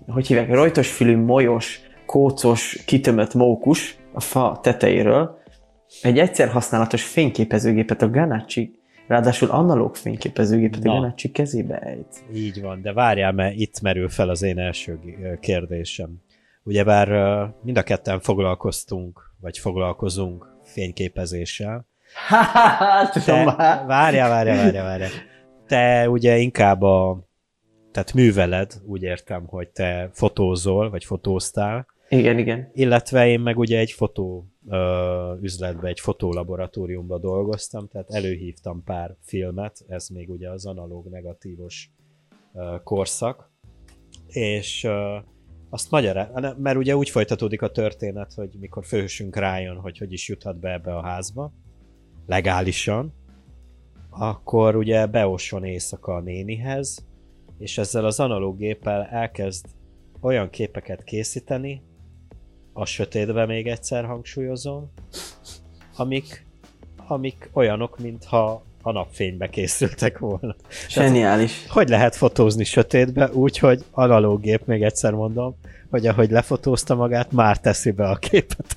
hogy 0.07 0.26
hívják, 0.26 0.55
rojtos 0.55 0.92
fülű, 0.92 1.16
molyos, 1.16 1.80
kócos, 2.07 2.82
kitömött 2.86 3.34
mókus 3.34 3.99
a 4.12 4.20
fa 4.20 4.59
tetejéről 4.62 5.44
egy 6.03 6.18
egyszer 6.18 6.49
használatos 6.49 7.05
fényképezőgépet 7.05 8.03
a 8.03 8.11
Ganacsi, 8.11 8.78
ráadásul 9.07 9.51
analóg 9.51 9.94
fényképezőgépet 9.94 10.84
a 10.84 10.88
Na. 10.88 10.94
Ganacsi 10.94 11.30
kezébe 11.30 11.78
ejt. 11.78 12.24
Így 12.34 12.61
van, 12.61 12.82
de 12.82 12.92
várjál, 12.92 13.32
mert 13.32 13.55
itt 13.55 13.80
merül 13.80 14.09
fel 14.09 14.28
az 14.28 14.42
én 14.42 14.59
első 14.59 14.99
kérdésem. 15.40 16.11
Ugyebár 16.62 17.09
mind 17.62 17.78
a 17.78 17.82
ketten 17.82 18.20
foglalkoztunk, 18.20 19.34
vagy 19.40 19.59
foglalkozunk 19.59 20.55
fényképezéssel. 20.77 21.87
Hát, 22.29 23.24
Te, 23.24 23.45
már. 23.45 23.87
várjál, 23.87 24.29
várjál, 24.29 24.57
várjál, 24.57 24.85
várjál. 24.85 25.11
Te 25.66 26.11
ugye 26.11 26.37
inkább 26.37 26.83
a, 26.83 27.27
tehát 27.93 28.12
műveled, 28.12 28.72
úgy 28.85 29.03
értem, 29.03 29.47
hogy 29.47 29.68
te 29.68 30.11
fotózol, 30.12 30.91
vagy 30.91 31.05
fotóztál, 31.05 31.87
Igen, 32.09 32.39
igen. 32.39 32.70
illetve 32.74 33.29
én 33.29 33.41
meg 33.41 33.59
ugye 33.59 33.79
egy 33.79 33.91
fotó 33.91 34.47
ö, 34.68 35.35
üzletbe, 35.41 35.89
egy 35.89 36.01
fotolaboratóriumba 36.01 37.18
dolgoztam, 37.18 37.89
tehát 37.89 38.11
előhívtam 38.11 38.83
pár 38.85 39.16
filmet, 39.20 39.85
ez 39.89 40.09
még 40.09 40.31
ugye 40.31 40.51
az 40.51 40.66
analóg 40.66 41.09
negatívos 41.09 41.91
ö, 42.55 42.77
korszak, 42.85 43.51
és 44.27 44.85
ö, 44.85 45.16
azt 45.77 45.91
magyará, 45.91 46.55
mert 46.57 46.77
ugye 46.77 46.97
úgy 46.97 47.11
folytatódik 47.11 47.62
a 47.62 47.70
történet, 47.70 48.33
hogy 48.35 48.51
mikor 48.61 48.85
főhősünk 48.85 49.37
rájön, 49.37 49.77
hogy 49.77 49.99
hogy 49.99 50.12
is 50.12 50.29
juthat 50.29 50.59
be 50.59 50.72
ebbe 50.72 50.97
a 50.97 51.03
házba, 51.03 51.53
legálisan, 52.27 53.14
akkor 54.11 54.77
ugye 54.77 55.07
beosson 55.07 55.64
éjszaka 55.64 56.14
a 56.14 56.20
nénihez, 56.20 57.07
és 57.59 57.79
ezzel 57.79 58.05
az 58.05 58.20
analóg 58.20 58.57
géppel 58.57 59.05
elkezd 59.05 59.66
olyan 60.20 60.51
képeket 60.51 61.05
készíteni, 61.05 61.83
a 62.72 62.85
sötétbe 62.85 63.47
még 63.47 63.66
egyszer 63.66 64.05
hangsúlyozom, 64.05 64.93
amik, 65.97 66.47
amik 67.07 67.51
olyanok, 67.53 67.99
mintha 67.99 68.62
a 68.87 68.93
napfénybe 68.93 69.49
készültek 69.49 70.18
volna. 70.18 70.57
Zseniális. 70.89 71.53
Hogy 71.68 71.89
lehet 71.89 72.16
fotózni 72.16 72.64
sötétbe 72.64 73.30
úgy, 73.32 73.59
hogy 73.59 73.84
analóg 73.91 74.41
gép, 74.41 74.61
még 74.64 74.82
egyszer 74.82 75.12
mondom, 75.12 75.55
hogy 75.91 76.07
ahogy 76.07 76.30
lefotózta 76.30 76.95
magát, 76.95 77.32
már 77.32 77.59
teszi 77.59 77.91
be 77.91 78.09
a 78.09 78.14
képet 78.14 78.76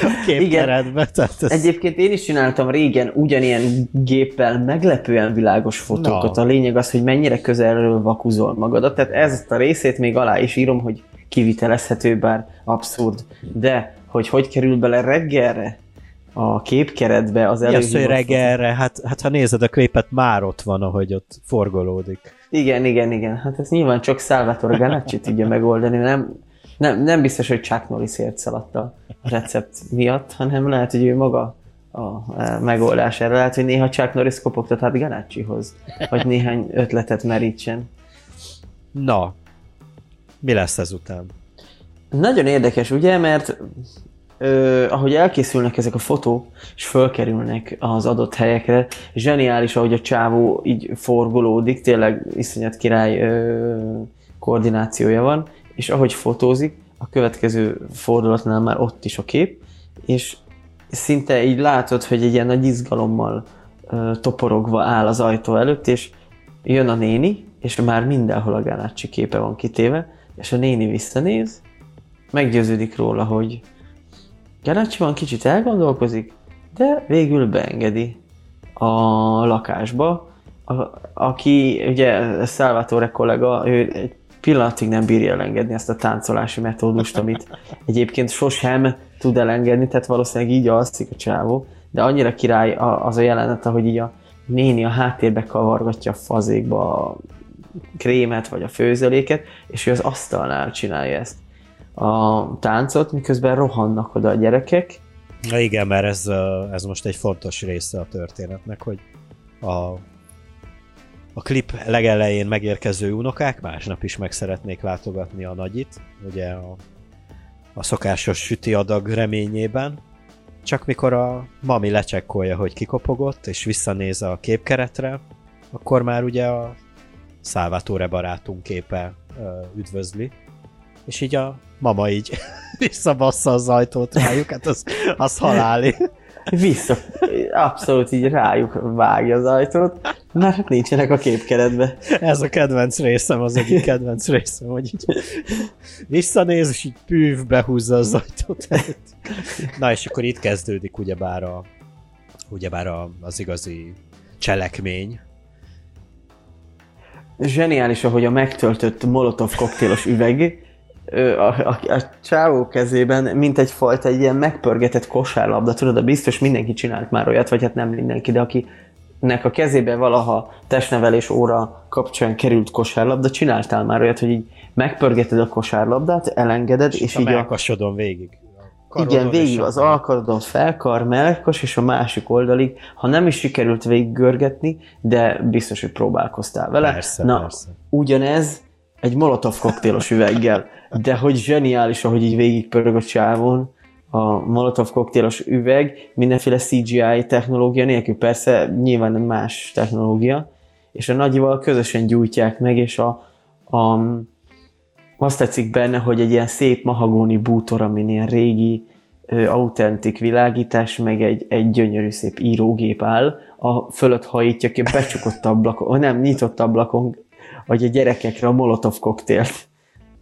a 0.00 0.24
képkeretbe. 0.26 1.06
Tehát 1.06 1.34
ez... 1.42 1.50
Egyébként 1.50 1.96
én 1.98 2.12
is 2.12 2.24
csináltam 2.24 2.70
régen 2.70 3.12
ugyanilyen 3.14 3.88
géppel 3.92 4.58
meglepően 4.64 5.34
világos 5.34 5.78
fotókat. 5.78 6.36
Na. 6.36 6.42
A 6.42 6.44
lényeg 6.44 6.76
az, 6.76 6.90
hogy 6.90 7.02
mennyire 7.02 7.40
közelről 7.40 8.02
vakuzol 8.02 8.54
magadat. 8.54 8.94
Tehát 8.94 9.12
ezt 9.12 9.50
a 9.50 9.56
részét 9.56 9.98
még 9.98 10.16
alá 10.16 10.38
is 10.38 10.56
írom, 10.56 10.80
hogy 10.80 11.02
kivitelezhető, 11.28 12.18
bár 12.18 12.46
abszurd. 12.64 13.24
De, 13.52 13.94
hogy 14.06 14.28
hogy 14.28 14.48
kerül 14.48 14.76
bele 14.76 15.00
reggelre 15.00 15.78
a 16.40 16.62
képkeretbe 16.62 17.48
az 17.48 17.62
előhívott 17.62 18.06
reggelre? 18.06 18.74
Hát, 18.74 19.00
hát 19.04 19.20
ha 19.20 19.28
nézed 19.28 19.62
a 19.62 19.68
klipet, 19.68 20.06
már 20.10 20.42
ott 20.42 20.62
van, 20.62 20.82
ahogy 20.82 21.14
ott 21.14 21.40
forgolódik. 21.44 22.34
Igen, 22.50 22.84
igen, 22.84 23.12
igen. 23.12 23.36
Hát 23.36 23.58
ez 23.58 23.68
nyilván 23.68 24.00
csak 24.00 24.20
Salvatore 24.20 24.76
Ganacci 24.76 25.20
tudja 25.20 25.48
megoldani. 25.48 25.96
Nem, 25.96 26.34
nem, 26.76 27.02
nem 27.02 27.22
biztos, 27.22 27.48
hogy 27.48 27.60
Chuck 27.60 27.88
Norris 27.88 28.18
ért 28.18 28.38
szaladt 28.38 28.74
a 28.74 28.94
recept 29.22 29.78
miatt, 29.90 30.32
hanem 30.32 30.68
lehet, 30.68 30.90
hogy 30.90 31.04
ő 31.04 31.16
maga 31.16 31.56
a 31.92 32.60
megoldás 32.60 33.20
erre. 33.20 33.34
Lehet, 33.34 33.54
hogy 33.54 33.64
néha 33.64 33.88
Chuck 33.88 34.14
Norris 34.14 34.42
kopogtat 34.42 34.82
át 34.82 34.98
Ganaccihoz, 34.98 35.74
hogy 36.08 36.26
néhány 36.26 36.70
ötletet 36.72 37.22
merítsen. 37.22 37.88
Na, 38.90 39.34
mi 40.40 40.52
lesz 40.52 40.78
ezután? 40.78 41.26
Nagyon 42.10 42.46
érdekes, 42.46 42.90
ugye, 42.90 43.18
mert 43.18 43.56
ahogy 44.88 45.14
elkészülnek 45.14 45.76
ezek 45.76 45.94
a 45.94 45.98
fotók, 45.98 46.46
és 46.76 46.86
fölkerülnek 46.86 47.76
az 47.80 48.06
adott 48.06 48.34
helyekre, 48.34 48.86
zseniális, 49.14 49.76
ahogy 49.76 49.92
a 49.92 50.00
csávó 50.00 50.60
így 50.64 50.90
forgolódik, 50.94 51.80
tényleg 51.80 52.26
iszonyat 52.34 52.76
király 52.76 53.20
ö, 53.20 53.76
koordinációja 54.38 55.22
van, 55.22 55.48
és 55.74 55.88
ahogy 55.88 56.12
fotózik, 56.12 56.78
a 56.98 57.08
következő 57.08 57.80
fordulatnál 57.92 58.60
már 58.60 58.80
ott 58.80 59.04
is 59.04 59.18
a 59.18 59.24
kép, 59.24 59.62
és 60.06 60.36
szinte 60.90 61.44
így 61.44 61.58
látod, 61.58 62.04
hogy 62.04 62.22
egy 62.22 62.32
ilyen 62.32 62.46
nagy 62.46 62.64
izgalommal 62.64 63.44
ö, 63.90 64.10
toporogva 64.20 64.82
áll 64.82 65.06
az 65.06 65.20
ajtó 65.20 65.56
előtt, 65.56 65.86
és 65.86 66.10
jön 66.62 66.88
a 66.88 66.94
néni, 66.94 67.44
és 67.60 67.76
már 67.76 68.06
mindenhol 68.06 68.54
a 68.54 68.62
Ganacci 68.62 69.08
képe 69.08 69.38
van 69.38 69.56
kitéve, 69.56 70.12
és 70.36 70.52
a 70.52 70.56
néni 70.56 70.86
visszanéz, 70.86 71.62
meggyőződik 72.30 72.96
róla, 72.96 73.24
hogy 73.24 73.60
Ganacci 74.62 74.98
van 74.98 75.14
kicsit 75.14 75.44
elgondolkozik, 75.44 76.32
de 76.74 77.04
végül 77.08 77.46
beengedi 77.46 78.16
a 78.74 78.86
lakásba, 79.46 80.28
a, 80.64 80.74
aki 81.14 81.84
ugye 81.88 82.44
Salvatore 82.46 83.10
kollega, 83.10 83.62
ő 83.66 83.90
egy 83.92 84.14
pillanatig 84.40 84.88
nem 84.88 85.06
bírja 85.06 85.32
elengedni 85.32 85.74
ezt 85.74 85.88
a 85.88 85.96
táncolási 85.96 86.60
metódust, 86.60 87.18
amit 87.18 87.58
egyébként 87.86 88.30
sosem 88.30 88.96
tud 89.18 89.36
elengedni, 89.36 89.88
tehát 89.88 90.06
valószínűleg 90.06 90.54
így 90.54 90.68
alszik 90.68 91.08
a 91.12 91.16
csávó, 91.16 91.66
de 91.90 92.02
annyira 92.02 92.34
király 92.34 92.74
az 92.78 93.16
a 93.16 93.20
jelenet, 93.20 93.66
ahogy 93.66 93.86
így 93.86 93.98
a 93.98 94.12
néni 94.46 94.84
a 94.84 94.88
háttérbe 94.88 95.44
kavargatja 95.44 96.12
a 96.12 96.14
fazékba 96.14 97.06
a 97.06 97.16
krémet 97.98 98.48
vagy 98.48 98.62
a 98.62 98.68
főzeléket, 98.68 99.42
és 99.66 99.86
ő 99.86 99.90
az 99.90 100.00
asztalnál 100.00 100.70
csinálja 100.70 101.18
ezt 101.18 101.36
a 101.98 102.58
táncot, 102.60 103.12
miközben 103.12 103.54
rohannak 103.54 104.14
oda 104.14 104.28
a 104.28 104.34
gyerekek. 104.34 105.00
Na 105.50 105.58
igen, 105.58 105.86
mert 105.86 106.04
ez, 106.04 106.26
ez 106.72 106.84
most 106.84 107.06
egy 107.06 107.16
fontos 107.16 107.62
része 107.62 108.00
a 108.00 108.06
történetnek, 108.10 108.82
hogy 108.82 108.98
a, 109.60 109.92
a 111.32 111.42
klip 111.42 111.72
legelején 111.86 112.46
megérkező 112.46 113.12
unokák 113.12 113.60
másnap 113.60 114.02
is 114.02 114.16
meg 114.16 114.32
szeretnék 114.32 114.80
látogatni 114.80 115.44
a 115.44 115.54
nagyit, 115.54 116.00
ugye 116.26 116.50
a, 116.50 116.76
a 117.74 117.82
szokásos 117.82 118.38
süti 118.38 118.74
adag 118.74 119.08
reményében, 119.08 119.98
csak 120.62 120.86
mikor 120.86 121.12
a 121.12 121.46
mami 121.62 121.90
lecsekkolja, 121.90 122.56
hogy 122.56 122.72
kikopogott, 122.72 123.46
és 123.46 123.64
visszanéz 123.64 124.22
a 124.22 124.38
képkeretre, 124.40 125.20
akkor 125.70 126.02
már 126.02 126.24
ugye 126.24 126.46
a 126.46 126.74
Salvatore 127.42 128.06
barátunk 128.06 128.62
képe 128.62 129.14
üdvözli, 129.76 130.30
és 131.04 131.20
így 131.20 131.34
a 131.34 131.58
mama 131.78 132.10
így 132.10 132.38
visszabassza 132.78 133.52
az 133.52 133.68
ajtót 133.68 134.14
rájuk, 134.14 134.50
hát 134.50 134.66
az, 134.66 134.84
az 135.16 135.38
haláli. 135.38 135.94
Vissza, 136.50 136.96
abszolút 137.52 138.12
így 138.12 138.28
rájuk 138.28 138.78
vágja 138.82 139.36
az 139.36 139.44
ajtót, 139.44 140.16
mert 140.32 140.56
hát 140.56 140.68
nincsenek 140.68 141.10
a 141.10 141.16
képkeretbe. 141.16 141.96
Ez 142.20 142.40
a 142.40 142.48
kedvenc 142.48 142.98
részem, 142.98 143.40
az 143.40 143.56
egyik 143.56 143.82
kedvenc 143.82 144.28
részem, 144.28 144.68
hogy 144.68 144.86
így 144.86 145.04
visszanéz, 146.06 146.68
és 146.68 146.84
így 146.84 146.94
pűv, 147.06 147.46
behúzza 147.46 147.96
az 147.96 148.14
ajtót 148.14 148.66
előtt. 148.68 149.16
Na 149.78 149.90
és 149.90 150.06
akkor 150.06 150.24
itt 150.24 150.38
kezdődik 150.38 150.98
ugyebár, 150.98 151.42
a, 151.42 151.64
ugyebár 152.48 152.86
a, 152.86 153.10
az 153.20 153.40
igazi 153.40 153.92
cselekmény. 154.38 155.20
Zseniális, 157.40 158.04
ahogy 158.04 158.24
a 158.24 158.30
megtöltött 158.30 159.04
molotov 159.04 159.54
koktélos 159.54 160.06
üveg 160.06 160.67
a, 161.14 161.46
a, 161.46 161.78
a 161.88 162.02
csávó 162.24 162.68
kezében, 162.68 163.36
mint 163.36 163.58
egyfajta 163.58 164.08
egy 164.08 164.20
ilyen 164.20 164.36
megpörgetett 164.36 165.06
kosárlabda, 165.06 165.74
tudod, 165.74 165.94
de 165.94 166.00
biztos 166.00 166.38
mindenki 166.38 166.72
csinált 166.72 167.10
már 167.10 167.28
olyat, 167.28 167.48
vagy 167.48 167.62
hát 167.62 167.74
nem 167.74 167.88
mindenki, 167.88 168.32
de 168.32 168.40
akinek 168.40 169.44
a 169.44 169.50
kezébe 169.50 169.96
valaha 169.96 170.52
testnevelés 170.66 171.30
óra 171.30 171.84
kapcsán 171.88 172.36
került 172.36 172.70
kosárlabda, 172.70 173.30
csináltál 173.30 173.84
már 173.84 174.00
olyat, 174.00 174.18
hogy 174.18 174.30
így 174.30 174.50
megpörgeted 174.74 175.38
a 175.38 175.48
kosárlabdát, 175.48 176.26
elengeded, 176.26 176.94
és, 176.94 177.00
És 177.00 177.18
így 177.18 177.26
a 177.26 177.30
a, 177.30 177.32
melkasodon 177.32 177.94
végig. 177.94 178.38
Igen, 178.94 179.06
karodon 179.06 179.32
és 179.34 179.40
végig 179.40 179.60
az 179.60 179.76
alkarodon 179.76 180.40
felkar, 180.40 181.02
melkos, 181.04 181.62
és 181.62 181.76
a 181.76 181.80
másik 181.80 182.30
oldalig, 182.30 182.76
ha 182.94 183.06
nem 183.06 183.26
is 183.26 183.38
sikerült 183.38 183.84
végig 183.84 184.12
görgetni, 184.12 184.78
de 185.00 185.40
biztos, 185.50 185.80
hogy 185.80 185.92
próbálkoztál 185.92 186.70
vele. 186.70 186.92
Persze, 186.92 187.24
Na, 187.24 187.40
persze. 187.40 187.68
ugyanez 187.88 188.60
egy 189.00 189.16
molotov 189.16 189.58
koktélos 189.58 190.10
üveggel, 190.10 190.66
de 191.02 191.16
hogy 191.16 191.36
zseniális, 191.36 192.04
ahogy 192.04 192.22
így 192.22 192.36
végigpörög 192.36 192.96
a 192.96 193.02
csávon, 193.02 193.70
a 194.10 194.38
molotov 194.38 194.90
koktélos 194.90 195.46
üveg, 195.46 196.10
mindenféle 196.14 196.56
CGI 196.56 197.26
technológia 197.26 197.84
nélkül, 197.84 198.16
persze 198.16 198.74
nyilván 198.82 199.12
nem 199.12 199.22
más 199.22 199.72
technológia, 199.74 200.50
és 200.92 201.08
a 201.08 201.14
nagyival 201.14 201.58
közösen 201.58 202.06
gyújtják 202.06 202.58
meg, 202.58 202.76
és 202.76 202.98
a, 202.98 203.08
a, 203.64 203.98
azt 205.18 205.38
tetszik 205.38 205.70
benne, 205.70 205.98
hogy 205.98 206.20
egy 206.20 206.30
ilyen 206.30 206.46
szép 206.46 206.84
mahagóni 206.84 207.36
bútor, 207.36 207.82
amin 207.82 208.08
ilyen 208.08 208.26
régi, 208.26 208.86
autentik 209.48 210.18
világítás, 210.18 210.96
meg 210.96 211.22
egy, 211.22 211.46
egy 211.48 211.70
gyönyörű 211.70 212.10
szép 212.10 212.38
írógép 212.40 213.02
áll, 213.02 213.38
a 213.58 213.92
fölött 213.92 214.24
hajítja 214.24 214.70
ki 214.70 214.82
becsukott 214.82 215.44
ablakon, 215.44 215.98
nem, 215.98 216.20
nyitott 216.20 216.60
ablakon, 216.60 217.16
hogy 217.68 217.84
a 217.84 217.88
gyerekekre 217.88 218.46
a 218.46 218.52
molotov 218.52 218.98
koktélt, 218.98 219.68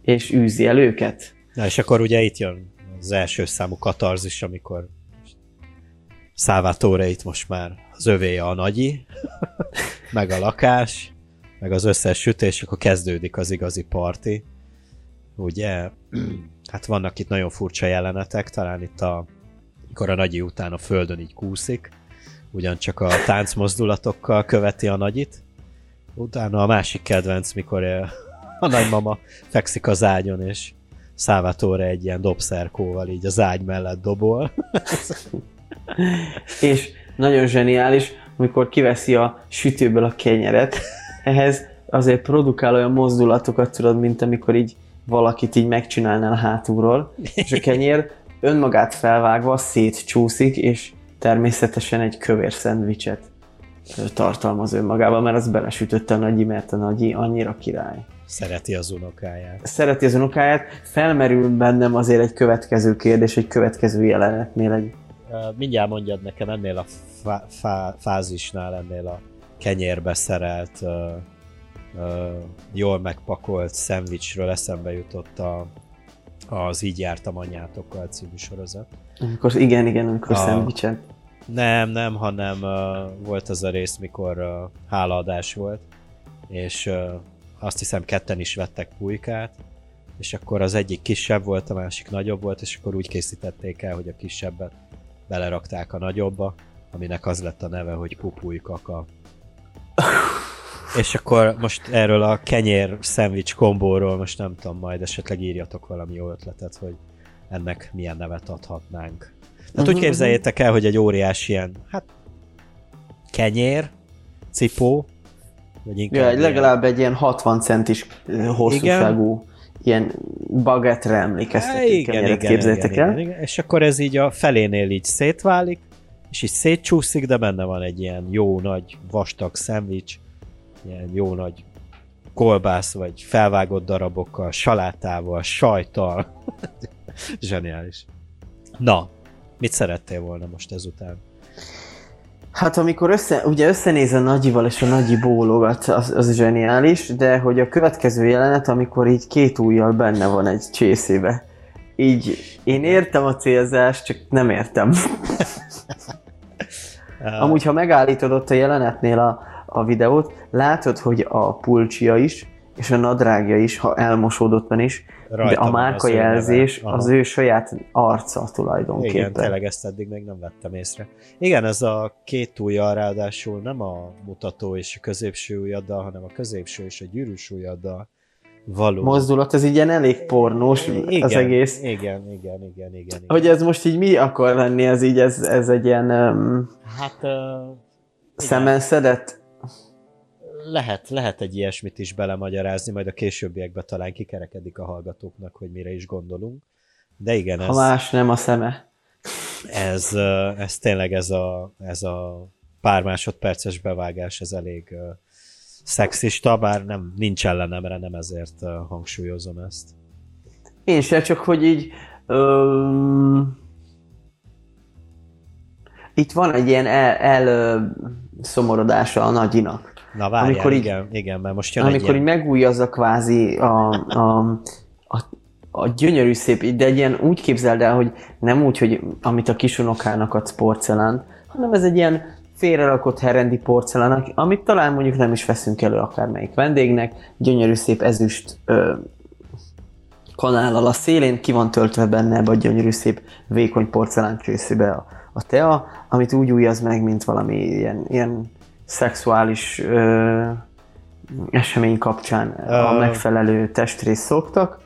és 0.01 0.33
űzi 0.33 0.65
el 0.65 0.77
őket. 0.77 1.35
Na 1.53 1.65
és 1.65 1.77
akkor 1.77 2.01
ugye 2.01 2.21
itt 2.21 2.37
jön 2.37 2.73
az 2.99 3.11
első 3.11 3.45
számú 3.45 3.77
katarzis, 3.77 4.43
amikor 4.43 4.87
Szávátoreit 6.33 7.23
most 7.23 7.49
már 7.49 7.75
az 7.91 8.05
övéje 8.05 8.43
a 8.43 8.53
nagyi, 8.53 9.05
meg 10.11 10.29
a 10.29 10.39
lakás, 10.39 11.13
meg 11.59 11.71
az 11.71 11.83
összes 11.83 12.19
sütés, 12.19 12.61
akkor 12.61 12.77
kezdődik 12.77 13.37
az 13.37 13.51
igazi 13.51 13.83
parti. 13.83 14.43
Ugye, 15.35 15.89
hát 16.71 16.85
vannak 16.85 17.19
itt 17.19 17.29
nagyon 17.29 17.49
furcsa 17.49 17.85
jelenetek, 17.85 18.49
talán 18.49 18.81
itt 18.81 19.01
a, 19.01 19.25
amikor 19.85 20.09
a 20.09 20.15
nagyi 20.15 20.41
után 20.41 20.73
a 20.73 20.77
földön 20.77 21.19
így 21.19 21.33
kúszik, 21.33 21.89
ugyancsak 22.51 22.99
a 22.99 23.09
táncmozdulatokkal 23.25 24.45
követi 24.45 24.87
a 24.87 24.95
nagyit. 24.95 25.45
Utána 26.19 26.61
a 26.61 26.65
másik 26.65 27.01
kedvenc, 27.01 27.53
mikor 27.53 27.83
a 28.59 28.67
nagymama 28.67 29.17
fekszik 29.47 29.87
az 29.87 30.03
ágyon, 30.03 30.41
és 30.41 30.71
Szávatóra 31.15 31.83
egy 31.83 32.03
ilyen 32.03 32.21
dobszerkóval 32.21 33.07
így 33.07 33.25
az 33.25 33.39
ágy 33.39 33.61
mellett 33.61 34.01
dobol. 34.01 34.51
és 36.61 36.89
nagyon 37.15 37.47
zseniális, 37.47 38.11
amikor 38.37 38.69
kiveszi 38.69 39.15
a 39.15 39.39
sütőből 39.47 40.03
a 40.03 40.15
kenyeret, 40.15 40.79
ehhez 41.23 41.61
azért 41.89 42.21
produkál 42.21 42.73
olyan 42.73 42.91
mozdulatokat, 42.91 43.75
tudod, 43.75 43.99
mint 43.99 44.21
amikor 44.21 44.55
így 44.55 44.75
valakit 45.05 45.55
így 45.55 45.67
megcsinálnál 45.67 46.35
hátulról, 46.35 47.13
és 47.35 47.51
a 47.51 47.59
kenyér 47.59 48.11
önmagát 48.39 48.95
felvágva 48.95 49.57
szétcsúszik, 49.57 50.57
és 50.57 50.91
természetesen 51.19 52.01
egy 52.01 52.17
kövér 52.17 52.53
szendvicset 52.53 53.21
tartalmaz 54.13 54.73
önmagában, 54.73 55.23
mert 55.23 55.35
az 55.35 55.49
belesütötte 55.49 56.13
a 56.13 56.17
nagyi, 56.17 56.43
mert 56.43 56.71
a 56.71 56.75
nagyi 56.75 57.13
annyira 57.13 57.55
király. 57.59 58.05
Szereti 58.25 58.75
az 58.75 58.91
unokáját. 58.91 59.65
Szereti 59.65 60.05
az 60.05 60.13
unokáját. 60.13 60.63
Felmerül 60.83 61.57
bennem 61.57 61.95
azért 61.95 62.21
egy 62.21 62.33
következő 62.33 62.95
kérdés, 62.95 63.37
egy 63.37 63.47
következő 63.47 64.05
jelenetnél 64.05 64.71
egy... 64.71 64.93
Mindjárt 65.57 65.89
mondjad 65.89 66.21
nekem 66.21 66.49
ennél 66.49 66.77
a 66.77 66.85
fá- 67.23 67.53
fá- 67.53 67.95
fázisnál, 67.99 68.75
ennél 68.75 69.07
a 69.07 69.19
kenyérbe 69.57 70.13
szerelt, 70.13 70.71
uh, 70.81 70.89
uh, 71.95 72.33
jól 72.73 72.99
megpakolt 72.99 73.73
szendvicsről 73.73 74.49
eszembe 74.49 74.91
jutott 74.91 75.39
a, 75.39 75.65
az 76.49 76.83
Így 76.83 76.99
jártam 76.99 77.37
anyátokkal 77.37 78.07
című 78.07 78.35
sorozat. 78.35 78.87
Amikor, 79.19 79.55
igen, 79.55 79.87
igen, 79.87 80.07
amikor 80.07 80.31
a, 80.31 80.39
szendvicset. 80.39 80.99
Nem, 81.47 81.89
nem, 81.89 82.15
hanem 82.15 82.61
uh, 82.61 83.25
volt 83.25 83.49
az 83.49 83.63
a 83.63 83.69
rész, 83.69 83.97
mikor 83.97 84.37
uh, 84.37 84.71
hálaadás 84.89 85.53
volt, 85.53 85.81
és 86.47 86.85
uh, 86.85 87.21
azt 87.59 87.79
hiszem 87.79 88.05
ketten 88.05 88.39
is 88.39 88.55
vettek 88.55 88.89
pulykát, 88.97 89.55
és 90.17 90.33
akkor 90.33 90.61
az 90.61 90.73
egyik 90.73 91.01
kisebb 91.01 91.43
volt, 91.43 91.69
a 91.69 91.73
másik 91.73 92.09
nagyobb 92.09 92.41
volt, 92.41 92.61
és 92.61 92.77
akkor 92.77 92.95
úgy 92.95 93.07
készítették 93.07 93.81
el, 93.81 93.95
hogy 93.95 94.07
a 94.07 94.15
kisebbet 94.15 94.71
belerakták 95.27 95.93
a 95.93 95.97
nagyobba, 95.97 96.53
aminek 96.91 97.25
az 97.25 97.43
lett 97.43 97.63
a 97.63 97.67
neve, 97.67 97.93
hogy 97.93 98.17
pupulykaka. 98.17 99.05
és 100.97 101.15
akkor 101.15 101.55
most 101.59 101.87
erről 101.87 102.23
a 102.23 102.39
kenyér 102.43 102.97
szendvics 103.01 103.55
kombóról 103.55 104.17
most 104.17 104.37
nem 104.37 104.55
tudom, 104.55 104.77
majd 104.77 105.01
esetleg 105.01 105.41
írjatok 105.41 105.87
valami 105.87 106.13
jó 106.13 106.29
ötletet, 106.29 106.75
hogy 106.75 106.95
ennek 107.49 107.89
milyen 107.93 108.17
nevet 108.17 108.49
adhatnánk. 108.49 109.17
Tehát 109.19 109.69
uh-huh, 109.71 109.87
úgy 109.87 109.93
mhm, 109.93 110.03
képzeljétek 110.03 110.59
el, 110.59 110.71
hogy 110.71 110.85
egy 110.85 110.97
óriás 110.97 111.47
ilyen, 111.47 111.71
hát 111.91 112.03
kenyér, 113.31 113.89
cipó, 114.51 115.05
vagy 115.83 115.99
inkább 115.99 116.33
ja, 116.33 116.39
legalább 116.39 116.83
egy 116.83 116.97
ilyen 116.99 117.13
60 117.13 117.61
centis 117.61 118.07
hosszúságú 118.55 119.45
ilyen 119.83 120.11
bagettre 120.63 121.15
emlékeztető 121.15 121.83
igen, 121.83 122.25
igen, 122.25 122.39
képzeljétek 122.39 122.91
igen, 122.91 123.09
el. 123.09 123.19
Igen, 123.19 123.29
igen. 123.29 123.41
És 123.41 123.57
akkor 123.57 123.83
ez 123.83 123.99
így 123.99 124.17
a 124.17 124.31
felénél 124.31 124.89
így 124.89 125.03
szétválik, 125.03 125.79
és 126.31 126.41
így 126.41 126.49
szétcsúszik, 126.49 127.25
de 127.25 127.37
benne 127.37 127.63
van 127.63 127.81
egy 127.81 127.99
ilyen 127.99 128.27
jó 128.29 128.59
nagy 128.59 128.97
vastag 129.11 129.55
szendvics, 129.55 130.15
ilyen 130.85 131.09
jó 131.13 131.33
nagy 131.33 131.63
kolbász, 132.33 132.93
vagy 132.93 133.21
felvágott 133.21 133.85
darabokkal, 133.85 134.51
salátával, 134.51 135.41
sajtal. 135.41 136.43
Zseniális. 137.39 138.05
Na, 138.77 139.09
mit 139.59 139.71
szerettél 139.71 140.21
volna 140.21 140.45
most 140.51 140.71
ezután? 140.71 141.17
Hát 142.51 142.77
amikor 142.77 143.09
össze, 143.09 143.41
ugye 143.45 143.67
összenéz 143.67 144.13
a 144.13 144.19
nagyival 144.19 144.65
és 144.65 144.81
a 144.81 144.85
nagyi 144.85 145.17
bólogat, 145.17 145.83
az, 145.83 146.11
az 146.11 146.35
zseniális, 146.35 147.15
de 147.15 147.37
hogy 147.37 147.59
a 147.59 147.69
következő 147.69 148.27
jelenet, 148.27 148.67
amikor 148.67 149.07
így 149.07 149.27
két 149.27 149.59
ujjal 149.59 149.91
benne 149.91 150.27
van 150.27 150.47
egy 150.47 150.63
csészébe. 150.71 151.45
Így 151.95 152.37
én 152.63 152.83
értem 152.83 153.25
a 153.25 153.35
célzást, 153.35 154.05
csak 154.05 154.17
nem 154.29 154.49
értem. 154.49 154.91
Amúgy, 157.41 157.63
ha 157.63 157.71
megállítod 157.71 158.31
ott 158.31 158.49
a 158.49 158.53
jelenetnél 158.53 159.19
a, 159.19 159.41
a 159.65 159.83
videót, 159.83 160.33
látod, 160.51 160.97
hogy 160.97 161.25
a 161.29 161.53
pulcsia 161.53 162.15
is, 162.15 162.47
és 162.77 162.91
a 162.91 162.97
nadrágja 162.97 163.57
is, 163.57 163.77
ha 163.77 163.95
elmosódott 163.95 164.69
van 164.69 164.79
is, 164.79 165.05
de 165.29 165.43
a 165.43 165.71
márkajelzés 165.71 166.81
az, 166.83 166.93
az 166.93 167.07
ő 167.07 167.23
saját 167.23 167.75
arca 167.91 168.49
tulajdonképpen. 168.53 169.15
Igen, 169.15 169.33
tényleg 169.33 169.63
ezt 169.63 169.85
eddig 169.85 170.07
még 170.07 170.23
nem 170.23 170.39
vettem 170.39 170.73
észre. 170.73 171.07
Igen, 171.37 171.65
ez 171.65 171.81
a 171.81 172.21
két 172.23 172.59
ujja 172.59 172.93
ráadásul 172.93 173.59
nem 173.61 173.81
a 173.81 174.13
mutató 174.25 174.77
és 174.77 174.95
a 174.97 174.99
középső 175.01 175.59
ujjaddal, 175.59 176.03
hanem 176.03 176.23
a 176.23 176.33
középső 176.33 176.83
és 176.83 177.01
a 177.01 177.05
gyűrűs 177.11 177.49
ujjaddal 177.51 178.09
való. 178.65 179.03
Mozdulat, 179.03 179.53
ez 179.53 179.63
ilyen 179.63 179.89
elég 179.89 180.25
pornós 180.25 180.87
igen, 180.87 181.21
az 181.21 181.35
egész. 181.35 181.81
Igen, 181.81 181.91
igen, 181.91 182.31
igen, 182.31 182.63
igen, 182.63 182.95
igen. 182.95 183.23
Hogy 183.27 183.47
ez 183.47 183.63
most 183.63 183.85
így 183.85 183.97
mi 183.97 184.15
akar 184.15 184.55
lenni, 184.55 184.85
ez 184.85 185.01
így, 185.01 185.19
ez, 185.19 185.41
ez 185.41 185.69
egy 185.69 185.85
ilyen... 185.85 186.11
Um, 186.11 186.69
hát... 186.99 187.17
Uh, 187.21 187.77
szemen 188.35 188.79
szedett 188.79 189.41
lehet, 190.71 191.09
lehet 191.09 191.41
egy 191.41 191.55
ilyesmit 191.55 191.99
is 191.99 192.13
belemagyarázni, 192.13 192.91
majd 192.91 193.07
a 193.07 193.11
későbbiekben 193.11 193.83
talán 193.87 194.13
kikerekedik 194.13 194.77
a 194.77 194.85
hallgatóknak, 194.85 195.55
hogy 195.55 195.71
mire 195.71 195.91
is 195.91 196.05
gondolunk. 196.05 196.63
De 197.17 197.35
igen, 197.35 197.59
ez... 197.59 197.67
Ha 197.67 197.73
más 197.73 198.09
nem 198.09 198.29
a 198.29 198.35
szeme. 198.35 198.91
Ez, 199.71 200.13
ez 200.57 200.77
tényleg 200.77 201.13
ez 201.13 201.29
a, 201.29 201.73
ez 201.79 202.03
a 202.03 202.47
pár 202.81 203.03
másodperces 203.03 203.79
bevágás, 203.79 204.41
ez 204.41 204.51
elég 204.51 204.95
szexista, 205.83 206.57
bár 206.57 206.85
nem, 206.85 207.13
nincs 207.15 207.45
ellenemre, 207.45 207.97
nem 207.97 208.13
ezért 208.13 208.59
hangsúlyozom 208.87 209.57
ezt. 209.57 209.89
Én 210.83 211.01
se, 211.01 211.21
csak 211.21 211.37
hogy 211.37 211.63
így 211.63 211.91
um, 212.27 213.57
itt 216.13 216.31
van 216.31 216.53
egy 216.53 216.67
ilyen 216.67 216.85
el, 216.85 217.15
el 217.15 217.95
szomorodása 218.41 219.25
a 219.25 219.31
nagyinak. 219.31 219.96
Na 220.17 220.29
várjál, 220.29 220.51
amikor 220.51 220.73
így, 220.73 220.79
igen, 220.79 221.07
igen, 221.11 221.39
mert 221.39 221.55
most 221.55 221.75
jön 221.75 221.85
Amikor 221.85 222.15
így 222.15 222.21
megújazza 222.21 222.89
kvázi 222.89 223.55
a, 223.55 223.89
a, 224.07 224.39
a, 225.07 225.17
a 225.71 225.87
gyönyörű 225.87 226.33
szép, 226.33 226.75
de 226.75 226.85
egy 226.85 226.97
ilyen 226.97 227.17
úgy 227.21 227.41
képzeld 227.41 227.81
el, 227.81 227.95
hogy 227.95 228.11
nem 228.39 228.65
úgy, 228.65 228.77
hogy 228.77 228.99
amit 229.21 229.49
a 229.49 229.55
kisunokának 229.55 230.33
adsz 230.33 230.53
porcelán, 230.53 231.25
hanem 231.47 231.73
ez 231.73 231.83
egy 231.83 231.95
ilyen 231.95 232.21
félrerakott 232.55 233.19
herendi 233.19 233.57
porcelán, 233.57 234.31
amit 234.35 234.59
talán 234.59 234.93
mondjuk 234.93 235.17
nem 235.17 235.31
is 235.31 235.45
veszünk 235.45 235.81
elő 235.81 235.97
akármelyik 235.97 236.53
vendégnek, 236.53 237.13
gyönyörű 237.37 237.73
szép 237.73 238.01
ezüst 238.01 238.57
ö, 238.65 238.93
kanállal 240.35 240.85
a 240.85 240.91
szélén, 240.91 241.41
ki 241.41 241.51
van 241.51 241.71
töltve 241.71 242.05
benne 242.05 242.37
ebbe 242.37 242.51
a 242.51 242.55
gyönyörű 242.55 242.91
szép 242.91 243.21
vékony 243.47 243.89
porcelán 243.89 244.37
csészébe 244.37 244.89
a, 244.89 245.05
a 245.33 245.43
tea, 245.43 245.85
amit 246.09 246.33
úgy 246.33 246.51
újaz 246.51 246.79
meg, 246.81 247.03
mint 247.03 247.23
valami 247.23 247.55
ilyen, 247.55 248.05
ilyen 248.07 248.51
szexuális 248.87 249.79
ö, 249.79 250.51
esemény 251.49 251.97
kapcsán 251.97 252.49
a 252.49 252.97
megfelelő 252.97 253.71
testrész 253.71 254.19
szoktak, 254.19 254.79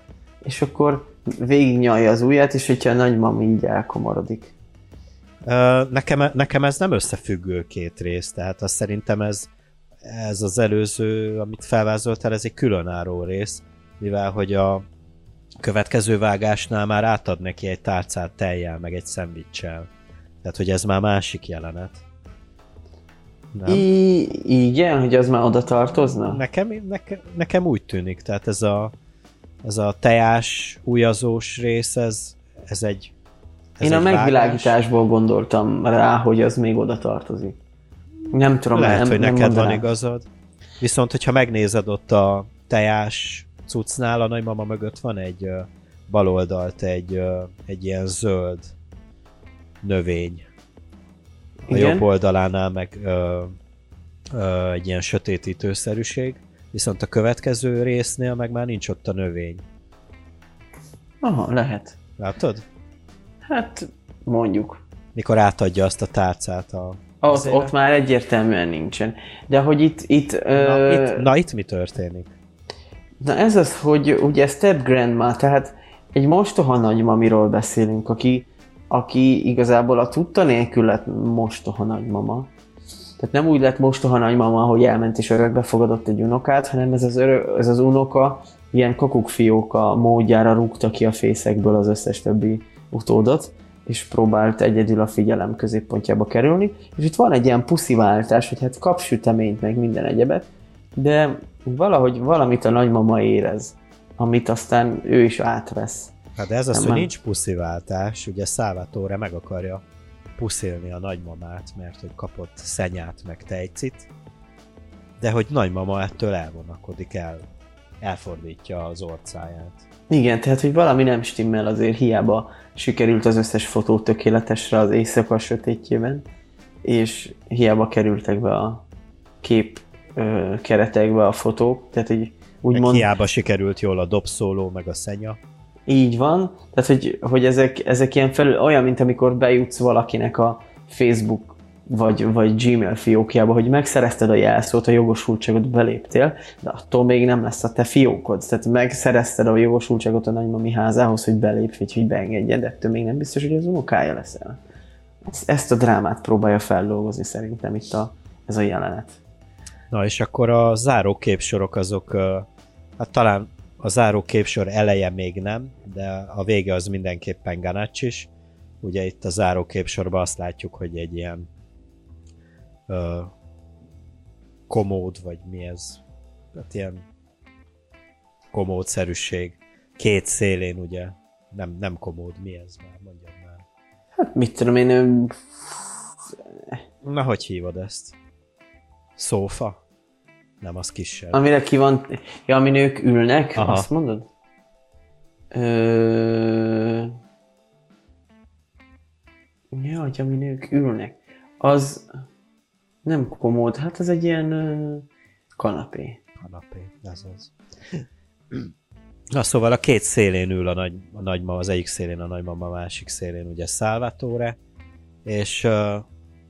és 0.43 0.61
akkor 0.61 1.15
végignyalja 1.39 2.11
az 2.11 2.21
ujját, 2.21 2.53
és 2.53 2.67
hogyha 2.67 2.89
a 2.89 2.93
nagymami 2.93 3.45
így 3.45 3.65
elkomorodik. 3.65 4.53
Nekem, 5.89 6.23
nekem 6.33 6.63
ez 6.63 6.77
nem 6.77 6.91
összefüggő 6.91 7.65
két 7.67 7.99
rész, 7.99 8.31
tehát 8.31 8.61
azt 8.61 8.75
szerintem 8.75 9.21
ez, 9.21 9.49
ez 9.99 10.41
az 10.41 10.59
előző, 10.59 11.39
amit 11.39 11.65
felvázoltál, 11.65 12.33
ez 12.33 12.45
egy 12.45 12.53
különálló 12.53 13.23
rész, 13.23 13.63
mivel 13.99 14.31
hogy 14.31 14.53
a 14.53 14.83
következő 15.59 16.17
vágásnál 16.17 16.85
már 16.85 17.03
átad 17.03 17.39
neki 17.39 17.67
egy 17.67 17.81
tárcát 17.81 18.31
tejjel, 18.31 18.79
meg 18.79 18.93
egy 18.93 19.05
szendvicsel. 19.05 19.87
Tehát, 20.41 20.57
hogy 20.57 20.69
ez 20.69 20.83
már 20.83 21.01
másik 21.01 21.47
jelenet. 21.47 21.91
Nem? 23.51 23.75
I- 23.75 24.65
igen, 24.67 24.99
hogy 24.99 25.15
az 25.15 25.27
már 25.29 25.43
oda 25.43 25.63
tartozna? 25.63 26.31
Nekem, 26.33 26.67
nekem, 26.89 27.19
nekem 27.35 27.65
úgy 27.65 27.83
tűnik, 27.83 28.21
tehát 28.21 28.47
ez 28.47 28.61
a, 28.61 28.91
ez 29.65 29.77
a 29.77 29.95
teás, 29.99 30.79
újazós 30.83 31.57
rész, 31.57 31.95
ez, 31.95 32.35
ez 32.65 32.83
egy 32.83 33.11
ez 33.77 33.87
Én 33.87 33.93
egy 33.93 33.99
a 33.99 34.01
megvilágításból 34.01 34.97
vágás. 34.99 35.11
gondoltam 35.11 35.85
rá, 35.85 36.17
hogy 36.17 36.41
az 36.41 36.55
még 36.57 36.77
oda 36.77 36.97
tartozik. 36.97 37.55
Nem 38.31 38.59
tudom, 38.59 38.79
Lehet, 38.79 38.99
nem, 38.99 39.07
hogy 39.09 39.19
nem 39.19 39.33
neked 39.33 39.47
mondanám. 39.47 39.69
van 39.69 39.77
igazad. 39.79 40.21
Viszont, 40.79 41.11
hogyha 41.11 41.31
megnézed 41.31 41.87
ott 41.87 42.11
a 42.11 42.45
teás 42.67 43.47
cuccnál, 43.65 44.21
a 44.21 44.27
nagymama 44.27 44.63
mögött 44.63 44.99
van 44.99 45.17
egy 45.17 45.45
ö, 45.45 45.59
bal 46.11 46.27
oldalt 46.27 46.81
egy, 46.83 47.21
egy 47.65 47.85
ilyen 47.85 48.07
zöld 48.07 48.59
növény. 49.81 50.43
A 51.71 51.77
Igen? 51.77 51.89
jobb 51.89 52.01
oldalánál 52.01 52.69
meg 52.69 52.99
ö, 53.03 53.43
ö, 54.33 54.71
egy 54.71 54.87
ilyen 54.87 55.01
sötétítőszerűség, 55.01 56.35
viszont 56.71 57.01
a 57.01 57.05
következő 57.05 57.83
résznél 57.83 58.35
meg 58.35 58.51
már 58.51 58.65
nincs 58.65 58.89
ott 58.89 59.07
a 59.07 59.13
növény. 59.13 59.55
Aha, 61.19 61.53
lehet. 61.53 61.95
Látod? 62.17 62.61
Hát, 63.39 63.89
mondjuk. 64.23 64.79
Mikor 65.13 65.37
átadja 65.37 65.85
azt 65.85 66.01
a 66.01 66.05
tárcát 66.05 66.73
a... 66.73 66.87
Ott, 67.19 67.31
Azért- 67.31 67.55
ott 67.55 67.71
már 67.71 67.91
egyértelműen 67.91 68.67
nincsen. 68.67 69.15
De 69.47 69.59
hogy 69.59 69.81
itt... 69.81 70.01
itt, 70.05 70.31
Na, 70.43 70.77
ö, 70.79 71.03
itt, 71.03 71.17
na 71.17 71.35
itt 71.37 71.53
mi 71.53 71.63
történik? 71.63 72.27
Na 73.17 73.35
ez 73.35 73.55
az, 73.55 73.79
hogy 73.79 74.11
ugye 74.13 74.47
step 74.47 74.83
grandma, 74.83 75.35
tehát 75.35 75.75
egy 76.13 76.25
mostoha 76.25 76.77
nagymamiról 76.77 77.49
beszélünk, 77.49 78.09
aki, 78.09 78.45
aki 78.93 79.49
igazából 79.49 79.99
a 79.99 80.07
tudta 80.07 80.43
nélkül 80.43 80.85
lett 80.85 81.05
mostoha 81.33 81.83
nagymama. 81.83 82.45
Tehát 83.17 83.35
nem 83.35 83.47
úgy 83.47 83.59
lett 83.59 83.79
mostoha 83.79 84.17
nagymama, 84.17 84.61
hogy 84.61 84.83
elment 84.83 85.17
és 85.17 85.29
örökbe 85.29 85.61
fogadott 85.61 86.07
egy 86.07 86.21
unokát, 86.21 86.67
hanem 86.67 86.93
ez 86.93 87.03
az, 87.03 87.17
örö, 87.17 87.57
ez 87.57 87.67
az 87.67 87.79
unoka 87.79 88.41
ilyen 88.71 88.95
kakukfióka 88.95 89.95
módjára 89.95 90.53
rúgta 90.53 90.89
ki 90.89 91.05
a 91.05 91.11
fészekből 91.11 91.75
az 91.75 91.87
összes 91.87 92.21
többi 92.21 92.61
utódot, 92.89 93.51
és 93.85 94.03
próbált 94.03 94.61
egyedül 94.61 95.01
a 95.01 95.07
figyelem 95.07 95.55
középpontjába 95.55 96.25
kerülni. 96.25 96.73
És 96.95 97.05
itt 97.05 97.15
van 97.15 97.31
egy 97.31 97.45
ilyen 97.45 97.65
pusziváltás, 97.65 98.49
hogy 98.49 98.59
hát 98.59 98.79
kap 98.79 98.99
süteményt, 98.99 99.61
meg 99.61 99.77
minden 99.77 100.05
egyebet, 100.05 100.45
de 100.93 101.39
valahogy 101.63 102.19
valamit 102.19 102.65
a 102.65 102.69
nagymama 102.69 103.21
érez, 103.21 103.75
amit 104.15 104.49
aztán 104.49 105.01
ő 105.03 105.23
is 105.23 105.39
átvesz. 105.39 106.09
Hát 106.37 106.47
de 106.47 106.55
ez 106.55 106.67
az, 106.67 106.77
Nem, 106.77 106.87
hogy 106.87 106.99
nincs 106.99 107.19
pusziváltás, 107.19 108.27
ugye 108.27 108.45
Salvatore 108.45 109.17
meg 109.17 109.33
akarja 109.33 109.81
puszilni 110.35 110.91
a 110.91 110.99
nagymamát, 110.99 111.69
mert 111.77 111.99
hogy 111.99 112.15
kapott 112.15 112.51
szenyát 112.53 113.21
meg 113.25 113.43
tejcit, 113.43 114.07
de 115.19 115.31
hogy 115.31 115.45
nagymama 115.49 116.01
ettől 116.01 116.33
elvonakodik 116.33 117.13
el, 117.13 117.39
elfordítja 117.99 118.85
az 118.85 119.01
orcáját. 119.01 119.87
Igen, 120.09 120.41
tehát, 120.41 120.61
hogy 120.61 120.73
valami 120.73 121.03
nem 121.03 121.21
stimmel 121.21 121.67
azért, 121.67 121.97
hiába 121.97 122.49
sikerült 122.73 123.25
az 123.25 123.35
összes 123.35 123.67
fotó 123.67 123.99
tökéletesre 123.99 124.77
az 124.77 124.91
éjszaka 124.91 125.37
sötétjében, 125.37 126.21
és 126.81 127.33
hiába 127.47 127.87
kerültek 127.87 128.39
be 128.39 128.55
a 128.55 128.85
kép 129.41 129.79
ö, 130.13 130.53
keretekbe 130.61 131.27
a 131.27 131.31
fotók, 131.31 131.89
tehát 131.89 132.09
Meg 132.09 132.31
úgymond 132.61 132.95
hiába 132.95 133.25
sikerült 133.25 133.79
jól 133.79 133.99
a 133.99 134.05
dobszóló, 134.05 134.69
meg 134.69 134.87
a 134.87 134.93
szenya. 134.93 135.37
Így 135.85 136.17
van, 136.17 136.51
tehát 136.73 136.89
hogy, 136.89 137.17
hogy 137.21 137.45
ezek, 137.45 137.85
ezek 137.85 138.15
ilyen 138.15 138.31
felül, 138.31 138.59
olyan, 138.59 138.83
mint 138.83 138.99
amikor 138.99 139.35
bejutsz 139.35 139.79
valakinek 139.79 140.37
a 140.37 140.61
Facebook 140.87 141.55
vagy, 141.87 142.33
vagy 142.33 142.63
Gmail 142.63 142.95
fiókjába, 142.95 143.53
hogy 143.53 143.69
megszerezted 143.69 144.29
a 144.29 144.33
jelszót, 144.33 144.87
a 144.87 144.91
jogosultságot 144.91 145.69
beléptél, 145.69 146.33
de 146.59 146.69
attól 146.69 147.03
még 147.05 147.25
nem 147.25 147.43
lesz 147.43 147.63
a 147.63 147.73
te 147.73 147.83
fiókod. 147.83 148.43
Tehát 148.49 148.65
megszerezted 148.65 149.47
a 149.47 149.57
jogosultságot 149.57 150.27
a 150.27 150.31
nagymami 150.31 150.71
házához, 150.71 151.23
hogy 151.25 151.33
belépj, 151.33 151.77
vagy 151.79 151.93
hogy 151.93 152.07
beengedjed, 152.07 152.63
ettől 152.63 152.91
még 152.91 153.05
nem 153.05 153.17
biztos, 153.17 153.43
hogy 153.43 153.55
az 153.55 153.65
unokája 153.65 154.13
leszel. 154.13 154.59
Ezt- 155.29 155.49
Ezt 155.49 155.71
a 155.71 155.75
drámát 155.75 156.21
próbálja 156.21 156.59
feldolgozni 156.59 157.23
szerintem 157.23 157.75
itt 157.75 157.93
a, 157.93 158.13
ez 158.45 158.57
a 158.57 158.61
jelenet. 158.61 159.09
Na 159.89 160.05
és 160.05 160.19
akkor 160.19 160.49
a 160.49 160.75
záró 160.75 161.15
képsorok 161.15 161.75
azok, 161.75 162.15
hát 162.97 163.09
talán 163.11 163.47
a 163.83 163.87
záró 163.87 164.21
képsor 164.21 164.67
eleje 164.67 165.09
még 165.09 165.41
nem, 165.41 165.71
de 165.93 166.07
a 166.35 166.43
vége 166.43 166.73
az 166.73 166.87
mindenképpen 166.87 167.59
Ganacsis. 167.59 168.29
Ugye 168.79 169.05
itt 169.05 169.25
a 169.25 169.29
záró 169.29 169.65
képsorban 169.65 170.21
azt 170.21 170.37
látjuk, 170.37 170.75
hogy 170.75 170.97
egy 170.97 171.15
ilyen 171.15 171.49
ö, 172.87 173.21
komód, 174.67 175.23
vagy 175.23 175.39
mi 175.49 175.63
ez? 175.63 175.99
Hát 176.55 176.73
ilyen 176.73 177.15
komódszerűség. 178.51 179.57
Két 179.95 180.25
szélén 180.25 180.77
ugye, 180.77 181.07
nem, 181.55 181.77
nem 181.79 181.97
komód, 181.97 182.33
mi 182.43 182.55
ez 182.55 182.75
már, 182.75 182.99
mondjam 183.03 183.33
már. 183.45 183.65
Hát 184.09 184.35
mit 184.35 184.57
tudom 184.57 184.75
én, 184.75 184.89
ö, 184.89 185.25
Na, 187.03 187.23
hogy 187.23 187.43
hívod 187.43 187.77
ezt? 187.77 188.15
Szófa? 189.15 189.80
Nem, 190.61 190.75
az 190.75 190.91
kisebb. 190.91 191.33
amire 191.33 191.61
ki 191.61 191.77
van, 191.77 192.05
ja, 192.45 192.55
amin 192.55 192.75
ők 192.75 193.03
ülnek, 193.03 193.57
Aha. 193.57 193.71
azt 193.71 193.89
mondod? 193.89 194.29
Ö... 195.47 197.05
Ja, 199.81 200.01
hogy 200.01 200.21
amin 200.21 200.41
ők 200.41 200.71
ülnek. 200.71 201.15
Az 201.57 202.11
nem 203.01 203.27
komód, 203.27 203.75
hát 203.75 203.97
az 203.97 204.09
egy 204.09 204.23
ilyen 204.23 204.51
ö, 204.51 204.97
kanapé. 205.55 206.23
kanapé, 206.41 206.91
ez 207.03 207.25
az. 207.35 207.51
Na 209.31 209.43
szóval 209.43 209.71
a 209.71 209.77
két 209.77 210.01
szélén 210.01 210.49
ül 210.49 210.67
a, 210.67 210.73
nagy, 210.73 210.93
a 211.13 211.21
nagymama, 211.21 211.59
az 211.59 211.69
egyik 211.69 211.87
szélén 211.87 212.19
a 212.19 212.27
nagymama, 212.27 212.65
a 212.65 212.69
másik 212.71 213.07
szélén 213.07 213.45
ugye 213.45 213.65
Salvatore, 213.65 214.57
és 215.23 215.63
uh, 215.63 215.95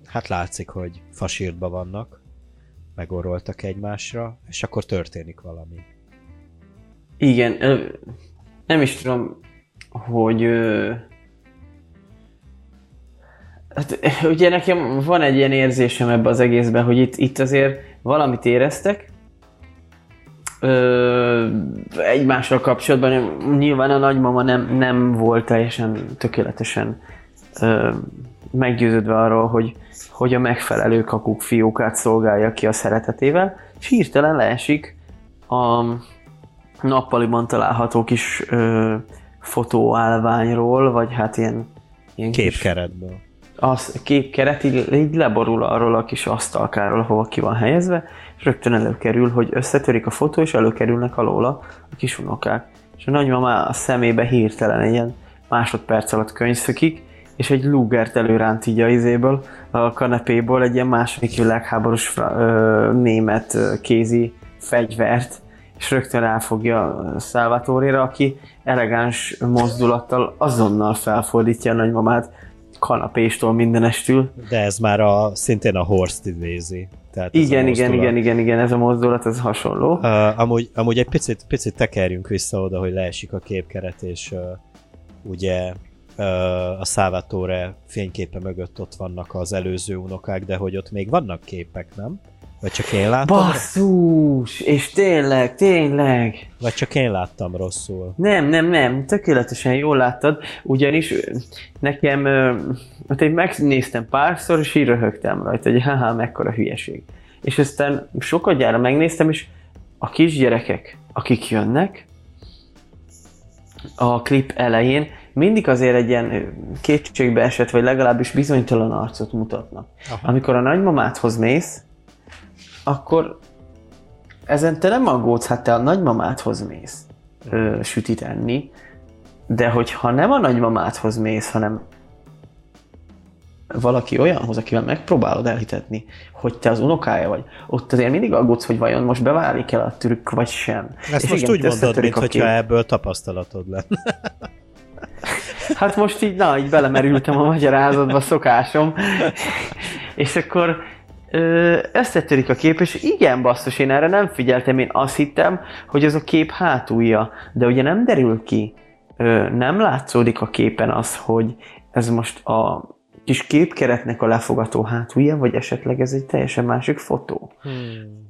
hát 0.06 0.28
látszik, 0.28 0.70
hogy 0.70 1.02
fasírtba 1.12 1.70
vannak, 1.70 2.21
megoroltak 2.96 3.64
egymásra, 3.64 4.40
és 4.48 4.64
akkor 4.64 4.86
történik 4.86 5.42
valami. 5.42 5.80
Igen, 7.18 7.58
nem 8.66 8.82
is 8.82 8.96
tudom, 8.96 9.40
hogy... 9.90 10.48
Hát, 13.76 14.00
ugye 14.24 14.50
nekem 14.50 15.00
van 15.00 15.22
egy 15.22 15.36
ilyen 15.36 15.52
érzésem 15.52 16.10
ebbe 16.10 16.30
az 16.30 16.40
egészben, 16.40 16.84
hogy 16.84 16.98
itt, 16.98 17.16
itt 17.16 17.40
azért 17.40 17.80
valamit 18.02 18.46
éreztek, 18.46 19.12
ö, 20.62 21.48
egymással 21.98 22.60
kapcsolatban. 22.60 23.38
Nyilván 23.58 23.92
a 23.92 23.98
nagymama 23.98 24.44
nem, 24.44 24.78
nem 24.78 25.12
volt 25.12 25.46
teljesen 25.46 26.06
tökéletesen 26.18 27.02
ö, 27.62 27.94
meggyőződve 28.52 29.20
arról, 29.20 29.48
hogy, 29.48 29.76
hogy 30.10 30.34
a 30.34 30.40
megfelelő 30.40 31.04
kakuk 31.04 31.42
fiókát 31.42 31.96
szolgálja 31.96 32.54
ki 32.54 32.68
a 32.68 32.72
szeretetével, 32.72 33.56
és 33.80 33.88
hirtelen 33.88 34.36
leesik 34.36 34.98
a 35.48 35.84
nappaliban 36.82 37.48
található 37.48 38.04
kis 38.04 38.44
ö, 38.50 38.96
fotóállványról, 39.40 40.92
vagy 40.92 41.14
hát 41.14 41.38
ilyen, 41.38 41.68
ilyen 42.16 42.32
Képkeretből. 42.32 43.14
az 43.56 44.02
képkeret 44.04 44.64
így, 44.64 44.94
így 44.94 45.16
leborul 45.16 45.64
arról 45.64 45.96
a 45.96 46.06
kis 46.06 46.28
asztalkáról, 46.28 47.02
hova 47.02 47.24
ki 47.24 47.42
van 47.42 47.56
helyezve, 47.56 48.04
és 48.38 48.44
rögtön 48.44 48.74
előkerül, 48.74 49.30
hogy 49.30 49.50
összetörik 49.52 50.06
a 50.06 50.10
fotó, 50.10 50.42
és 50.42 50.54
előkerülnek 50.54 51.18
alóla 51.18 51.62
a 51.92 51.96
kis 51.98 52.20
unokák. 52.20 52.68
És 52.98 53.08
a 53.08 53.12
nagymama 53.12 53.66
a 53.66 53.74
szemébe 53.74 54.24
hirtelen 54.24 54.80
egy 54.80 54.92
ilyen 54.92 55.16
másodperc 55.50 56.14
alatt 56.14 56.32
könyvszökik, 56.32 57.04
és 57.42 57.50
egy 57.50 57.64
lugert 57.64 58.16
előránt 58.16 58.66
így 58.66 58.82
a 58.82 58.88
izéből, 58.88 59.44
a 59.72 59.92
kanapéból 59.92 60.64
egy 60.64 60.74
ilyen 60.74 60.88
második 60.88 61.38
világháborús 61.38 62.08
fra- 62.08 62.36
ö, 62.38 62.92
német 62.94 63.54
ö, 63.54 63.74
kézi 63.82 64.34
fegyvert, 64.58 65.42
és 65.78 65.92
rögtön 65.92 66.22
ráfogja 66.22 67.06
Salvatoréra, 67.20 68.02
aki 68.02 68.40
elegáns 68.64 69.38
mozdulattal 69.48 70.36
azonnal 70.38 70.94
felfordítja 70.94 71.72
a 71.72 71.76
nagymamát 71.76 72.32
kanapéstól 72.80 73.54
mindenestül. 73.54 74.32
De 74.50 74.60
ez 74.60 74.78
már 74.78 75.00
a, 75.00 75.32
szintén 75.34 75.76
a 75.76 75.84
Horst 75.84 76.26
idézi. 76.26 76.88
Tehát 77.14 77.34
Igen, 77.34 77.68
igen, 77.68 77.94
igen, 77.94 78.18
igen, 78.18 78.40
igen, 78.40 78.60
ez 78.60 78.72
a 78.72 78.78
mozdulat, 78.78 79.26
ez 79.26 79.40
hasonló. 79.40 79.94
Uh, 79.94 80.40
amúgy, 80.40 80.70
amúgy 80.76 80.98
egy 80.98 81.10
picit, 81.10 81.46
picit 81.48 81.76
tekerjünk 81.76 82.28
vissza 82.28 82.62
oda, 82.62 82.80
hogy 82.80 82.92
leesik 82.92 83.34
a 83.34 83.40
képkeret, 83.40 84.02
és 84.02 84.32
uh, 84.32 84.40
ugye 85.24 85.74
a 86.80 86.86
Salvatore 86.86 87.76
fényképe 87.88 88.40
mögött 88.40 88.80
ott 88.80 88.96
vannak 88.96 89.36
az 89.36 89.54
előző 89.54 89.96
unokák, 89.96 90.46
de 90.46 90.56
hogy 90.56 90.78
ott 90.78 90.92
még 90.92 91.10
vannak 91.10 91.42
képek, 91.44 91.88
nem? 91.96 92.20
Vagy 92.62 92.72
csak 92.72 92.92
én 92.92 93.10
láttam? 93.10 93.38
Basszus! 93.38 94.60
És 94.60 94.90
tényleg, 94.90 95.56
tényleg. 95.56 96.50
Vagy 96.60 96.74
csak 96.74 96.96
én 96.96 97.12
láttam 97.12 97.56
rosszul? 97.56 98.14
Nem, 98.18 98.46
nem, 98.46 98.70
nem. 98.70 99.06
Tökéletesen 99.06 99.74
jól 99.76 99.98
láttad. 99.98 100.38
Ugyanis 100.64 101.14
nekem, 101.80 102.26
hát 103.08 103.22
én 103.22 103.32
megnéztem 103.32 104.10
párszor, 104.10 104.60
és 104.60 104.76
így 104.76 104.86
röhögtem 104.86 105.44
rajta, 105.44 105.72
hogy 105.72 105.82
haha, 105.82 106.14
mekkora 106.14 106.52
hülyeség. 106.52 107.04
És 107.42 107.60
aztán 107.60 108.10
sokat 108.20 108.58
gyára 108.58 108.78
megnéztem, 108.78 109.30
és 109.30 109.46
a 109.98 110.10
kisgyerekek, 110.10 110.98
akik 111.14 111.50
jönnek, 111.50 112.06
a 113.96 114.22
klip 114.22 114.54
elején 114.56 115.08
mindig 115.34 115.68
azért 115.68 115.96
egy 115.96 116.10
ilyen 116.10 116.54
kétségbe 116.82 117.42
esett, 117.42 117.70
vagy 117.70 117.84
legalábbis 117.84 118.32
bizonytalan 118.32 118.92
arcot 118.92 119.32
mutatnak. 119.32 119.88
Aha. 120.12 120.28
Amikor 120.28 120.56
a 120.56 120.62
nagymamádhoz 120.62 121.38
mész, 121.38 121.84
akkor 122.84 123.40
ezen 124.46 124.80
te 124.80 124.90
nem 124.90 125.08
aggódsz, 125.08 125.48
hát 125.48 125.64
te 125.64 125.74
a 125.74 125.78
nagymamádhoz 125.78 126.68
mész 126.68 127.06
ö, 127.50 127.80
sütit 127.84 128.22
enni, 128.22 128.72
de 129.48 129.70
hogyha 129.70 130.12
nem 130.12 130.32
a 130.32 130.38
nagymamádhoz 130.38 131.18
mész, 131.18 131.52
hanem 131.52 131.82
valaki 133.74 134.20
olyanhoz, 134.20 134.58
akivel 134.58 134.84
megpróbálod 134.84 135.48
elhitetni, 135.48 136.06
hogy 136.32 136.58
te 136.58 136.70
az 136.70 136.80
unokája 136.80 137.30
vagy, 137.30 137.44
ott 137.68 137.94
azért 137.94 138.12
mindig 138.12 138.34
aggódsz, 138.34 138.66
hogy 138.66 138.78
vajon 138.78 139.04
most 139.04 139.24
beválik 139.24 139.72
el 139.72 139.82
a 139.82 139.96
trükk, 139.98 140.30
vagy 140.30 140.48
sem. 140.48 140.88
Ezt 141.12 141.24
És 141.24 141.30
most 141.30 141.42
igen, 141.42 141.56
úgy 141.56 141.64
mondod, 141.64 142.02
mintha 142.02 142.50
ebből 142.50 142.86
tapasztalatod 142.86 143.70
lenne. 143.70 144.02
Hát 145.76 145.96
most 145.96 146.22
így, 146.22 146.36
na, 146.36 146.58
így 146.58 146.70
belemerültem 146.70 147.38
a 147.38 147.44
magyarázatba, 147.44 148.20
szokásom. 148.20 148.94
És 150.16 150.36
akkor 150.36 150.78
összetörik 151.92 152.50
a 152.50 152.54
kép, 152.54 152.80
és 152.80 153.04
igen, 153.04 153.42
basszus, 153.42 153.80
én 153.80 153.92
erre 153.92 154.08
nem 154.08 154.28
figyeltem, 154.28 154.80
én 154.80 154.90
azt 154.92 155.16
hittem, 155.16 155.60
hogy 155.88 156.04
ez 156.04 156.16
a 156.16 156.24
kép 156.24 156.52
hátulja, 156.52 157.32
de 157.54 157.66
ugye 157.66 157.82
nem 157.82 158.06
derül 158.06 158.44
ki, 158.44 158.74
nem 159.54 159.80
látszódik 159.80 160.42
a 160.42 160.50
képen 160.50 160.90
az, 160.90 161.18
hogy 161.18 161.56
ez 161.92 162.10
most 162.10 162.46
a 162.46 162.90
kis 163.24 163.48
képkeretnek 163.48 164.22
a 164.22 164.28
lefogató 164.28 164.84
hátulja, 164.84 165.38
vagy 165.38 165.56
esetleg 165.56 166.02
ez 166.02 166.14
egy 166.14 166.26
teljesen 166.26 166.66
másik 166.66 166.98
fotó. 166.98 167.52
Hmm. 167.62 168.30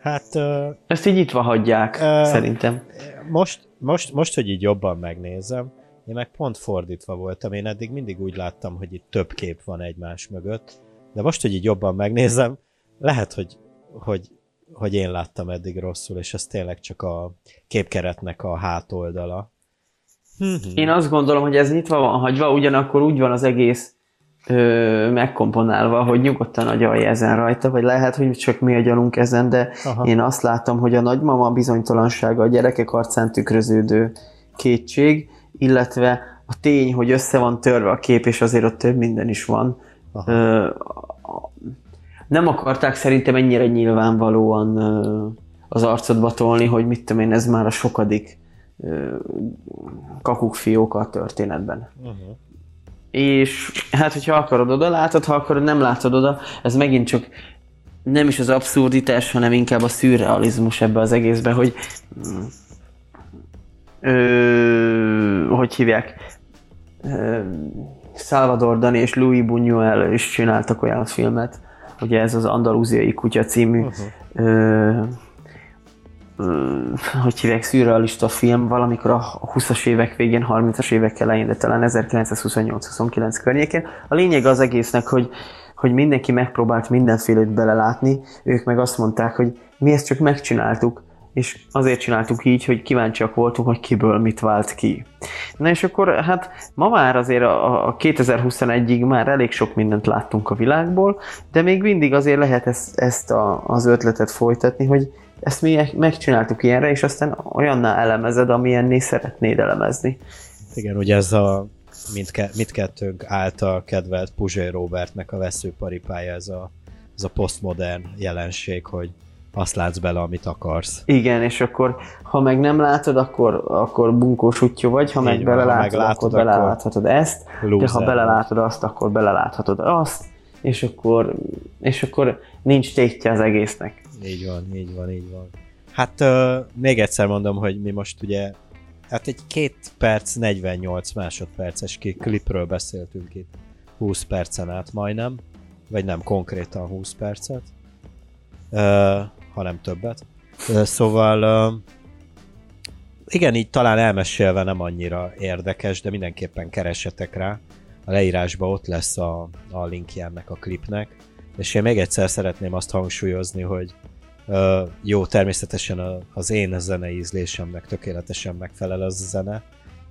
Hát... 0.00 0.24
Uh, 0.34 0.42
Ezt 0.86 1.06
így 1.06 1.18
itt 1.18 1.30
hagyják, 1.30 1.98
uh, 2.00 2.22
szerintem. 2.22 2.82
Most, 3.28 3.68
most, 3.78 4.12
most, 4.12 4.34
hogy 4.34 4.48
így 4.48 4.62
jobban 4.62 4.98
megnézem, 4.98 5.72
én 6.10 6.16
meg 6.16 6.30
pont 6.30 6.56
fordítva 6.56 7.16
voltam, 7.16 7.52
én 7.52 7.66
eddig 7.66 7.90
mindig 7.90 8.20
úgy 8.20 8.36
láttam, 8.36 8.76
hogy 8.76 8.92
itt 8.92 9.04
több 9.10 9.32
kép 9.32 9.62
van 9.64 9.80
egymás 9.80 10.28
mögött, 10.28 10.80
de 11.14 11.22
most, 11.22 11.42
hogy 11.42 11.54
így 11.54 11.64
jobban 11.64 11.94
megnézem, 11.94 12.58
lehet, 12.98 13.32
hogy, 13.32 13.58
hogy, 13.92 14.28
hogy 14.72 14.94
én 14.94 15.10
láttam 15.10 15.50
eddig 15.50 15.78
rosszul, 15.78 16.18
és 16.18 16.34
ez 16.34 16.46
tényleg 16.46 16.80
csak 16.80 17.02
a 17.02 17.32
képkeretnek 17.68 18.42
a 18.42 18.56
hátoldala. 18.56 19.52
Én 20.74 20.88
azt 20.88 21.10
gondolom, 21.10 21.42
hogy 21.42 21.56
ez 21.56 21.72
nyitva 21.72 21.98
van 21.98 22.18
hagyva, 22.18 22.52
ugyanakkor 22.52 23.02
úgy 23.02 23.18
van 23.18 23.32
az 23.32 23.42
egész 23.42 23.94
ö, 24.46 25.10
megkomponálva, 25.10 26.04
hogy 26.04 26.20
nyugodtan 26.20 26.68
agyalj 26.68 27.04
ezen 27.04 27.36
rajta, 27.36 27.70
vagy 27.70 27.82
lehet, 27.82 28.16
hogy 28.16 28.30
csak 28.30 28.60
mi 28.60 28.74
agyalunk 28.74 29.16
ezen, 29.16 29.48
de 29.48 29.72
Aha. 29.84 30.04
én 30.04 30.20
azt 30.20 30.42
látom, 30.42 30.78
hogy 30.78 30.94
a 30.94 31.00
nagymama 31.00 31.50
bizonytalansága 31.50 32.42
a 32.42 32.48
gyerekek 32.48 32.92
arcán 32.92 33.32
tükröződő 33.32 34.12
kétség, 34.56 35.28
illetve 35.60 36.20
a 36.46 36.60
tény, 36.60 36.94
hogy 36.94 37.10
össze 37.10 37.38
van 37.38 37.60
törve 37.60 37.90
a 37.90 37.98
kép, 37.98 38.26
és 38.26 38.40
azért 38.40 38.64
ott 38.64 38.78
több 38.78 38.96
minden 38.96 39.28
is 39.28 39.44
van. 39.44 39.80
Ö, 40.26 40.68
nem 42.28 42.46
akarták 42.46 42.94
szerintem 42.94 43.34
ennyire 43.34 43.66
nyilvánvalóan 43.66 44.76
ö, 44.76 45.26
az 45.68 45.82
arcodba 45.82 46.34
tolni, 46.34 46.66
hogy 46.66 46.86
mit 46.86 47.04
tudom 47.04 47.22
én, 47.22 47.32
ez 47.32 47.46
már 47.46 47.66
a 47.66 47.70
sokadik 47.70 48.38
kakukfióka 50.22 50.98
a 50.98 51.10
történetben. 51.10 51.88
Uh-huh. 51.98 52.36
És 53.10 53.72
hát, 53.92 54.12
hogyha 54.12 54.34
akarod 54.34 54.70
oda 54.70 54.88
látod, 54.88 55.24
ha 55.24 55.34
akarod 55.34 55.62
nem 55.62 55.80
látod 55.80 56.14
oda, 56.14 56.38
ez 56.62 56.76
megint 56.76 57.06
csak 57.06 57.28
nem 58.02 58.28
is 58.28 58.38
az 58.38 58.48
abszurditás, 58.48 59.32
hanem 59.32 59.52
inkább 59.52 59.82
a 59.82 59.88
szürrealizmus 59.88 60.80
ebbe 60.80 61.00
az 61.00 61.12
egészbe, 61.12 61.52
hogy 61.52 61.74
ö, 64.00 65.46
hogy 65.50 65.74
hívják, 65.74 66.14
ö, 67.02 67.40
Salvador 68.14 68.78
Dani 68.78 68.98
és 68.98 69.14
Louis 69.14 69.44
Buñuel 69.46 70.10
is 70.12 70.30
csináltak 70.30 70.82
olyan 70.82 71.04
filmet, 71.04 71.60
ugye 72.00 72.20
ez 72.20 72.34
az 72.34 72.44
Andalúziai 72.44 73.14
Kutya 73.14 73.44
című 73.44 73.78
uh-huh. 73.78 73.96
ö, 74.34 75.02
hogy 77.22 77.40
hívják, 77.40 77.62
szürrealista 77.62 78.28
film 78.28 78.68
valamikor 78.68 79.10
a 79.10 79.40
20-as 79.54 79.86
évek 79.86 80.16
végén, 80.16 80.46
30-as 80.48 80.92
évek 80.92 81.20
elején, 81.20 81.46
de 81.46 81.54
talán 81.54 81.82
1928-29 81.86 83.40
környékén. 83.42 83.86
A 84.08 84.14
lényeg 84.14 84.46
az 84.46 84.60
egésznek, 84.60 85.06
hogy, 85.06 85.30
hogy 85.74 85.92
mindenki 85.92 86.32
megpróbált 86.32 86.90
mindenfélét 86.90 87.48
belelátni, 87.48 88.20
ők 88.44 88.64
meg 88.64 88.78
azt 88.78 88.98
mondták, 88.98 89.36
hogy 89.36 89.58
mi 89.78 89.92
ezt 89.92 90.06
csak 90.06 90.18
megcsináltuk, 90.18 91.02
és 91.32 91.58
azért 91.70 92.00
csináltuk 92.00 92.44
így, 92.44 92.64
hogy 92.64 92.82
kíváncsiak 92.82 93.34
voltunk, 93.34 93.68
hogy 93.68 93.80
kiből 93.80 94.18
mit 94.18 94.40
vált 94.40 94.74
ki. 94.74 95.04
Na 95.56 95.68
és 95.68 95.82
akkor 95.82 96.14
hát 96.14 96.50
ma 96.74 96.88
már 96.88 97.16
azért 97.16 97.42
a, 97.42 97.86
a 97.88 97.96
2021-ig 97.96 99.06
már 99.06 99.28
elég 99.28 99.50
sok 99.50 99.74
mindent 99.74 100.06
láttunk 100.06 100.50
a 100.50 100.54
világból, 100.54 101.20
de 101.52 101.62
még 101.62 101.82
mindig 101.82 102.14
azért 102.14 102.38
lehet 102.38 102.66
ezt, 102.66 102.98
ezt 102.98 103.30
a, 103.30 103.62
az 103.66 103.86
ötletet 103.86 104.30
folytatni, 104.30 104.86
hogy 104.86 105.12
ezt 105.40 105.62
mi 105.62 105.78
megcsináltuk 105.96 106.62
ilyenre, 106.62 106.90
és 106.90 107.02
aztán 107.02 107.38
olyanná 107.52 107.96
elemezed, 107.96 108.50
amilyenné 108.50 108.98
szeretnéd 108.98 109.58
elemezni. 109.58 110.18
Igen, 110.74 110.96
ugye 110.96 111.16
ez 111.16 111.32
a 111.32 111.66
mindke, 112.14 112.50
mindkettőnk 112.56 113.24
által 113.26 113.84
kedvelt 113.84 114.32
Puzsé 114.36 114.68
Robertnek 114.68 115.32
a 115.32 115.38
veszőparipája, 115.38 116.34
ez 116.34 116.48
a, 116.48 116.70
ez 117.16 117.24
a 117.24 117.28
postmodern 117.28 118.02
jelenség, 118.16 118.86
hogy 118.86 119.10
azt 119.54 119.74
látsz 119.74 119.98
bele, 119.98 120.20
amit 120.20 120.46
akarsz. 120.46 121.02
Igen, 121.04 121.42
és 121.42 121.60
akkor 121.60 121.96
ha 122.22 122.40
meg 122.40 122.60
nem 122.60 122.80
látod, 122.80 123.16
akkor, 123.16 123.64
akkor 123.66 124.14
bunkós 124.14 124.62
útja 124.62 124.88
vagy, 124.88 125.12
ha 125.12 125.20
Így 125.20 125.26
meg 125.26 125.44
belelátod, 125.44 126.00
ha 126.00 126.06
akkor 126.06 126.30
beleláthatod 126.30 127.06
ezt, 127.06 127.44
de 127.78 127.88
ha 127.90 128.04
belelátod 128.04 128.58
azt, 128.58 128.82
akkor 128.82 129.10
beleláthatod 129.10 129.78
azt, 129.80 130.24
és 130.60 130.82
akkor, 130.82 131.34
és 131.80 132.02
akkor 132.02 132.40
nincs 132.62 132.94
tétje 132.94 133.30
az 133.30 133.40
egésznek. 133.40 134.00
Így 134.24 134.46
van, 134.46 134.76
így 134.76 134.94
van, 134.94 135.10
így 135.10 135.30
van. 135.30 135.48
Hát 135.92 136.20
uh, 136.20 136.66
még 136.74 137.00
egyszer 137.00 137.26
mondom, 137.26 137.56
hogy 137.56 137.82
mi 137.82 137.90
most 137.90 138.22
ugye, 138.22 138.52
hát 139.10 139.26
egy 139.26 139.40
két 139.46 139.76
perc, 139.98 140.34
48 140.34 141.12
másodperces 141.12 141.98
klipről 142.18 142.66
beszéltünk 142.66 143.34
itt. 143.34 143.54
20 143.98 144.22
percen 144.22 144.70
át 144.70 144.92
majdnem, 144.92 145.36
vagy 145.88 146.04
nem 146.04 146.22
konkrétan 146.22 146.86
20 146.86 147.14
percet, 147.14 147.62
uh, 148.70 149.20
hanem 149.60 149.80
többet. 149.80 150.26
Szóval 150.82 151.82
igen, 153.26 153.54
így 153.54 153.70
talán 153.70 153.98
elmesélve 153.98 154.62
nem 154.62 154.80
annyira 154.80 155.32
érdekes, 155.38 156.00
de 156.00 156.10
mindenképpen 156.10 156.70
keresetek 156.70 157.34
rá. 157.34 157.58
A 158.04 158.10
leírásban 158.10 158.70
ott 158.70 158.86
lesz 158.86 159.18
a, 159.18 159.48
a 159.70 159.86
linkje 159.86 160.24
ennek 160.24 160.50
a 160.50 160.54
klipnek. 160.54 161.16
És 161.56 161.74
én 161.74 161.82
még 161.82 161.98
egyszer 161.98 162.30
szeretném 162.30 162.74
azt 162.74 162.90
hangsúlyozni, 162.90 163.62
hogy 163.62 163.94
jó, 165.02 165.26
természetesen 165.26 166.24
az 166.34 166.50
én 166.50 166.78
zenei 166.78 167.16
ízlésemnek 167.16 167.86
tökéletesen 167.86 168.54
megfelel 168.54 169.02
az 169.02 169.22
a 169.22 169.28
zene, 169.28 169.62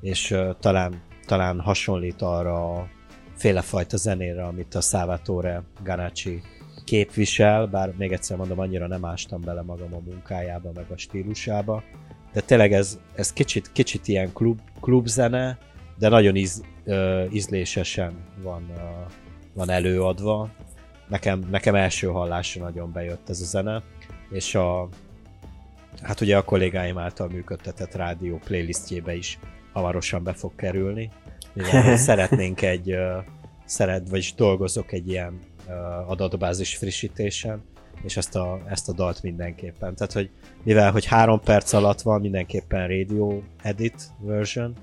és 0.01 0.35
talán, 0.59 1.01
talán 1.25 1.59
hasonlít 1.59 2.21
arra 2.21 2.73
a 2.73 2.87
félefajta 3.35 3.97
zenére, 3.97 4.43
amit 4.43 4.75
a 4.75 4.81
Salvatore 4.81 5.63
Ganacci 5.83 6.41
képvisel, 6.89 7.65
bár 7.65 7.93
még 7.97 8.11
egyszer 8.11 8.37
mondom, 8.37 8.59
annyira 8.59 8.87
nem 8.87 9.05
ástam 9.05 9.41
bele 9.41 9.61
magam 9.61 9.93
a 9.93 9.99
munkájába, 10.05 10.71
meg 10.75 10.85
a 10.91 10.97
stílusába, 10.97 11.83
de 12.33 12.41
tényleg 12.41 12.73
ez, 12.73 12.99
ez 13.15 13.33
kicsit, 13.33 13.71
kicsit 13.71 14.07
ilyen 14.07 14.33
klub, 14.33 14.59
klubzene, 14.81 15.57
de 15.97 16.09
nagyon 16.09 16.35
íz, 16.35 16.63
uh, 16.85 17.23
ízlésesen 17.31 18.13
van, 18.43 18.71
van 19.53 19.69
előadva. 19.69 20.49
Nekem, 21.07 21.47
nekem 21.49 21.75
első 21.75 22.07
hallásra 22.07 22.63
nagyon 22.63 22.91
bejött 22.91 23.29
ez 23.29 23.41
a 23.41 23.45
zene 23.45 23.83
és 24.31 24.55
a 24.55 24.89
hát 26.01 26.21
ugye 26.21 26.37
a 26.37 26.43
kollégáim 26.43 26.97
által 26.97 27.27
működtetett 27.27 27.95
rádió 27.95 28.37
playlistjébe 28.37 29.15
is 29.15 29.39
hamarosan 29.73 30.23
be 30.23 30.33
fog 30.33 30.55
kerülni. 30.55 31.09
Mivel 31.53 31.97
szeretnénk 32.07 32.61
egy, 32.61 32.95
szeret, 33.65 34.09
vagyis 34.09 34.33
dolgozok 34.33 34.91
egy 34.91 35.07
ilyen 35.09 35.39
adatbázis 36.07 36.75
frissítésen, 36.77 37.63
és 38.03 38.17
ezt 38.17 38.35
a, 38.35 38.61
ezt 38.65 38.89
a 38.89 38.93
dalt 38.93 39.23
mindenképpen. 39.23 39.95
Tehát, 39.95 40.13
hogy 40.13 40.29
mivel, 40.63 40.91
hogy 40.91 41.05
három 41.05 41.39
perc 41.39 41.73
alatt 41.73 42.01
van, 42.01 42.21
mindenképpen 42.21 42.87
radio 42.87 43.41
edit 43.61 44.11
version, 44.19 44.73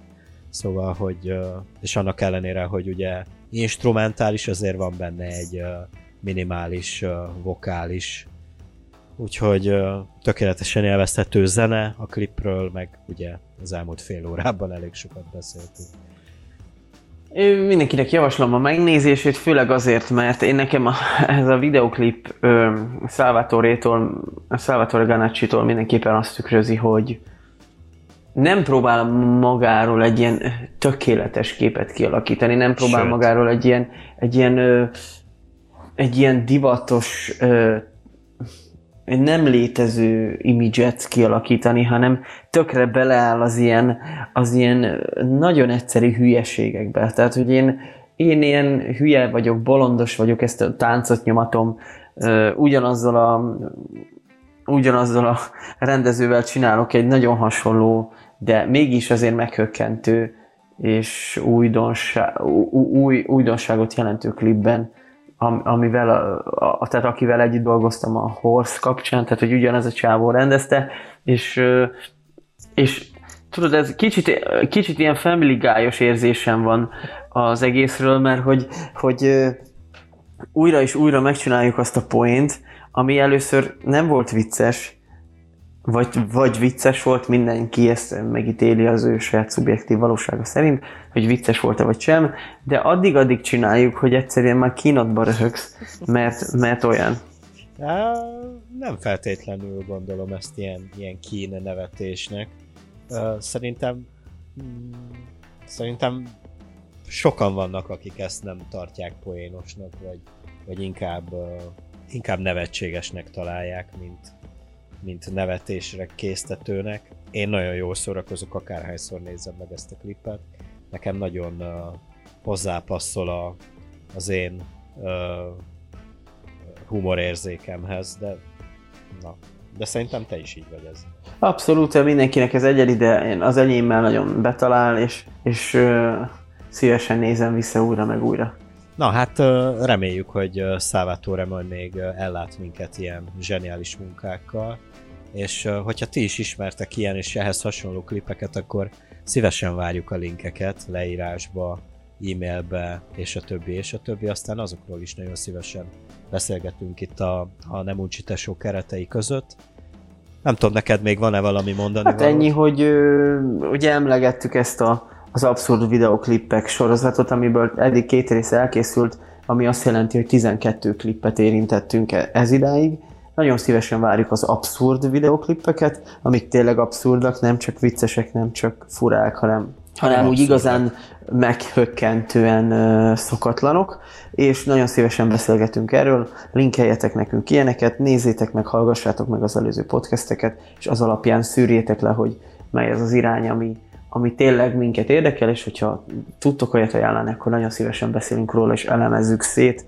szóval, 0.50 0.92
hogy, 0.92 1.34
és 1.80 1.96
annak 1.96 2.20
ellenére, 2.20 2.64
hogy 2.64 2.88
ugye 2.88 3.24
instrumentális, 3.50 4.48
azért 4.48 4.76
van 4.76 4.94
benne 4.98 5.24
egy 5.24 5.62
minimális 6.20 7.04
vokális 7.42 8.26
úgyhogy 9.16 9.74
tökéletesen 10.22 10.84
élvezhető 10.84 11.46
zene 11.46 11.94
a 11.98 12.06
klipről, 12.06 12.70
meg 12.72 12.98
ugye 13.06 13.38
az 13.62 13.72
elmúlt 13.72 14.00
fél 14.00 14.26
órában 14.26 14.72
elég 14.72 14.94
sokat 14.94 15.24
beszéltünk. 15.32 15.88
Mindenkinek 17.66 18.10
javaslom 18.10 18.54
a 18.54 18.58
megnézését, 18.58 19.36
főleg 19.36 19.70
azért, 19.70 20.10
mert 20.10 20.42
én 20.42 20.54
nekem 20.54 20.86
a, 20.86 20.92
ez 21.26 21.48
a 21.48 21.58
videoklip 21.58 22.34
Salvatore-tól, 23.08 24.24
Salvatore 24.50 25.04
Ganacci-tól 25.04 25.64
mindenképpen 25.64 26.14
azt 26.14 26.36
tükrözi, 26.36 26.76
hogy 26.76 27.20
nem 28.32 28.62
próbál 28.62 29.04
magáról 29.40 30.04
egy 30.04 30.18
ilyen 30.18 30.42
tökéletes 30.78 31.54
képet 31.54 31.92
kialakítani, 31.92 32.54
nem 32.54 32.74
próbál 32.74 33.00
Sőt. 33.00 33.10
magáról 33.10 33.48
egy 33.48 33.64
ilyen, 33.64 33.88
egy 34.18 34.34
ilyen, 34.34 34.90
egy 35.94 36.16
ilyen 36.16 36.44
divatos 36.44 37.36
egy 39.06 39.20
nem 39.20 39.44
létező 39.44 40.38
imidzset 40.42 41.08
kialakítani, 41.08 41.84
hanem 41.84 42.20
tökre 42.50 42.86
beleáll 42.86 43.40
az 43.40 43.56
ilyen, 43.56 43.98
az 44.32 44.52
ilyen 44.52 45.06
nagyon 45.38 45.70
egyszerű 45.70 46.12
hülyeségekbe. 46.12 47.12
Tehát, 47.12 47.34
hogy 47.34 47.50
én, 47.50 47.80
én 48.16 48.42
ilyen 48.42 48.80
hülye 48.80 49.30
vagyok, 49.30 49.62
bolondos 49.62 50.16
vagyok, 50.16 50.42
ezt 50.42 50.60
a 50.60 50.76
táncot 50.76 51.24
nyomatom, 51.24 51.78
ugyanazzal 52.56 53.16
a, 53.16 53.58
ugyanazzal 54.66 55.26
a 55.26 55.38
rendezővel 55.78 56.44
csinálok 56.44 56.92
egy 56.92 57.06
nagyon 57.06 57.36
hasonló, 57.36 58.12
de 58.38 58.64
mégis 58.64 59.10
azért 59.10 59.36
meghökkentő 59.36 60.34
és 60.78 61.40
újdonság, 61.44 62.40
új, 62.72 63.24
újdonságot 63.26 63.94
jelentő 63.94 64.28
klipben 64.28 64.90
am, 65.36 65.60
amivel, 65.64 66.08
a, 66.44 66.76
a, 66.80 66.88
tehát 66.88 67.06
akivel 67.06 67.40
együtt 67.40 67.62
dolgoztam 67.62 68.16
a 68.16 68.30
Horse 68.40 68.78
kapcsán, 68.80 69.24
tehát 69.24 69.38
hogy 69.38 69.52
ugyanez 69.52 69.86
a 69.86 69.92
csávó 69.92 70.30
rendezte, 70.30 70.88
és, 71.24 71.64
és 72.74 73.06
tudod, 73.50 73.74
ez 73.74 73.94
kicsit, 73.94 74.48
kicsit 74.68 74.98
ilyen 74.98 75.14
family 75.14 75.56
guy 75.56 75.90
érzésem 75.98 76.62
van 76.62 76.90
az 77.28 77.62
egészről, 77.62 78.18
mert 78.18 78.42
hogy, 78.42 78.66
hogy 78.94 79.46
újra 80.52 80.80
és 80.80 80.94
újra 80.94 81.20
megcsináljuk 81.20 81.78
azt 81.78 81.96
a 81.96 82.06
point, 82.08 82.60
ami 82.90 83.18
először 83.18 83.76
nem 83.84 84.06
volt 84.06 84.30
vicces, 84.30 84.95
vagy, 85.86 86.32
vagy 86.32 86.58
vicces 86.58 87.02
volt, 87.02 87.28
mindenki 87.28 87.88
ezt 87.88 88.22
megítéli 88.30 88.86
az 88.86 89.04
ő 89.04 89.18
saját 89.18 89.50
szubjektív 89.50 89.98
valósága 89.98 90.44
szerint, 90.44 90.84
hogy 91.12 91.26
vicces 91.26 91.60
volt-e 91.60 91.84
vagy 91.84 92.00
sem, 92.00 92.34
de 92.62 92.76
addig-addig 92.76 93.40
csináljuk, 93.40 93.94
hogy 93.94 94.14
egyszerűen 94.14 94.56
már 94.56 94.72
kínatba 94.72 95.24
röhögsz, 95.24 96.00
mert, 96.06 96.52
mert 96.52 96.84
olyan. 96.84 97.16
Há, 97.80 98.12
nem 98.78 98.96
feltétlenül 99.00 99.84
gondolom 99.86 100.32
ezt 100.32 100.58
ilyen, 100.58 100.88
ilyen 100.96 101.20
kín 101.20 101.62
nevetésnek. 101.62 102.48
Szerintem 103.38 104.06
mm, 104.62 104.90
szerintem 105.64 106.24
sokan 107.06 107.54
vannak, 107.54 107.88
akik 107.88 108.18
ezt 108.18 108.44
nem 108.44 108.58
tartják 108.70 109.12
poénosnak, 109.22 109.92
vagy, 110.04 110.20
vagy 110.66 110.82
inkább, 110.82 111.34
inkább 112.10 112.38
nevetségesnek 112.38 113.30
találják, 113.30 113.88
mint, 114.00 114.32
mint 115.00 115.34
nevetésre 115.34 116.06
késztetőnek. 116.14 117.10
Én 117.30 117.48
nagyon 117.48 117.74
jól 117.74 117.94
szórakozok, 117.94 118.54
akárhányszor 118.54 119.20
nézem 119.20 119.54
meg 119.58 119.72
ezt 119.72 119.92
a 119.92 119.96
klipet. 119.96 120.40
Nekem 120.90 121.16
nagyon 121.16 121.56
uh, 121.58 121.98
hozzápasszol 122.44 123.28
a, 123.28 123.54
az 124.14 124.28
én 124.28 124.60
uh, 124.96 125.10
humorérzékemhez, 126.86 128.16
de 128.20 128.36
na, 129.22 129.36
de 129.78 129.84
szerintem 129.84 130.26
te 130.26 130.38
is 130.38 130.54
így 130.54 130.66
vagy 130.70 130.88
ez. 130.92 131.06
Abszolút, 131.38 132.04
mindenkinek 132.04 132.52
ez 132.52 132.64
egyedi, 132.64 132.96
de 132.96 133.28
én 133.30 133.42
az 133.42 133.56
enyémmel 133.56 134.00
nagyon 134.00 134.42
betalál, 134.42 134.98
és, 134.98 135.26
és 135.42 135.74
uh, 135.74 136.28
szívesen 136.68 137.18
nézem 137.18 137.54
vissza 137.54 137.84
újra 137.84 138.04
meg 138.04 138.24
újra. 138.24 138.56
Na 138.96 139.10
hát 139.10 139.38
reméljük, 139.84 140.30
hogy 140.30 140.64
Salvatore 140.78 141.44
majd 141.44 141.68
még 141.68 141.96
ellát 141.96 142.58
minket 142.58 142.98
ilyen 142.98 143.24
zseniális 143.40 143.96
munkákkal, 143.96 144.78
és 145.32 145.68
hogyha 145.84 146.06
ti 146.06 146.22
is 146.22 146.38
ismertek 146.38 146.96
ilyen 146.96 147.16
és 147.16 147.36
ehhez 147.36 147.62
hasonló 147.62 148.04
klipeket, 148.04 148.56
akkor 148.56 148.88
szívesen 149.22 149.76
várjuk 149.76 150.10
a 150.10 150.16
linkeket 150.16 150.86
leírásba, 150.88 151.78
e-mailbe, 152.32 153.02
és 153.16 153.36
a 153.36 153.40
többi, 153.40 153.72
és 153.72 153.92
a 153.92 153.98
többi, 153.98 154.26
aztán 154.26 154.58
azokról 154.58 155.00
is 155.00 155.14
nagyon 155.14 155.34
szívesen 155.34 155.84
beszélgetünk 156.30 157.00
itt 157.00 157.20
a, 157.20 157.48
a 157.68 157.82
Nem 157.82 157.98
Uncsi 157.98 158.22
Tesó 158.22 158.56
keretei 158.56 159.08
között. 159.08 159.56
Nem 160.42 160.54
tudom, 160.54 160.72
neked 160.72 161.02
még 161.02 161.18
van-e 161.18 161.40
valami 161.40 161.72
mondani? 161.72 162.06
Hát 162.06 162.20
valót? 162.20 162.34
ennyi, 162.34 162.48
hogy 162.48 162.80
ö, 162.80 163.40
ugye 163.70 163.92
emlegettük 163.92 164.54
ezt 164.54 164.80
a 164.80 165.08
az 165.36 165.44
abszurd 165.44 165.88
videoklippek 165.88 166.68
sorozatot, 166.68 167.30
amiből 167.30 167.72
eddig 167.76 168.06
két 168.06 168.30
rész 168.30 168.52
elkészült, 168.52 169.18
ami 169.46 169.66
azt 169.66 169.84
jelenti, 169.84 170.16
hogy 170.16 170.26
12 170.26 170.94
klippet 170.94 171.38
érintettünk 171.38 172.12
e- 172.12 172.30
ez 172.32 172.50
idáig. 172.50 172.98
Nagyon 173.34 173.58
szívesen 173.58 174.00
várjuk 174.00 174.32
az 174.32 174.42
abszurd 174.42 175.10
videoklippeket, 175.10 176.18
amik 176.22 176.48
tényleg 176.48 176.78
abszurdak, 176.78 177.40
nem 177.40 177.58
csak 177.58 177.80
viccesek, 177.80 178.32
nem 178.32 178.52
csak 178.52 178.86
furák, 178.88 179.36
hanem, 179.36 179.74
hanem 179.96 180.26
úgy 180.26 180.38
igazán 180.38 180.92
meghökkentően 181.32 182.72
uh, 182.72 183.16
szokatlanok, 183.16 184.00
és 184.30 184.64
nagyon 184.64 184.86
szívesen 184.86 185.28
beszélgetünk 185.28 185.92
erről, 185.92 186.28
linkeljetek 186.52 187.14
nekünk 187.14 187.50
ilyeneket, 187.50 187.98
nézzétek 187.98 188.52
meg, 188.52 188.66
hallgassátok 188.66 189.28
meg 189.28 189.42
az 189.42 189.56
előző 189.56 189.84
podcasteket, 189.84 190.60
és 190.78 190.86
az 190.86 191.00
alapján 191.00 191.42
szűrjétek 191.42 192.00
le, 192.00 192.10
hogy 192.10 192.38
mely 192.70 192.92
az 192.92 193.00
az 193.00 193.12
irány, 193.12 193.48
ami, 193.48 193.76
ami 194.08 194.34
tényleg 194.34 194.76
minket 194.76 195.08
érdekel, 195.08 195.48
és 195.48 195.64
hogyha 195.64 196.04
tudtok 196.38 196.74
olyat 196.74 196.94
ajánlani, 196.94 197.30
akkor 197.30 197.52
nagyon 197.52 197.70
szívesen 197.70 198.12
beszélünk 198.12 198.52
róla, 198.52 198.72
és 198.72 198.84
elemezzük 198.84 199.42
szét 199.42 199.86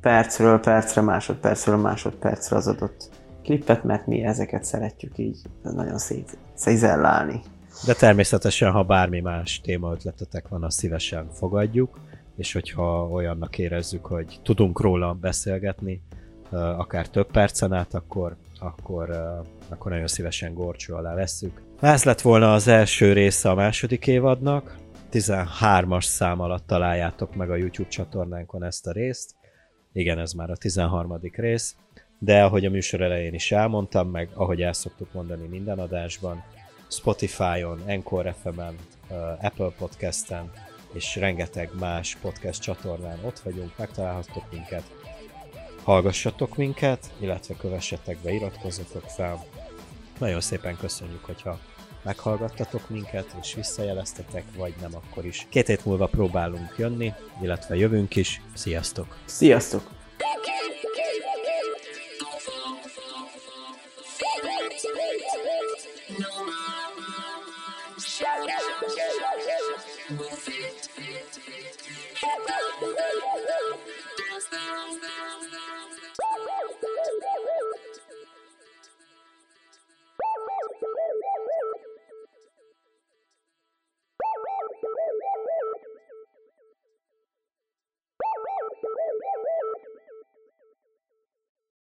percről 0.00 0.60
percre, 0.60 1.00
másodpercről 1.00 1.76
másodpercre 1.76 2.56
az 2.56 2.66
adott 2.66 3.10
klippet, 3.42 3.84
mert 3.84 4.06
mi 4.06 4.24
ezeket 4.24 4.64
szeretjük 4.64 5.18
így 5.18 5.38
nagyon 5.62 5.98
szét 5.98 6.38
szézellálni. 6.54 7.40
De 7.86 7.94
természetesen, 7.94 8.70
ha 8.70 8.82
bármi 8.82 9.20
más 9.20 9.60
témaötletetek 9.60 10.48
van, 10.48 10.64
azt 10.64 10.78
szívesen 10.78 11.28
fogadjuk, 11.32 11.98
és 12.36 12.52
hogyha 12.52 13.08
olyannak 13.08 13.58
érezzük, 13.58 14.06
hogy 14.06 14.40
tudunk 14.42 14.80
róla 14.80 15.12
beszélgetni, 15.12 16.02
akár 16.50 17.08
több 17.08 17.30
percen 17.30 17.72
át, 17.72 17.94
akkor, 17.94 18.36
akkor, 18.58 19.10
akkor 19.68 19.90
nagyon 19.90 20.06
szívesen 20.06 20.54
gorcsó 20.54 20.96
alá 20.96 21.14
vesszük. 21.14 21.62
Ez 21.80 22.04
lett 22.04 22.20
volna 22.20 22.52
az 22.52 22.68
első 22.68 23.12
része 23.12 23.50
a 23.50 23.54
második 23.54 24.06
évadnak. 24.06 24.76
13-as 25.12 26.04
szám 26.04 26.40
alatt 26.40 26.66
találjátok 26.66 27.34
meg 27.34 27.50
a 27.50 27.56
YouTube 27.56 27.88
csatornánkon 27.88 28.64
ezt 28.64 28.86
a 28.86 28.92
részt. 28.92 29.34
Igen, 29.92 30.18
ez 30.18 30.32
már 30.32 30.50
a 30.50 30.56
13. 30.56 31.18
rész. 31.32 31.76
De 32.18 32.42
ahogy 32.42 32.64
a 32.64 32.70
műsor 32.70 33.00
elején 33.00 33.34
is 33.34 33.52
elmondtam, 33.52 34.10
meg 34.10 34.28
ahogy 34.34 34.62
el 34.62 34.72
szoktuk 34.72 35.12
mondani 35.12 35.46
minden 35.46 35.78
adásban, 35.78 36.44
Spotify-on, 36.88 37.82
Encore 37.86 38.32
FM-en, 38.32 38.74
Apple 39.40 39.70
Podcast-en 39.78 40.50
és 40.92 41.16
rengeteg 41.16 41.70
más 41.78 42.16
podcast 42.20 42.62
csatornán 42.62 43.18
ott 43.24 43.38
vagyunk, 43.38 43.78
megtalálhattok 43.78 44.52
minket. 44.52 44.84
Hallgassatok 45.82 46.56
minket, 46.56 47.10
illetve 47.18 47.54
kövessetek 47.54 48.16
be, 48.18 48.30
iratkozzatok 48.30 49.04
fel, 49.04 49.44
nagyon 50.18 50.40
szépen 50.40 50.76
köszönjük, 50.76 51.24
hogyha 51.24 51.58
meghallgattatok 52.02 52.88
minket, 52.88 53.34
és 53.42 53.54
visszajeleztetek, 53.54 54.44
vagy 54.56 54.74
nem, 54.80 54.94
akkor 54.94 55.24
is. 55.24 55.46
Két 55.48 55.66
hét 55.66 55.84
múlva 55.84 56.06
próbálunk 56.06 56.74
jönni, 56.76 57.12
illetve 57.42 57.76
jövünk 57.76 58.16
is. 58.16 58.40
Sziasztok! 58.54 59.16
Sziasztok! 59.24 59.96
Dance, 74.50 74.50
dance. 74.50 75.48